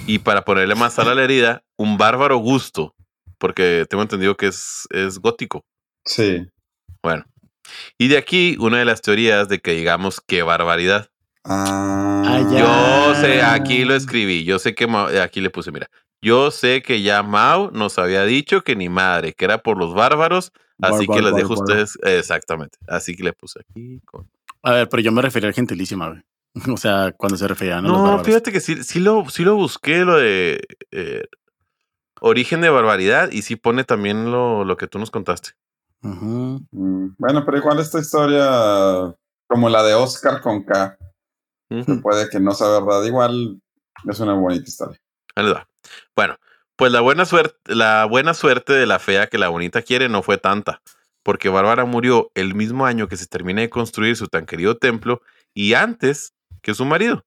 Y 0.06 0.20
para 0.20 0.44
ponerle 0.44 0.74
más 0.74 0.94
sal 0.94 1.08
a 1.08 1.14
la 1.14 1.22
herida, 1.22 1.62
un 1.76 1.98
bárbaro 1.98 2.38
gusto, 2.38 2.94
porque 3.38 3.86
tengo 3.88 4.02
entendido 4.02 4.36
que 4.36 4.46
es, 4.46 4.86
es 4.90 5.18
gótico. 5.18 5.64
Sí. 6.04 6.46
Bueno. 7.02 7.24
Y 7.98 8.08
de 8.08 8.16
aquí 8.16 8.56
una 8.58 8.78
de 8.78 8.84
las 8.84 9.02
teorías 9.02 9.48
de 9.48 9.58
que 9.58 9.72
digamos 9.72 10.20
qué 10.26 10.42
barbaridad. 10.42 11.10
Ah, 11.44 12.42
yo 12.50 13.14
sé, 13.20 13.42
aquí 13.42 13.84
lo 13.84 13.94
escribí. 13.94 14.44
Yo 14.44 14.58
sé 14.58 14.74
que 14.74 14.84
aquí 15.20 15.40
le 15.40 15.50
puse, 15.50 15.70
mira. 15.72 15.88
Yo 16.22 16.50
sé 16.50 16.82
que 16.82 17.02
ya 17.02 17.22
Mao 17.22 17.70
nos 17.70 17.98
había 17.98 18.24
dicho 18.24 18.62
que 18.62 18.74
ni 18.74 18.88
madre, 18.88 19.32
que 19.32 19.44
era 19.44 19.58
por 19.58 19.76
los 19.78 19.94
bárbaros. 19.94 20.52
Así 20.80 21.06
que 21.06 21.22
les 21.22 21.34
dejo 21.34 21.54
a 21.54 21.60
ustedes. 21.60 21.98
Exactamente. 22.02 22.78
Así 22.86 23.14
que 23.14 23.22
le 23.24 23.32
puse 23.32 23.60
aquí 23.60 24.00
con 24.04 24.28
a 24.66 24.72
ver, 24.72 24.88
pero 24.88 25.00
yo 25.00 25.12
me 25.12 25.22
refería 25.22 25.48
a 25.48 25.52
gentilísima, 25.52 26.08
güey. 26.08 26.22
O 26.72 26.76
sea, 26.76 27.12
cuando 27.16 27.36
se 27.36 27.46
referían 27.46 27.84
a 27.84 27.88
No, 27.88 28.24
fíjate 28.24 28.52
que 28.52 28.60
sí, 28.60 28.82
sí, 28.82 29.00
lo, 29.00 29.28
sí 29.28 29.44
lo 29.44 29.56
busqué, 29.56 30.04
lo 30.04 30.16
de 30.16 30.60
eh, 30.90 31.24
origen 32.20 32.60
de 32.60 32.70
barbaridad, 32.70 33.30
y 33.30 33.42
sí 33.42 33.56
pone 33.56 33.84
también 33.84 34.30
lo, 34.30 34.64
lo 34.64 34.76
que 34.76 34.86
tú 34.86 34.98
nos 34.98 35.10
contaste. 35.10 35.50
Mm, 36.00 37.14
bueno, 37.18 37.44
pero 37.44 37.58
igual 37.58 37.78
esta 37.78 37.98
historia, 37.98 39.14
como 39.46 39.68
la 39.68 39.82
de 39.82 39.94
Oscar 39.94 40.40
con 40.40 40.64
K, 40.64 40.96
puede 42.02 42.28
que 42.30 42.40
no 42.40 42.52
sea 42.52 42.68
verdad, 42.68 43.04
igual 43.04 43.60
es 44.08 44.20
una 44.20 44.34
bonita 44.34 44.64
historia. 44.64 45.00
Ahí 45.34 45.50
va. 45.50 45.68
Bueno, 46.14 46.36
pues 46.76 46.92
la 46.92 47.00
buena 47.00 47.24
suerte, 47.24 47.74
la 47.74 48.04
buena 48.04 48.34
suerte 48.34 48.72
de 48.72 48.86
la 48.86 48.98
fea 48.98 49.26
que 49.26 49.38
la 49.38 49.48
bonita 49.48 49.82
quiere 49.82 50.08
no 50.08 50.22
fue 50.22 50.38
tanta 50.38 50.80
porque 51.26 51.48
Bárbara 51.48 51.84
murió 51.84 52.30
el 52.36 52.54
mismo 52.54 52.86
año 52.86 53.08
que 53.08 53.16
se 53.16 53.26
termina 53.26 53.60
de 53.60 53.68
construir 53.68 54.14
su 54.14 54.28
tan 54.28 54.46
querido 54.46 54.76
templo 54.76 55.22
y 55.54 55.74
antes 55.74 56.35
que 56.66 56.74
su 56.74 56.84
marido. 56.84 57.24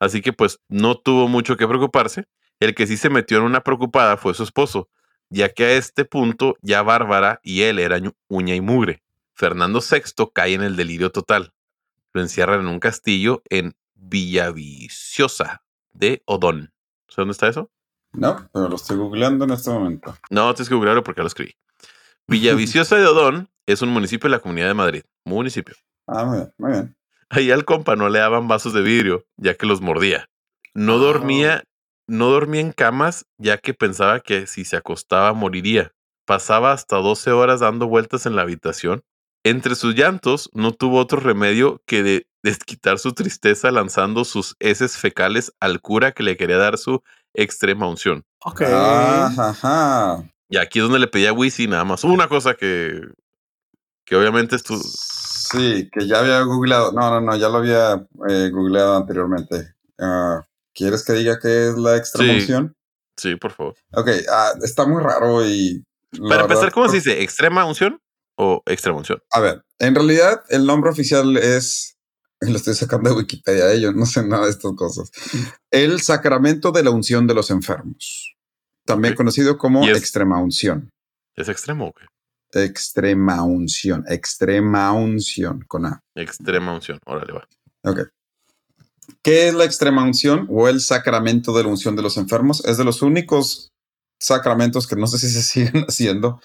Así 0.00 0.22
que 0.22 0.32
pues 0.32 0.58
no 0.68 0.96
tuvo 0.96 1.28
mucho 1.28 1.56
que 1.56 1.68
preocuparse. 1.68 2.24
El 2.58 2.74
que 2.74 2.88
sí 2.88 2.96
se 2.96 3.10
metió 3.10 3.38
en 3.38 3.44
una 3.44 3.60
preocupada 3.60 4.16
fue 4.16 4.34
su 4.34 4.42
esposo, 4.42 4.88
ya 5.30 5.50
que 5.50 5.64
a 5.64 5.72
este 5.74 6.04
punto 6.04 6.56
ya 6.62 6.82
Bárbara 6.82 7.38
y 7.44 7.62
él 7.62 7.78
eran 7.78 8.12
uña 8.26 8.56
y 8.56 8.60
mugre. 8.60 9.04
Fernando 9.34 9.78
VI 9.80 10.30
cae 10.34 10.54
en 10.54 10.62
el 10.62 10.74
delirio 10.74 11.12
total. 11.12 11.54
Lo 12.12 12.22
encierran 12.22 12.58
en 12.60 12.66
un 12.66 12.80
castillo 12.80 13.44
en 13.50 13.76
Villaviciosa 13.94 15.62
de 15.92 16.24
Odón. 16.26 16.72
¿Sabes 17.06 17.16
dónde 17.16 17.32
está 17.32 17.48
eso? 17.48 17.70
No, 18.12 18.48
pero 18.52 18.68
lo 18.68 18.74
estoy 18.74 18.96
googleando 18.96 19.44
en 19.44 19.52
este 19.52 19.70
momento. 19.70 20.16
No, 20.28 20.52
tienes 20.54 20.68
que 20.68 20.74
googlearlo 20.74 21.04
porque 21.04 21.20
lo 21.20 21.28
escribí. 21.28 21.54
Villaviciosa 22.26 22.96
de 22.96 23.06
Odón 23.06 23.48
es 23.64 23.80
un 23.80 23.90
municipio 23.90 24.28
de 24.28 24.36
la 24.36 24.42
Comunidad 24.42 24.66
de 24.66 24.74
Madrid. 24.74 25.02
Municipio. 25.24 25.76
Ah, 26.08 26.24
muy 26.24 26.38
bien, 26.38 26.52
muy 26.58 26.72
bien. 26.72 26.96
Ahí 27.34 27.50
al 27.50 27.64
compa 27.64 27.96
no 27.96 28.10
le 28.10 28.18
daban 28.18 28.46
vasos 28.46 28.74
de 28.74 28.82
vidrio, 28.82 29.24
ya 29.38 29.54
que 29.54 29.64
los 29.64 29.80
mordía. 29.80 30.28
No 30.74 30.98
dormía, 30.98 31.64
no 32.06 32.28
dormía 32.28 32.60
en 32.60 32.72
camas, 32.72 33.24
ya 33.38 33.56
que 33.56 33.72
pensaba 33.72 34.20
que 34.20 34.46
si 34.46 34.66
se 34.66 34.76
acostaba 34.76 35.32
moriría. 35.32 35.92
Pasaba 36.26 36.72
hasta 36.72 36.96
12 36.96 37.30
horas 37.32 37.60
dando 37.60 37.88
vueltas 37.88 38.26
en 38.26 38.36
la 38.36 38.42
habitación 38.42 39.02
Entre 39.44 39.74
sus 39.76 39.94
llantos 39.94 40.50
no 40.52 40.72
tuvo 40.72 40.98
otro 40.98 41.20
remedio 41.20 41.82
que 41.86 42.02
de 42.02 42.26
desquitar 42.42 42.98
su 42.98 43.14
tristeza 43.14 43.70
lanzando 43.70 44.26
sus 44.26 44.54
heces 44.60 44.98
fecales 44.98 45.54
al 45.58 45.80
cura 45.80 46.12
que 46.12 46.22
le 46.22 46.36
quería 46.36 46.58
dar 46.58 46.76
su 46.76 47.02
extrema 47.32 47.88
unción. 47.88 48.24
Ok. 48.44 48.60
Ajá. 48.60 50.22
Y 50.50 50.58
aquí 50.58 50.80
es 50.80 50.82
donde 50.82 50.98
le 50.98 51.06
pedía 51.06 51.30
a 51.30 51.32
Wisi 51.32 51.66
nada 51.66 51.84
más 51.84 52.04
una 52.04 52.28
cosa 52.28 52.52
que, 52.52 53.00
que 54.04 54.16
obviamente 54.16 54.54
es 54.54 54.62
tu... 54.62 54.78
Sí, 55.52 55.88
que 55.92 56.06
ya 56.06 56.20
había 56.20 56.40
googleado. 56.42 56.92
No, 56.92 57.10
no, 57.10 57.20
no, 57.20 57.36
ya 57.36 57.48
lo 57.48 57.58
había 57.58 58.06
eh, 58.28 58.50
googleado 58.50 58.96
anteriormente. 58.96 59.74
Ah, 59.98 60.42
¿Quieres 60.74 61.04
que 61.04 61.12
diga 61.12 61.38
qué 61.38 61.68
es 61.68 61.76
la 61.76 61.96
extrema 61.96 62.32
Sí. 62.32 62.38
unción? 62.40 62.76
Sí, 63.16 63.36
por 63.36 63.52
favor. 63.52 63.74
Ok, 63.92 64.08
ah, 64.30 64.52
está 64.62 64.86
muy 64.86 65.02
raro 65.02 65.46
y... 65.46 65.84
Para 66.28 66.42
empezar, 66.42 66.64
verdad, 66.64 66.72
¿cómo 66.72 66.88
se 66.88 66.96
dice? 66.96 67.22
¿Extrema 67.22 67.64
unción 67.64 68.00
o 68.36 68.62
extrema 68.66 68.98
unción? 68.98 69.18
A 69.30 69.40
ver, 69.40 69.62
en 69.78 69.94
realidad 69.94 70.42
el 70.48 70.64
nombre 70.66 70.90
oficial 70.90 71.36
es, 71.36 71.98
lo 72.40 72.56
estoy 72.56 72.74
sacando 72.74 73.10
de 73.10 73.16
Wikipedia, 73.16 73.72
eh, 73.72 73.80
yo 73.80 73.92
no 73.92 74.06
sé 74.06 74.26
nada 74.26 74.44
de 74.46 74.50
estas 74.50 74.72
cosas. 74.72 75.10
El 75.70 76.00
sacramento 76.00 76.72
de 76.72 76.82
la 76.82 76.90
unción 76.90 77.26
de 77.26 77.34
los 77.34 77.50
enfermos, 77.50 78.34
también 78.86 79.14
conocido 79.14 79.58
como 79.58 79.86
extrema 79.86 80.40
unción. 80.40 80.90
¿Es 81.36 81.48
extremo 81.48 81.88
o 81.88 81.92
qué? 81.92 82.04
Extrema 82.52 83.42
unción, 83.42 84.04
extrema 84.08 84.92
unción 84.92 85.64
con 85.66 85.86
A. 85.86 86.00
Extrema 86.14 86.74
unción. 86.74 86.98
Órale, 87.06 87.32
va. 87.32 87.48
Ok. 87.84 88.08
¿Qué 89.22 89.48
es 89.48 89.54
la 89.54 89.64
extrema 89.64 90.02
unción 90.02 90.46
o 90.50 90.68
el 90.68 90.80
sacramento 90.80 91.56
de 91.56 91.62
la 91.62 91.68
unción 91.68 91.96
de 91.96 92.02
los 92.02 92.16
enfermos? 92.16 92.64
Es 92.64 92.76
de 92.76 92.84
los 92.84 93.02
únicos 93.02 93.72
sacramentos 94.20 94.86
que 94.86 94.96
no 94.96 95.06
sé 95.06 95.18
si 95.18 95.28
se 95.28 95.42
siguen 95.42 95.84
haciendo 95.88 96.40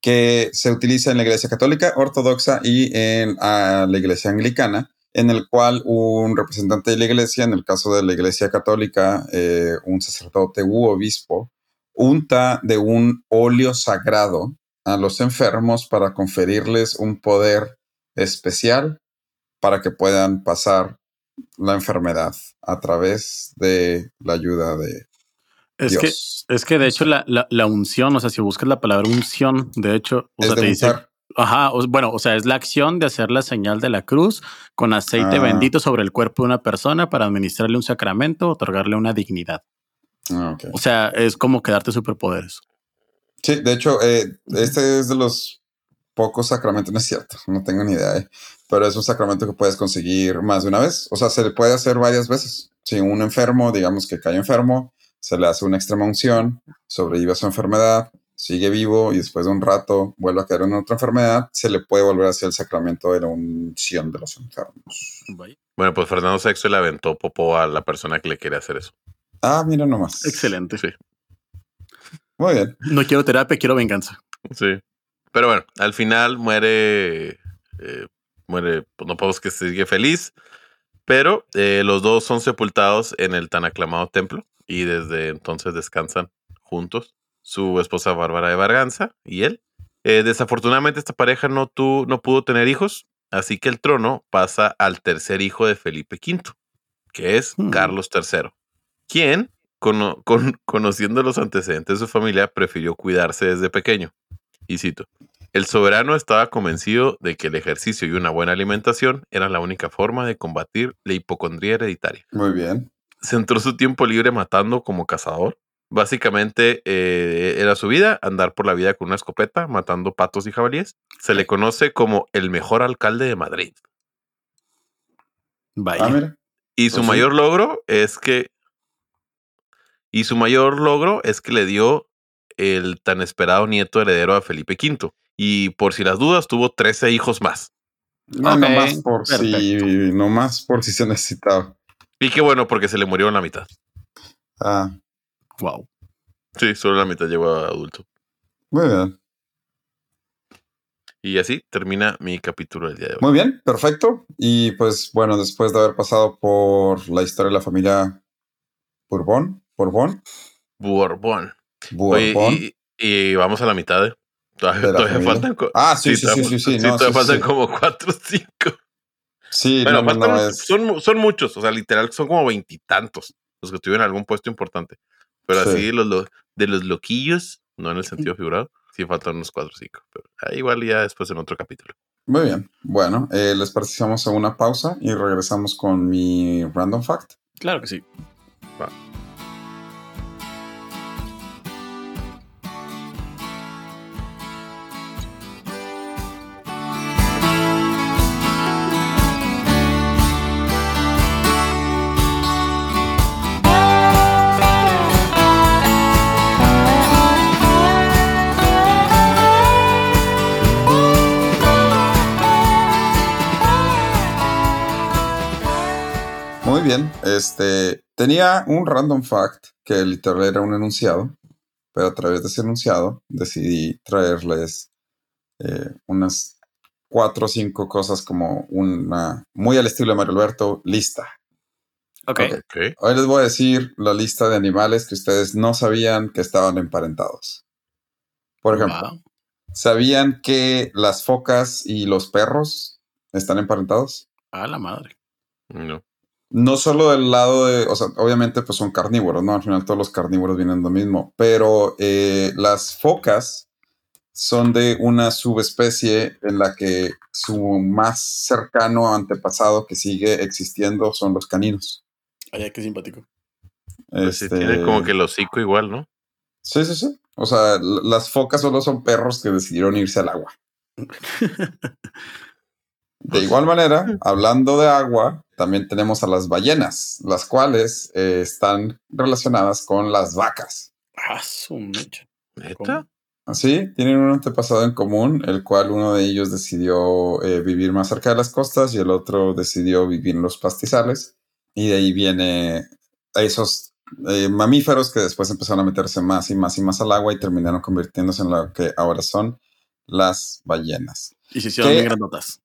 que 0.00 0.50
se 0.52 0.70
utiliza 0.70 1.10
en 1.10 1.16
la 1.16 1.24
iglesia 1.24 1.50
católica, 1.50 1.92
ortodoxa 1.96 2.60
y 2.62 2.96
en 2.96 3.36
la 3.36 3.98
iglesia 3.98 4.30
anglicana, 4.30 4.90
en 5.12 5.30
el 5.30 5.48
cual 5.48 5.82
un 5.84 6.36
representante 6.36 6.92
de 6.92 6.98
la 6.98 7.06
iglesia, 7.06 7.44
en 7.44 7.52
el 7.52 7.64
caso 7.64 7.94
de 7.94 8.02
la 8.02 8.12
iglesia 8.12 8.48
católica, 8.50 9.26
eh, 9.32 9.74
un 9.84 10.00
sacerdote 10.00 10.62
u 10.62 10.86
obispo, 10.86 11.50
unta 11.94 12.60
de 12.62 12.78
un 12.78 13.24
óleo 13.28 13.74
sagrado 13.74 14.54
a 14.88 14.96
los 14.96 15.20
enfermos 15.20 15.86
para 15.86 16.12
conferirles 16.14 16.96
un 16.96 17.20
poder 17.20 17.78
especial 18.16 19.00
para 19.60 19.80
que 19.80 19.90
puedan 19.90 20.42
pasar 20.42 20.98
la 21.56 21.74
enfermedad 21.74 22.34
a 22.62 22.80
través 22.80 23.52
de 23.56 24.10
la 24.18 24.32
ayuda 24.34 24.76
de 24.76 25.06
Es 25.78 25.96
que, 25.98 26.08
es 26.54 26.64
que 26.64 26.78
de 26.78 26.86
hecho 26.88 27.04
la, 27.04 27.24
la, 27.28 27.46
la 27.50 27.66
unción, 27.66 28.14
o 28.16 28.20
sea, 28.20 28.30
si 28.30 28.40
buscas 28.40 28.68
la 28.68 28.80
palabra 28.80 29.08
unción, 29.08 29.70
de 29.76 29.94
hecho, 29.94 30.30
o 30.36 30.42
Es 30.42 30.46
sea, 30.46 30.54
de 30.56 30.60
te 30.62 30.66
dice, 30.68 30.92
ajá, 31.36 31.70
o- 31.72 31.86
bueno, 31.88 32.10
o 32.10 32.18
sea, 32.18 32.34
es 32.34 32.44
la 32.44 32.56
acción 32.56 32.98
de 32.98 33.06
hacer 33.06 33.30
la 33.30 33.42
señal 33.42 33.78
de 33.80 33.88
la 33.90 34.02
cruz 34.04 34.42
con 34.74 34.92
aceite 34.92 35.36
Ah. 35.36 35.40
bendito 35.42 35.78
sobre 35.78 36.02
el 36.02 36.10
cuerpo 36.10 36.42
de 36.42 36.46
una 36.46 36.62
persona 36.62 37.08
para 37.10 37.26
administrarle 37.26 37.76
un 37.76 37.82
sacramento, 37.84 38.48
otorgarle 38.50 38.96
una 38.96 39.12
dignidad. 39.12 39.62
Ah. 40.32 40.56
O 40.72 40.78
sea, 40.78 41.08
es 41.10 41.36
como 41.36 41.62
quedarte 41.62 41.92
superpoderes. 41.92 42.60
Sí, 43.42 43.56
de 43.56 43.72
hecho, 43.72 44.00
eh, 44.02 44.38
este 44.46 45.00
es 45.00 45.08
de 45.08 45.14
los 45.14 45.62
pocos 46.14 46.48
sacramentos, 46.48 46.92
no 46.92 46.98
es 46.98 47.06
cierto, 47.06 47.36
no 47.46 47.62
tengo 47.62 47.84
ni 47.84 47.92
idea, 47.92 48.16
eh, 48.16 48.28
pero 48.68 48.86
es 48.86 48.96
un 48.96 49.04
sacramento 49.04 49.46
que 49.46 49.52
puedes 49.52 49.76
conseguir 49.76 50.42
más 50.42 50.64
de 50.64 50.68
una 50.70 50.80
vez. 50.80 51.06
O 51.10 51.16
sea, 51.16 51.30
se 51.30 51.42
le 51.42 51.52
puede 51.52 51.72
hacer 51.72 51.98
varias 51.98 52.28
veces. 52.28 52.70
Si 52.82 52.98
un 52.98 53.22
enfermo, 53.22 53.70
digamos 53.70 54.06
que 54.06 54.18
cae 54.18 54.36
enfermo, 54.36 54.92
se 55.20 55.38
le 55.38 55.46
hace 55.46 55.64
una 55.64 55.76
extrema 55.76 56.04
unción, 56.04 56.60
sobrevive 56.86 57.32
a 57.32 57.34
su 57.34 57.46
enfermedad, 57.46 58.10
sigue 58.34 58.70
vivo 58.70 59.12
y 59.12 59.18
después 59.18 59.46
de 59.46 59.52
un 59.52 59.60
rato 59.60 60.14
vuelve 60.16 60.40
a 60.40 60.46
caer 60.46 60.62
en 60.62 60.74
otra 60.74 60.94
enfermedad, 60.94 61.48
se 61.52 61.68
le 61.68 61.80
puede 61.80 62.04
volver 62.04 62.26
a 62.26 62.30
hacer 62.30 62.46
el 62.46 62.52
sacramento 62.52 63.12
de 63.12 63.20
la 63.20 63.26
unción 63.26 64.12
de 64.12 64.18
los 64.18 64.36
enfermos. 64.36 65.24
Bueno, 65.76 65.92
pues 65.92 66.08
Fernando 66.08 66.40
VI 66.42 66.68
le 66.68 66.76
aventó 66.76 67.16
popó 67.16 67.56
a 67.56 67.66
la 67.66 67.82
persona 67.82 68.20
que 68.20 68.28
le 68.28 68.38
quería 68.38 68.58
hacer 68.58 68.78
eso. 68.78 68.92
Ah, 69.42 69.64
mira 69.66 69.86
nomás. 69.86 70.24
Excelente. 70.24 70.78
Sí. 70.78 70.88
Muy 72.38 72.54
bien. 72.54 72.76
No 72.80 73.04
quiero 73.04 73.24
terapia, 73.24 73.56
quiero 73.58 73.74
venganza. 73.74 74.18
Sí. 74.52 74.78
Pero 75.32 75.48
bueno, 75.48 75.64
al 75.78 75.92
final 75.92 76.38
muere. 76.38 77.38
eh, 77.80 78.06
muere, 78.46 78.84
pues 78.96 79.06
no 79.06 79.16
podemos 79.16 79.40
que 79.40 79.50
sigue 79.50 79.84
feliz. 79.86 80.32
Pero 81.04 81.46
eh, 81.54 81.82
los 81.84 82.02
dos 82.02 82.24
son 82.24 82.40
sepultados 82.40 83.14
en 83.18 83.34
el 83.34 83.48
tan 83.48 83.64
aclamado 83.64 84.08
templo 84.08 84.46
y 84.66 84.84
desde 84.84 85.28
entonces 85.28 85.74
descansan 85.74 86.30
juntos. 86.62 87.14
Su 87.42 87.80
esposa 87.80 88.12
Bárbara 88.12 88.48
de 88.50 88.56
Barganza 88.56 89.12
y 89.24 89.44
él. 89.44 89.62
Eh, 90.04 90.22
desafortunadamente, 90.22 90.98
esta 91.00 91.14
pareja 91.14 91.48
no, 91.48 91.66
tu- 91.66 92.04
no 92.06 92.20
pudo 92.20 92.44
tener 92.44 92.68
hijos, 92.68 93.06
así 93.30 93.58
que 93.58 93.68
el 93.70 93.80
trono 93.80 94.24
pasa 94.30 94.74
al 94.78 95.00
tercer 95.00 95.40
hijo 95.40 95.66
de 95.66 95.74
Felipe 95.76 96.16
V, 96.24 96.42
que 97.12 97.36
es 97.38 97.54
Hmm. 97.56 97.70
Carlos 97.70 98.10
III, 98.14 98.50
quien, 99.08 99.50
cono- 99.78 100.22
con- 100.24 100.58
conociendo 100.64 101.22
los 101.22 101.38
antecedentes 101.38 102.00
de 102.00 102.06
su 102.06 102.10
familia, 102.10 102.48
prefirió 102.48 102.94
cuidarse 102.94 103.46
desde 103.46 103.70
pequeño. 103.70 104.12
Y 104.66 104.78
cito, 104.78 105.04
el 105.52 105.64
soberano 105.66 106.14
estaba 106.14 106.48
convencido 106.48 107.16
de 107.20 107.36
que 107.36 107.46
el 107.46 107.54
ejercicio 107.54 108.06
y 108.06 108.12
una 108.12 108.30
buena 108.30 108.52
alimentación 108.52 109.24
eran 109.30 109.52
la 109.52 109.60
única 109.60 109.88
forma 109.88 110.26
de 110.26 110.36
combatir 110.36 110.94
la 111.04 111.14
hipocondría 111.14 111.74
hereditaria. 111.74 112.26
Muy 112.32 112.52
bien. 112.52 112.90
Centró 113.22 113.58
su 113.58 113.76
tiempo 113.76 114.04
libre 114.06 114.30
matando 114.30 114.82
como 114.82 115.06
cazador. 115.06 115.58
Básicamente 115.90 116.82
eh, 116.84 117.56
era 117.58 117.74
su 117.74 117.88
vida, 117.88 118.18
andar 118.20 118.52
por 118.52 118.66
la 118.66 118.74
vida 118.74 118.92
con 118.92 119.06
una 119.08 119.14
escopeta, 119.16 119.66
matando 119.66 120.12
patos 120.12 120.46
y 120.46 120.52
jabalíes. 120.52 120.96
Se 121.18 121.32
le 121.34 121.46
conoce 121.46 121.92
como 121.94 122.28
el 122.34 122.50
mejor 122.50 122.82
alcalde 122.82 123.24
de 123.24 123.36
Madrid. 123.36 123.72
Vaya. 125.74 126.04
Ah. 126.06 126.34
Y 126.76 126.90
su 126.90 126.96
Pues 126.96 127.04
sí. 127.06 127.08
mayor 127.10 127.34
logro 127.34 127.82
es 127.86 128.18
que. 128.18 128.48
Y 130.10 130.24
su 130.24 130.36
mayor 130.36 130.80
logro 130.80 131.22
es 131.24 131.40
que 131.40 131.52
le 131.52 131.66
dio 131.66 132.08
el 132.56 133.00
tan 133.02 133.20
esperado 133.22 133.66
nieto 133.66 134.00
heredero 134.00 134.34
a 134.34 134.42
Felipe 134.42 134.76
V. 134.80 135.10
Y 135.36 135.70
por 135.70 135.94
si 135.94 136.02
las 136.04 136.18
dudas, 136.18 136.46
tuvo 136.48 136.70
13 136.70 137.10
hijos 137.12 137.40
más. 137.40 137.72
No, 138.26 138.52
Ok, 138.54 138.58
nomás 138.58 138.94
por 139.02 139.26
si, 139.26 139.36
perfecto. 139.76 139.86
nomás 140.16 140.64
por 140.66 140.82
si 140.84 140.92
se 140.92 141.06
necesitaba. 141.06 141.76
Y 142.20 142.30
qué 142.30 142.40
bueno, 142.40 142.66
porque 142.66 142.88
se 142.88 142.98
le 142.98 143.06
murieron 143.06 143.34
la 143.34 143.40
mitad. 143.40 143.66
Ah, 144.60 144.90
Wow. 145.60 145.88
Sí, 146.56 146.74
solo 146.74 146.94
la 146.96 147.04
mitad 147.04 147.26
llegó 147.26 147.50
a 147.54 147.68
adulto. 147.68 148.04
muy 148.70 148.86
bien. 148.88 149.20
Y 151.20 151.38
así 151.38 151.62
termina 151.70 152.16
mi 152.20 152.38
capítulo 152.38 152.88
del 152.88 152.96
día 152.96 153.08
de 153.08 153.14
hoy. 153.14 153.18
Muy 153.22 153.32
bien, 153.32 153.60
perfecto. 153.64 154.24
Y 154.36 154.72
pues 154.72 155.10
bueno, 155.12 155.36
después 155.36 155.72
de 155.72 155.80
haber 155.80 155.96
pasado 155.96 156.38
por 156.38 157.08
la 157.08 157.22
historia 157.22 157.48
de 157.48 157.54
la 157.54 157.60
familia 157.60 158.22
Bourbon, 159.10 159.62
Borbón. 159.78 161.54
Oye, 161.96 162.32
Bourbon. 162.34 162.54
y, 162.54 162.74
y 162.98 163.34
vamos 163.36 163.62
a 163.62 163.66
la 163.66 163.74
mitad. 163.74 164.06
¿eh? 164.06 164.14
Todavía, 164.56 164.80
¿De 164.88 164.92
la 164.92 164.98
todavía 164.98 165.20
faltan. 165.22 165.56
Ah, 165.72 165.96
sí, 165.96 166.10
sí, 166.10 166.16
sí, 166.16 166.22
todavía- 166.26 166.44
sí, 166.44 166.58
sí, 166.58 166.76
no, 166.78 166.96
todavía 166.96 167.08
sí, 167.08 167.12
faltan 167.14 167.36
sí. 167.36 167.42
como 167.42 167.68
4 167.78 168.10
o 168.10 168.12
5. 168.12 168.46
Sí, 169.50 169.82
Bueno, 169.84 170.02
no, 170.02 170.10
faltan- 170.10 170.30
no, 170.30 170.48
es- 170.48 170.66
son, 170.66 171.00
son 171.00 171.16
muchos, 171.18 171.56
o 171.56 171.60
sea, 171.62 171.70
literal 171.70 172.12
son 172.12 172.28
como 172.28 172.44
veintitantos 172.44 173.34
los 173.62 173.72
que 173.72 173.78
tuvieron 173.78 174.04
algún 174.04 174.24
puesto 174.24 174.50
importante. 174.50 174.96
Pero 175.46 175.62
Sí. 175.64 175.68
así 175.70 175.92
los, 175.92 176.06
lo- 176.06 176.26
de 176.56 176.66
los 176.66 176.84
loquillos, 176.84 177.62
no 177.76 177.90
en 177.90 177.96
el 177.98 178.04
sentido 178.04 178.34
figurado, 178.34 178.70
sí 178.94 179.04
faltan 179.06 179.36
unos 179.36 179.50
cuatro 179.52 179.70
o 179.74 179.78
cinco. 179.78 180.00
Pero 180.12 180.26
ahí 180.42 180.58
igual 180.58 180.84
ya 180.84 181.02
después 181.02 181.30
en 181.30 181.38
otro 181.38 181.56
capítulo. 181.56 181.94
Muy 182.26 182.42
bien. 182.42 182.68
Bueno, 182.82 183.28
eh, 183.32 183.54
les 183.56 183.70
participamos 183.70 184.26
a 184.26 184.30
una 184.30 184.56
pausa 184.56 184.98
y 185.00 185.14
regresamos 185.14 185.74
con 185.76 186.08
mi 186.10 186.64
random 186.74 187.02
fact. 187.02 187.34
Claro 187.58 187.80
que 187.80 187.86
sí. 187.86 188.04
Muy 188.78 189.27
bien. 216.88 217.12
Este 217.22 218.02
tenía 218.14 218.64
un 218.66 218.86
random 218.86 219.22
fact 219.22 219.66
que 219.84 220.02
literal 220.06 220.42
era 220.44 220.62
un 220.62 220.72
enunciado, 220.72 221.36
pero 221.92 222.06
a 222.06 222.14
través 222.14 222.40
de 222.40 222.48
ese 222.48 222.62
enunciado 222.62 223.22
decidí 223.28 223.98
traerles 223.98 224.90
eh, 225.58 225.90
unas 226.06 226.58
cuatro 227.10 227.44
o 227.44 227.48
cinco 227.48 227.88
cosas 227.88 228.22
como 228.22 228.64
una 228.70 229.44
muy 229.52 229.76
al 229.76 229.86
estilo 229.86 230.12
de 230.12 230.16
Mario 230.16 230.32
Alberto, 230.32 230.80
lista. 230.86 231.28
Ok. 232.26 232.40
Ok. 232.40 232.54
Ok. 232.54 232.76
Hoy 233.00 233.14
les 233.16 233.26
voy 233.26 233.40
a 233.40 233.44
decir 233.44 233.92
la 233.98 234.14
lista 234.14 234.48
de 234.48 234.56
animales 234.56 235.06
que 235.06 235.14
ustedes 235.14 235.54
no 235.54 235.74
sabían 235.74 236.30
que 236.30 236.40
estaban 236.40 236.78
emparentados. 236.78 237.66
Por 238.62 238.76
ejemplo, 238.76 239.10
Wow. 239.10 239.22
¿Sabían 239.74 240.40
que 240.42 240.90
las 240.94 241.22
focas 241.22 241.84
y 241.84 242.06
los 242.06 242.30
perros 242.30 242.98
están 243.34 243.58
emparentados? 243.58 244.30
A 244.50 244.66
la 244.66 244.78
madre. 244.78 245.18
No. 245.68 246.02
No 246.50 246.76
solo 246.76 247.10
del 247.10 247.30
lado 247.30 247.66
de, 247.66 247.86
o 247.86 247.94
sea, 247.94 248.08
obviamente 248.16 248.62
pues 248.62 248.78
son 248.78 248.90
carnívoros, 248.90 249.42
¿no? 249.42 249.54
Al 249.54 249.62
final 249.62 249.84
todos 249.84 249.98
los 249.98 250.10
carnívoros 250.10 250.56
vienen 250.56 250.78
de 250.78 250.82
lo 250.84 250.90
mismo, 250.90 251.32
pero 251.36 251.94
eh, 251.98 252.52
las 252.56 252.96
focas 252.98 253.68
son 254.32 254.72
de 254.72 254.96
una 255.00 255.30
subespecie 255.30 256.38
en 256.42 256.58
la 256.58 256.74
que 256.74 257.10
su 257.32 257.58
más 257.80 258.22
cercano 258.22 259.12
antepasado 259.12 259.84
que 259.84 259.96
sigue 259.96 260.42
existiendo 260.42 261.12
son 261.12 261.34
los 261.34 261.46
caninos. 261.46 262.04
Ay, 262.52 262.70
qué 262.70 262.80
simpático. 262.80 263.26
Pues 264.08 264.38
tiene 264.38 264.82
como 264.84 265.02
que 265.02 265.10
el 265.10 265.20
hocico 265.20 265.60
igual, 265.60 265.90
¿no? 265.90 266.08
Sí, 266.62 266.84
sí, 266.84 266.94
sí. 266.94 267.18
O 267.34 267.46
sea, 267.46 267.78
las 267.80 268.30
focas 268.30 268.60
solo 268.60 268.80
son 268.80 269.02
perros 269.02 269.42
que 269.42 269.50
decidieron 269.50 269.96
irse 269.96 270.20
al 270.20 270.28
agua. 270.28 270.52
De 273.20 273.40
igual 273.40 273.66
manera, 273.66 274.06
hablando 274.20 274.80
de 274.80 274.88
agua, 274.88 275.44
también 275.58 275.88
tenemos 275.88 276.22
a 276.22 276.26
las 276.26 276.48
ballenas, 276.48 277.20
las 277.24 277.44
cuales 277.44 278.10
eh, 278.14 278.40
están 278.42 278.98
relacionadas 279.10 279.84
con 279.84 280.10
las 280.10 280.34
vacas. 280.34 280.94
Ah, 281.14 281.42
su. 281.42 281.78
¿Neta? 281.78 283.06
Así, 283.44 283.92
tienen 283.94 284.18
un 284.18 284.30
antepasado 284.30 284.84
en 284.84 284.92
común, 284.92 285.42
el 285.46 285.64
cual 285.64 285.90
uno 285.90 286.14
de 286.14 286.24
ellos 286.24 286.50
decidió 286.50 287.42
eh, 287.42 287.60
vivir 287.60 287.92
más 287.92 288.08
cerca 288.08 288.30
de 288.30 288.36
las 288.36 288.50
costas 288.50 288.94
y 288.94 288.98
el 288.98 289.10
otro 289.10 289.54
decidió 289.54 290.06
vivir 290.06 290.36
en 290.36 290.42
los 290.42 290.58
pastizales. 290.58 291.36
Y 291.74 291.88
de 291.88 291.96
ahí 291.96 292.12
viene 292.12 292.86
esos 293.34 293.94
eh, 294.28 294.48
mamíferos 294.48 295.10
que 295.10 295.20
después 295.20 295.50
empezaron 295.50 295.80
a 295.80 295.90
meterse 295.90 296.20
más 296.20 296.50
y 296.50 296.54
más 296.54 296.76
y 296.78 296.82
más 296.82 297.00
al 297.00 297.12
agua 297.12 297.32
y 297.32 297.40
terminaron 297.40 297.80
convirtiéndose 297.80 298.42
en 298.42 298.50
lo 298.50 298.72
que 298.72 298.92
ahora 298.96 299.22
son 299.22 299.58
las 300.06 300.60
ballenas. 300.64 301.34
Y 301.50 301.60
se 301.60 301.68
hicieron 301.68 301.92
bien 301.92 302.04
grandotas. 302.04 302.60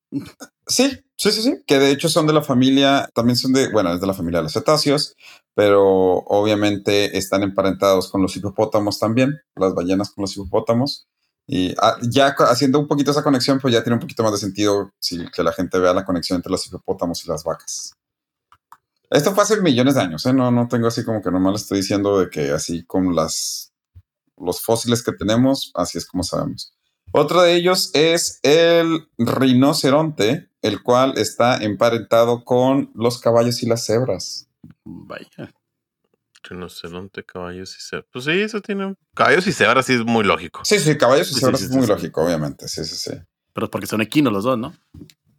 Sí, 0.68 1.00
sí, 1.24 1.32
sí, 1.32 1.41
sí, 1.41 1.63
que 1.65 1.80
de 1.80 1.91
hecho 1.91 2.09
son 2.09 2.28
de 2.28 2.34
la 2.34 2.41
familia, 2.41 3.09
también 3.13 3.38
son 3.38 3.53
de, 3.53 3.71
bueno, 3.71 3.93
es 3.93 4.01
de 4.01 4.07
la 4.07 4.13
familia 4.13 4.39
de 4.39 4.43
los 4.43 4.53
cetáceos, 4.53 5.15
pero 5.55 5.84
obviamente 5.84 7.17
están 7.17 7.43
emparentados 7.43 8.11
con 8.11 8.21
los 8.21 8.36
hipopótamos 8.36 8.99
también, 8.99 9.39
las 9.55 9.74
ballenas 9.74 10.11
con 10.11 10.24
los 10.24 10.36
hipopótamos. 10.36 11.07
Y 11.47 11.74
ah, 11.82 11.97
ya 12.01 12.36
haciendo 12.49 12.80
un 12.80 12.88
poquito 12.88 13.11
esa 13.11 13.24
conexión, 13.24 13.59
pues 13.59 13.74
ya 13.74 13.84
tiene 13.84 13.95
un 13.95 14.01
poquito 14.01 14.24
más 14.24 14.34
de 14.34 14.38
sentido 14.38 14.91
si 14.99 15.26
que 15.32 15.43
la 15.43 15.53
gente 15.53 15.80
vea 15.80 15.93
la 15.93 16.05
conexión 16.05 16.38
entre 16.38 16.51
los 16.51 16.65
hipopótamos 16.67 17.24
y 17.26 17.30
las 17.30 17.43
vacas. 17.43 17.93
Esto 19.09 19.34
fue 19.34 19.43
hace 19.43 19.61
millones 19.61 19.95
de 19.95 20.01
años, 20.01 20.26
¿eh? 20.26 20.34
No, 20.34 20.51
no 20.51 20.67
tengo 20.67 20.88
así 20.88 21.05
como 21.05 21.21
que 21.21 21.30
le 21.30 21.55
estoy 21.55 21.78
diciendo 21.78 22.19
de 22.19 22.30
que 22.30 22.51
así 22.51 22.84
con 22.84 23.15
las, 23.15 23.71
los 24.38 24.61
fósiles 24.61 25.03
que 25.03 25.11
tenemos, 25.11 25.71
así 25.76 25.97
es 25.97 26.05
como 26.05 26.24
sabemos. 26.24 26.74
Otro 27.11 27.43
de 27.43 27.53
ellos 27.53 27.91
es 27.93 28.39
el 28.41 29.07
rinoceronte, 29.17 30.49
el 30.64 30.82
cual 30.82 31.14
está 31.18 31.57
emparentado 31.57 32.43
con 32.43 32.89
los 32.95 33.20
caballos 33.20 33.61
y 33.61 33.68
las 33.68 33.86
cebras. 33.86 34.47
Vaya. 34.84 35.53
Rinoceronte, 36.43 37.24
caballos 37.24 37.78
y 37.78 37.82
cebras. 37.82 38.07
Pues 38.11 38.26
sí, 38.26 38.32
eso 38.32 38.59
tiene. 38.61 38.95
Caballos 39.14 39.47
y 39.47 39.51
cebras 39.53 39.86
sí 39.86 39.93
es 39.93 40.03
muy 40.03 40.24
lógico. 40.24 40.61
Sí, 40.66 40.80
sí, 40.80 40.97
caballos 40.97 41.30
y 41.32 41.36
Sí, 41.36 41.39
cebras 41.39 41.59
sí, 41.59 41.66
es 41.66 41.72
sí, 41.72 41.78
muy 41.78 41.86
sí. 41.86 41.91
lógico, 41.93 42.24
obviamente. 42.24 42.68
Sí, 42.68 42.84
sí, 42.84 42.95
sí. 42.95 43.11
Pero 43.53 43.70
porque 43.70 43.88
son 43.88 44.01
equinos 44.01 44.34
los 44.34 44.43
dos, 44.43 44.57
¿no? 44.57 44.74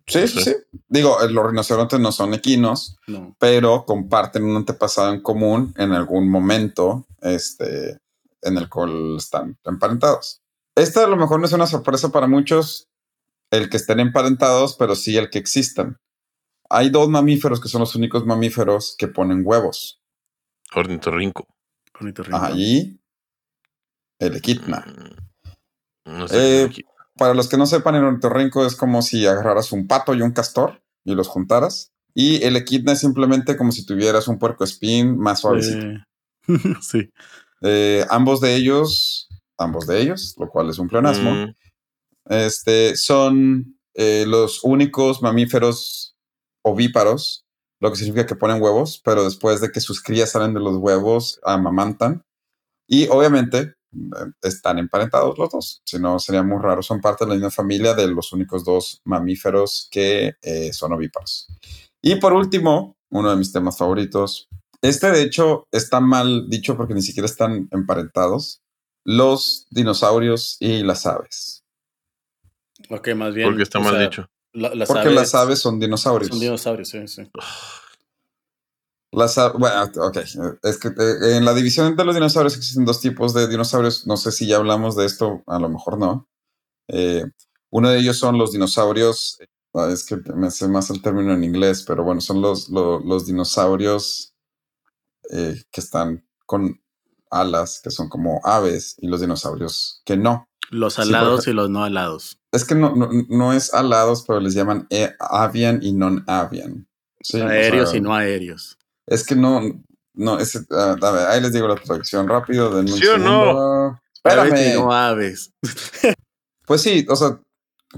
Sí, 0.06 0.28
sí, 0.28 0.40
Sí. 0.42 0.54
Digo, 0.88 1.20
eh, 1.22 1.30
los 1.30 1.46
rinocerontes 1.46 1.98
no 1.98 2.12
son 2.12 2.32
equinos, 2.34 2.96
No. 3.06 3.34
pero 3.38 3.84
comparten 3.86 4.44
un 4.44 4.56
antepasado 4.56 5.12
en 5.12 5.20
común 5.22 5.74
en 5.78 5.92
algún 5.92 6.30
momento 6.30 7.06
este, 7.22 7.98
en 8.42 8.58
el 8.58 8.68
cual 8.68 9.16
están 9.16 9.58
emparentados. 9.64 10.42
Esta 10.76 11.04
a 11.04 11.06
lo 11.06 11.16
mejor 11.16 11.40
no 11.40 11.46
es 11.46 11.52
una 11.52 11.66
sorpresa 11.66 12.10
para 12.10 12.26
muchos 12.26 12.88
el 13.50 13.68
que 13.70 13.76
estén 13.76 14.00
emparentados, 14.00 14.76
pero 14.76 14.94
sí 14.96 15.16
el 15.16 15.30
que 15.30 15.38
existan. 15.38 15.96
Hay 16.70 16.90
dos 16.90 17.08
mamíferos 17.08 17.60
que 17.60 17.68
son 17.68 17.80
los 17.80 17.94
únicos 17.94 18.24
mamíferos 18.26 18.96
que 18.98 19.06
ponen 19.08 19.42
huevos. 19.44 20.00
Ornitorrinco. 20.74 21.46
Bonito 22.00 22.22
ritmo. 22.22 22.36
Ajá, 22.38 22.52
y 22.56 22.98
el 24.18 24.36
equidna. 24.36 24.84
Mm, 24.86 26.18
No 26.18 26.28
sé. 26.28 26.64
Eh, 26.64 26.70
qué- 26.74 26.82
Para 27.16 27.32
los 27.34 27.48
que 27.48 27.56
no 27.56 27.66
sepan, 27.66 27.94
el 27.94 28.02
ornitorrinco 28.04 28.66
es 28.66 28.74
como 28.74 29.00
si 29.00 29.24
agarraras 29.26 29.70
un 29.72 29.86
pato 29.86 30.14
y 30.14 30.22
un 30.22 30.32
castor 30.32 30.82
y 31.04 31.14
los 31.14 31.28
juntaras. 31.28 31.92
Y 32.12 32.42
el 32.42 32.56
equidna 32.56 32.92
es 32.92 33.00
simplemente 33.00 33.56
como 33.56 33.70
si 33.72 33.86
tuvieras 33.86 34.26
un 34.26 34.38
puerco 34.38 34.64
espín 34.64 35.16
más 35.18 35.40
suavecito. 35.40 35.86
Eh, 35.86 36.04
sí. 36.82 37.10
Eh, 37.62 38.04
ambos 38.10 38.40
de 38.40 38.56
ellos, 38.56 39.28
ambos 39.58 39.86
de 39.86 40.00
ellos, 40.00 40.34
lo 40.38 40.48
cual 40.48 40.70
es 40.70 40.78
un 40.78 40.88
pleonasmo, 40.88 41.30
Mm, 41.34 41.54
este, 42.26 42.96
son 42.96 43.78
eh, 43.94 44.24
los 44.26 44.64
únicos 44.64 45.22
mamíferos 45.22 46.16
ovíparos, 46.62 47.44
lo 47.80 47.90
que 47.90 47.96
significa 47.96 48.26
que 48.26 48.36
ponen 48.36 48.62
huevos, 48.62 49.00
pero 49.04 49.24
después 49.24 49.60
de 49.60 49.70
que 49.70 49.80
sus 49.80 50.02
crías 50.02 50.30
salen 50.30 50.54
de 50.54 50.60
los 50.60 50.76
huevos, 50.76 51.40
amamantan. 51.44 52.24
Y 52.88 53.08
obviamente 53.08 53.74
eh, 53.94 54.30
están 54.42 54.78
emparentados 54.78 55.38
los 55.38 55.50
dos, 55.50 55.82
si 55.84 55.98
no 55.98 56.18
sería 56.18 56.42
muy 56.42 56.60
raro. 56.60 56.82
Son 56.82 57.00
parte 57.00 57.24
de 57.24 57.30
la 57.30 57.34
misma 57.34 57.50
familia 57.50 57.94
de 57.94 58.08
los 58.08 58.32
únicos 58.32 58.64
dos 58.64 59.00
mamíferos 59.04 59.88
que 59.90 60.34
eh, 60.42 60.72
son 60.72 60.92
ovíparos. 60.92 61.48
Y 62.02 62.16
por 62.16 62.32
último, 62.32 62.96
uno 63.10 63.30
de 63.30 63.36
mis 63.36 63.52
temas 63.52 63.78
favoritos. 63.78 64.48
Este, 64.82 65.10
de 65.10 65.22
hecho, 65.22 65.66
está 65.72 66.00
mal 66.00 66.48
dicho 66.48 66.76
porque 66.76 66.94
ni 66.94 67.02
siquiera 67.02 67.26
están 67.26 67.68
emparentados. 67.70 68.60
Los 69.04 69.66
dinosaurios 69.70 70.56
y 70.60 70.82
las 70.82 71.06
aves. 71.06 71.63
Ok, 72.90 73.08
más 73.14 73.34
bien. 73.34 73.48
porque 73.48 73.62
está 73.62 73.78
mal 73.80 73.92
sea, 73.94 74.00
dicho. 74.02 74.28
la- 74.52 74.74
las 74.74 74.88
Porque 74.88 75.02
aves 75.08 75.14
las 75.14 75.34
aves 75.34 75.58
son 75.60 75.80
dinosaurios. 75.80 76.28
son 76.30 76.40
dinosaurios, 76.40 76.88
sí, 76.88 77.06
sí. 77.08 77.22
Las 79.12 79.36
bueno, 79.58 79.84
ok. 79.96 80.16
Es 80.64 80.78
que 80.78 80.88
eh, 80.88 81.36
en 81.36 81.44
la 81.44 81.54
división 81.54 81.94
de 81.94 82.04
los 82.04 82.14
dinosaurios 82.16 82.56
existen 82.56 82.84
dos 82.84 83.00
tipos 83.00 83.32
de 83.32 83.46
dinosaurios. 83.46 84.06
No 84.06 84.16
sé 84.16 84.32
si 84.32 84.46
ya 84.46 84.56
hablamos 84.56 84.96
de 84.96 85.06
esto, 85.06 85.42
a 85.46 85.58
lo 85.60 85.68
mejor 85.68 85.98
no. 85.98 86.28
Eh, 86.88 87.24
uno 87.70 87.90
de 87.90 87.98
ellos 88.00 88.18
son 88.18 88.38
los 88.38 88.52
dinosaurios. 88.52 89.38
ah, 89.74 89.88
Es 89.92 90.04
que 90.04 90.16
me 90.34 90.50
sé 90.50 90.66
más 90.66 90.90
el 90.90 91.00
término 91.00 91.32
en 91.32 91.44
inglés, 91.44 91.84
pero 91.86 92.02
bueno, 92.02 92.20
son 92.20 92.40
los, 92.42 92.68
lo- 92.70 92.98
los, 93.00 93.26
dinosaurios 93.26 94.34
eh, 95.30 95.62
que 95.70 95.80
están 95.80 96.26
con 96.44 96.80
alas, 97.30 97.80
que 97.82 97.90
son 97.90 98.08
como 98.08 98.40
aves, 98.44 98.96
y 98.98 99.06
los 99.06 99.20
dinosaurios 99.20 100.02
que 100.04 100.16
no. 100.16 100.48
Los 100.70 100.98
alados 100.98 101.46
y 101.46 101.52
los 101.52 101.70
no 101.70 101.84
alados. 101.84 102.38
Es 102.52 102.64
que 102.64 102.74
no, 102.74 102.94
no, 102.94 103.08
no 103.28 103.52
es 103.52 103.72
alados, 103.74 104.24
pero 104.26 104.40
les 104.40 104.54
llaman 104.54 104.86
eh, 104.90 105.12
avian 105.18 105.80
y 105.82 105.92
non-avian. 105.92 106.86
Sí, 107.20 107.40
o 107.40 107.46
aéreos 107.46 107.90
sea, 107.90 107.98
y 107.98 108.02
no 108.02 108.14
aéreos. 108.14 108.78
Es 109.06 109.24
que 109.24 109.36
no, 109.36 109.60
no, 110.14 110.38
es, 110.38 110.56
ah, 110.70 110.96
a 111.00 111.10
ver, 111.10 111.26
ahí 111.28 111.40
les 111.40 111.52
digo 111.52 111.68
la 111.68 111.74
traducción 111.74 112.28
rápido. 112.28 112.78
un 112.78 112.88
¿Sí 112.88 113.06
o 113.06 113.18
no? 113.18 113.44
segundo. 113.44 114.00
Aves 114.24 114.52
y 114.52 114.54
Espérame. 114.54 114.74
no 114.74 114.92
aves. 114.92 115.50
Pues 116.66 116.80
sí, 116.80 117.04
o 117.10 117.14
sea, 117.14 117.40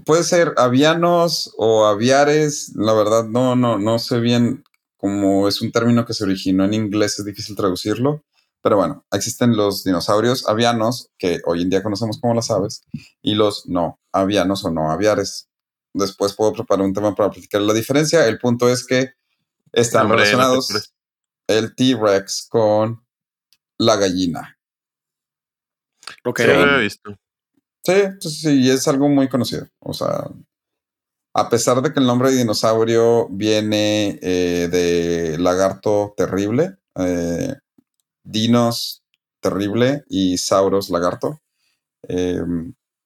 puede 0.04 0.24
ser 0.24 0.52
avianos 0.56 1.54
o 1.56 1.86
aviares. 1.86 2.72
La 2.74 2.94
verdad, 2.94 3.24
no, 3.24 3.54
no, 3.54 3.78
no 3.78 4.00
sé 4.00 4.18
bien 4.18 4.64
cómo 4.96 5.46
es 5.46 5.62
un 5.62 5.70
término 5.70 6.04
que 6.04 6.14
se 6.14 6.24
originó 6.24 6.64
en 6.64 6.74
inglés, 6.74 7.18
es 7.20 7.24
difícil 7.24 7.54
traducirlo. 7.54 8.24
Pero 8.66 8.78
bueno, 8.78 9.06
existen 9.12 9.56
los 9.56 9.84
dinosaurios 9.84 10.48
avianos, 10.48 11.12
que 11.18 11.40
hoy 11.44 11.62
en 11.62 11.70
día 11.70 11.84
conocemos 11.84 12.18
como 12.18 12.34
las 12.34 12.50
aves, 12.50 12.84
y 13.22 13.36
los 13.36 13.68
no 13.68 14.00
avianos 14.10 14.64
o 14.64 14.72
no 14.72 14.90
aviares. 14.90 15.48
Después 15.94 16.34
puedo 16.34 16.52
preparar 16.52 16.84
un 16.84 16.92
tema 16.92 17.14
para 17.14 17.30
platicar 17.30 17.60
la 17.60 17.72
diferencia. 17.72 18.26
El 18.26 18.40
punto 18.40 18.68
es 18.68 18.84
que 18.84 19.12
están 19.70 20.06
Hombre, 20.06 20.16
relacionados 20.18 20.92
el 21.46 21.76
T-Rex 21.76 22.48
con 22.50 23.06
la 23.78 23.94
gallina. 23.94 24.58
Ok. 26.24 26.40
Sí, 26.40 26.46
lo 26.48 26.52
había 26.54 26.78
visto. 26.78 27.16
Sí, 27.84 28.28
sí, 28.28 28.68
es 28.68 28.88
algo 28.88 29.08
muy 29.08 29.28
conocido. 29.28 29.68
O 29.78 29.94
sea, 29.94 30.28
a 31.34 31.48
pesar 31.48 31.80
de 31.82 31.92
que 31.92 32.00
el 32.00 32.06
nombre 32.08 32.32
de 32.32 32.38
dinosaurio 32.38 33.28
viene 33.28 34.18
eh, 34.20 34.66
de 34.68 35.38
lagarto 35.38 36.14
terrible, 36.16 36.78
eh, 36.96 37.54
dinos 38.26 39.02
terrible 39.40 40.04
y 40.08 40.36
sauros 40.38 40.90
lagarto, 40.90 41.40
eh, 42.08 42.40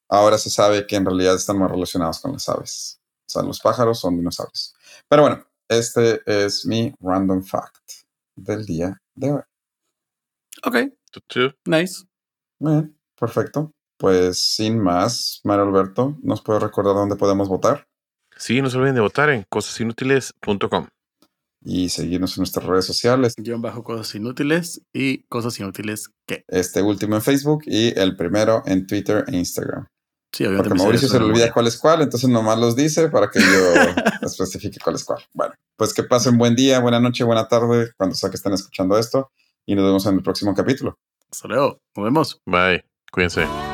ahora 0.09 0.39
se 0.39 0.51
sabe 0.51 0.87
que 0.87 0.97
en 0.97 1.05
realidad 1.05 1.37
están 1.37 1.59
más 1.59 1.71
relacionados 1.71 2.21
con 2.21 2.33
las 2.33 2.49
aves. 2.49 3.01
O 3.27 3.31
sea, 3.31 3.43
los 3.43 3.61
pájaros 3.61 4.01
son 4.01 4.16
dinosaurios. 4.16 4.75
Pero 5.09 5.23
bueno, 5.23 5.45
este 5.68 6.21
es 6.27 6.66
mi 6.66 6.93
random 7.01 7.45
fact 7.45 7.93
del 8.35 8.64
día 8.64 9.01
de 9.14 9.33
hoy. 9.33 9.43
Ok, 10.64 10.77
nice. 11.66 12.05
Muy 12.59 12.73
bien, 12.73 12.99
perfecto. 13.18 13.73
Pues 13.97 14.55
sin 14.55 14.79
más, 14.79 15.41
Mario 15.45 15.64
Alberto, 15.64 16.18
¿nos 16.23 16.43
puede 16.43 16.59
recordar 16.59 16.95
dónde 16.95 17.16
podemos 17.16 17.49
votar? 17.49 17.87
Sí, 18.37 18.62
no 18.62 18.71
se 18.71 18.79
olviden 18.79 18.95
de 18.95 19.03
votar 19.03 19.29
en 19.29 19.45
cosasinútiles.com. 19.49 20.87
Y 21.63 21.91
seguirnos 21.91 22.37
en 22.37 22.43
nuestras 22.43 22.65
redes 22.65 22.87
sociales. 22.87 23.35
Guión 23.37 23.61
bajo 23.61 23.85
cosas 23.85 24.15
inútiles 24.15 24.83
y 24.93 25.25
cosas 25.25 25.59
inútiles 25.61 26.11
que. 26.27 26.45
Este 26.49 26.83
último 26.83 27.17
en 27.17 27.23
Facebook 27.23 27.63
y 27.67 27.99
el 27.99 28.17
primero 28.17 28.63
en 28.67 28.87
Twitter 28.87 29.25
e 29.29 29.37
Instagram. 29.37 29.87
Sí, 30.33 30.45
Porque 30.45 30.75
Mauricio 30.75 31.09
se 31.09 31.19
le 31.19 31.25
olvida 31.25 31.53
cuál 31.53 31.67
es 31.67 31.77
cuál, 31.77 32.03
entonces 32.03 32.31
nomás 32.31 32.59
los 32.59 32.77
dice 32.77 33.09
para 33.09 33.29
que 33.31 33.41
yo 33.41 33.47
especifique 34.23 34.79
cuál 34.83 34.95
es 34.95 35.05
cuál. 35.05 35.23
Bueno, 35.35 35.55
pues 35.77 35.93
que 35.93 36.05
pasen 36.05 36.39
buen 36.39 36.55
día, 36.55 36.79
buena 36.79 37.01
noche, 37.01 37.25
buena 37.25 37.49
tarde, 37.49 37.91
cuando 37.97 38.15
sea 38.15 38.31
que 38.31 38.37
estén 38.37 38.53
escuchando 38.53 38.97
esto, 38.97 39.33
y 39.67 39.75
nos 39.75 39.85
vemos 39.85 40.07
en 40.07 40.15
el 40.15 40.23
próximo 40.23 40.55
capítulo. 40.55 40.97
Hasta 41.31 41.49
luego, 41.49 41.81
nos 41.97 42.05
vemos. 42.05 42.41
Bye, 42.47 42.85
cuídense. 43.11 43.70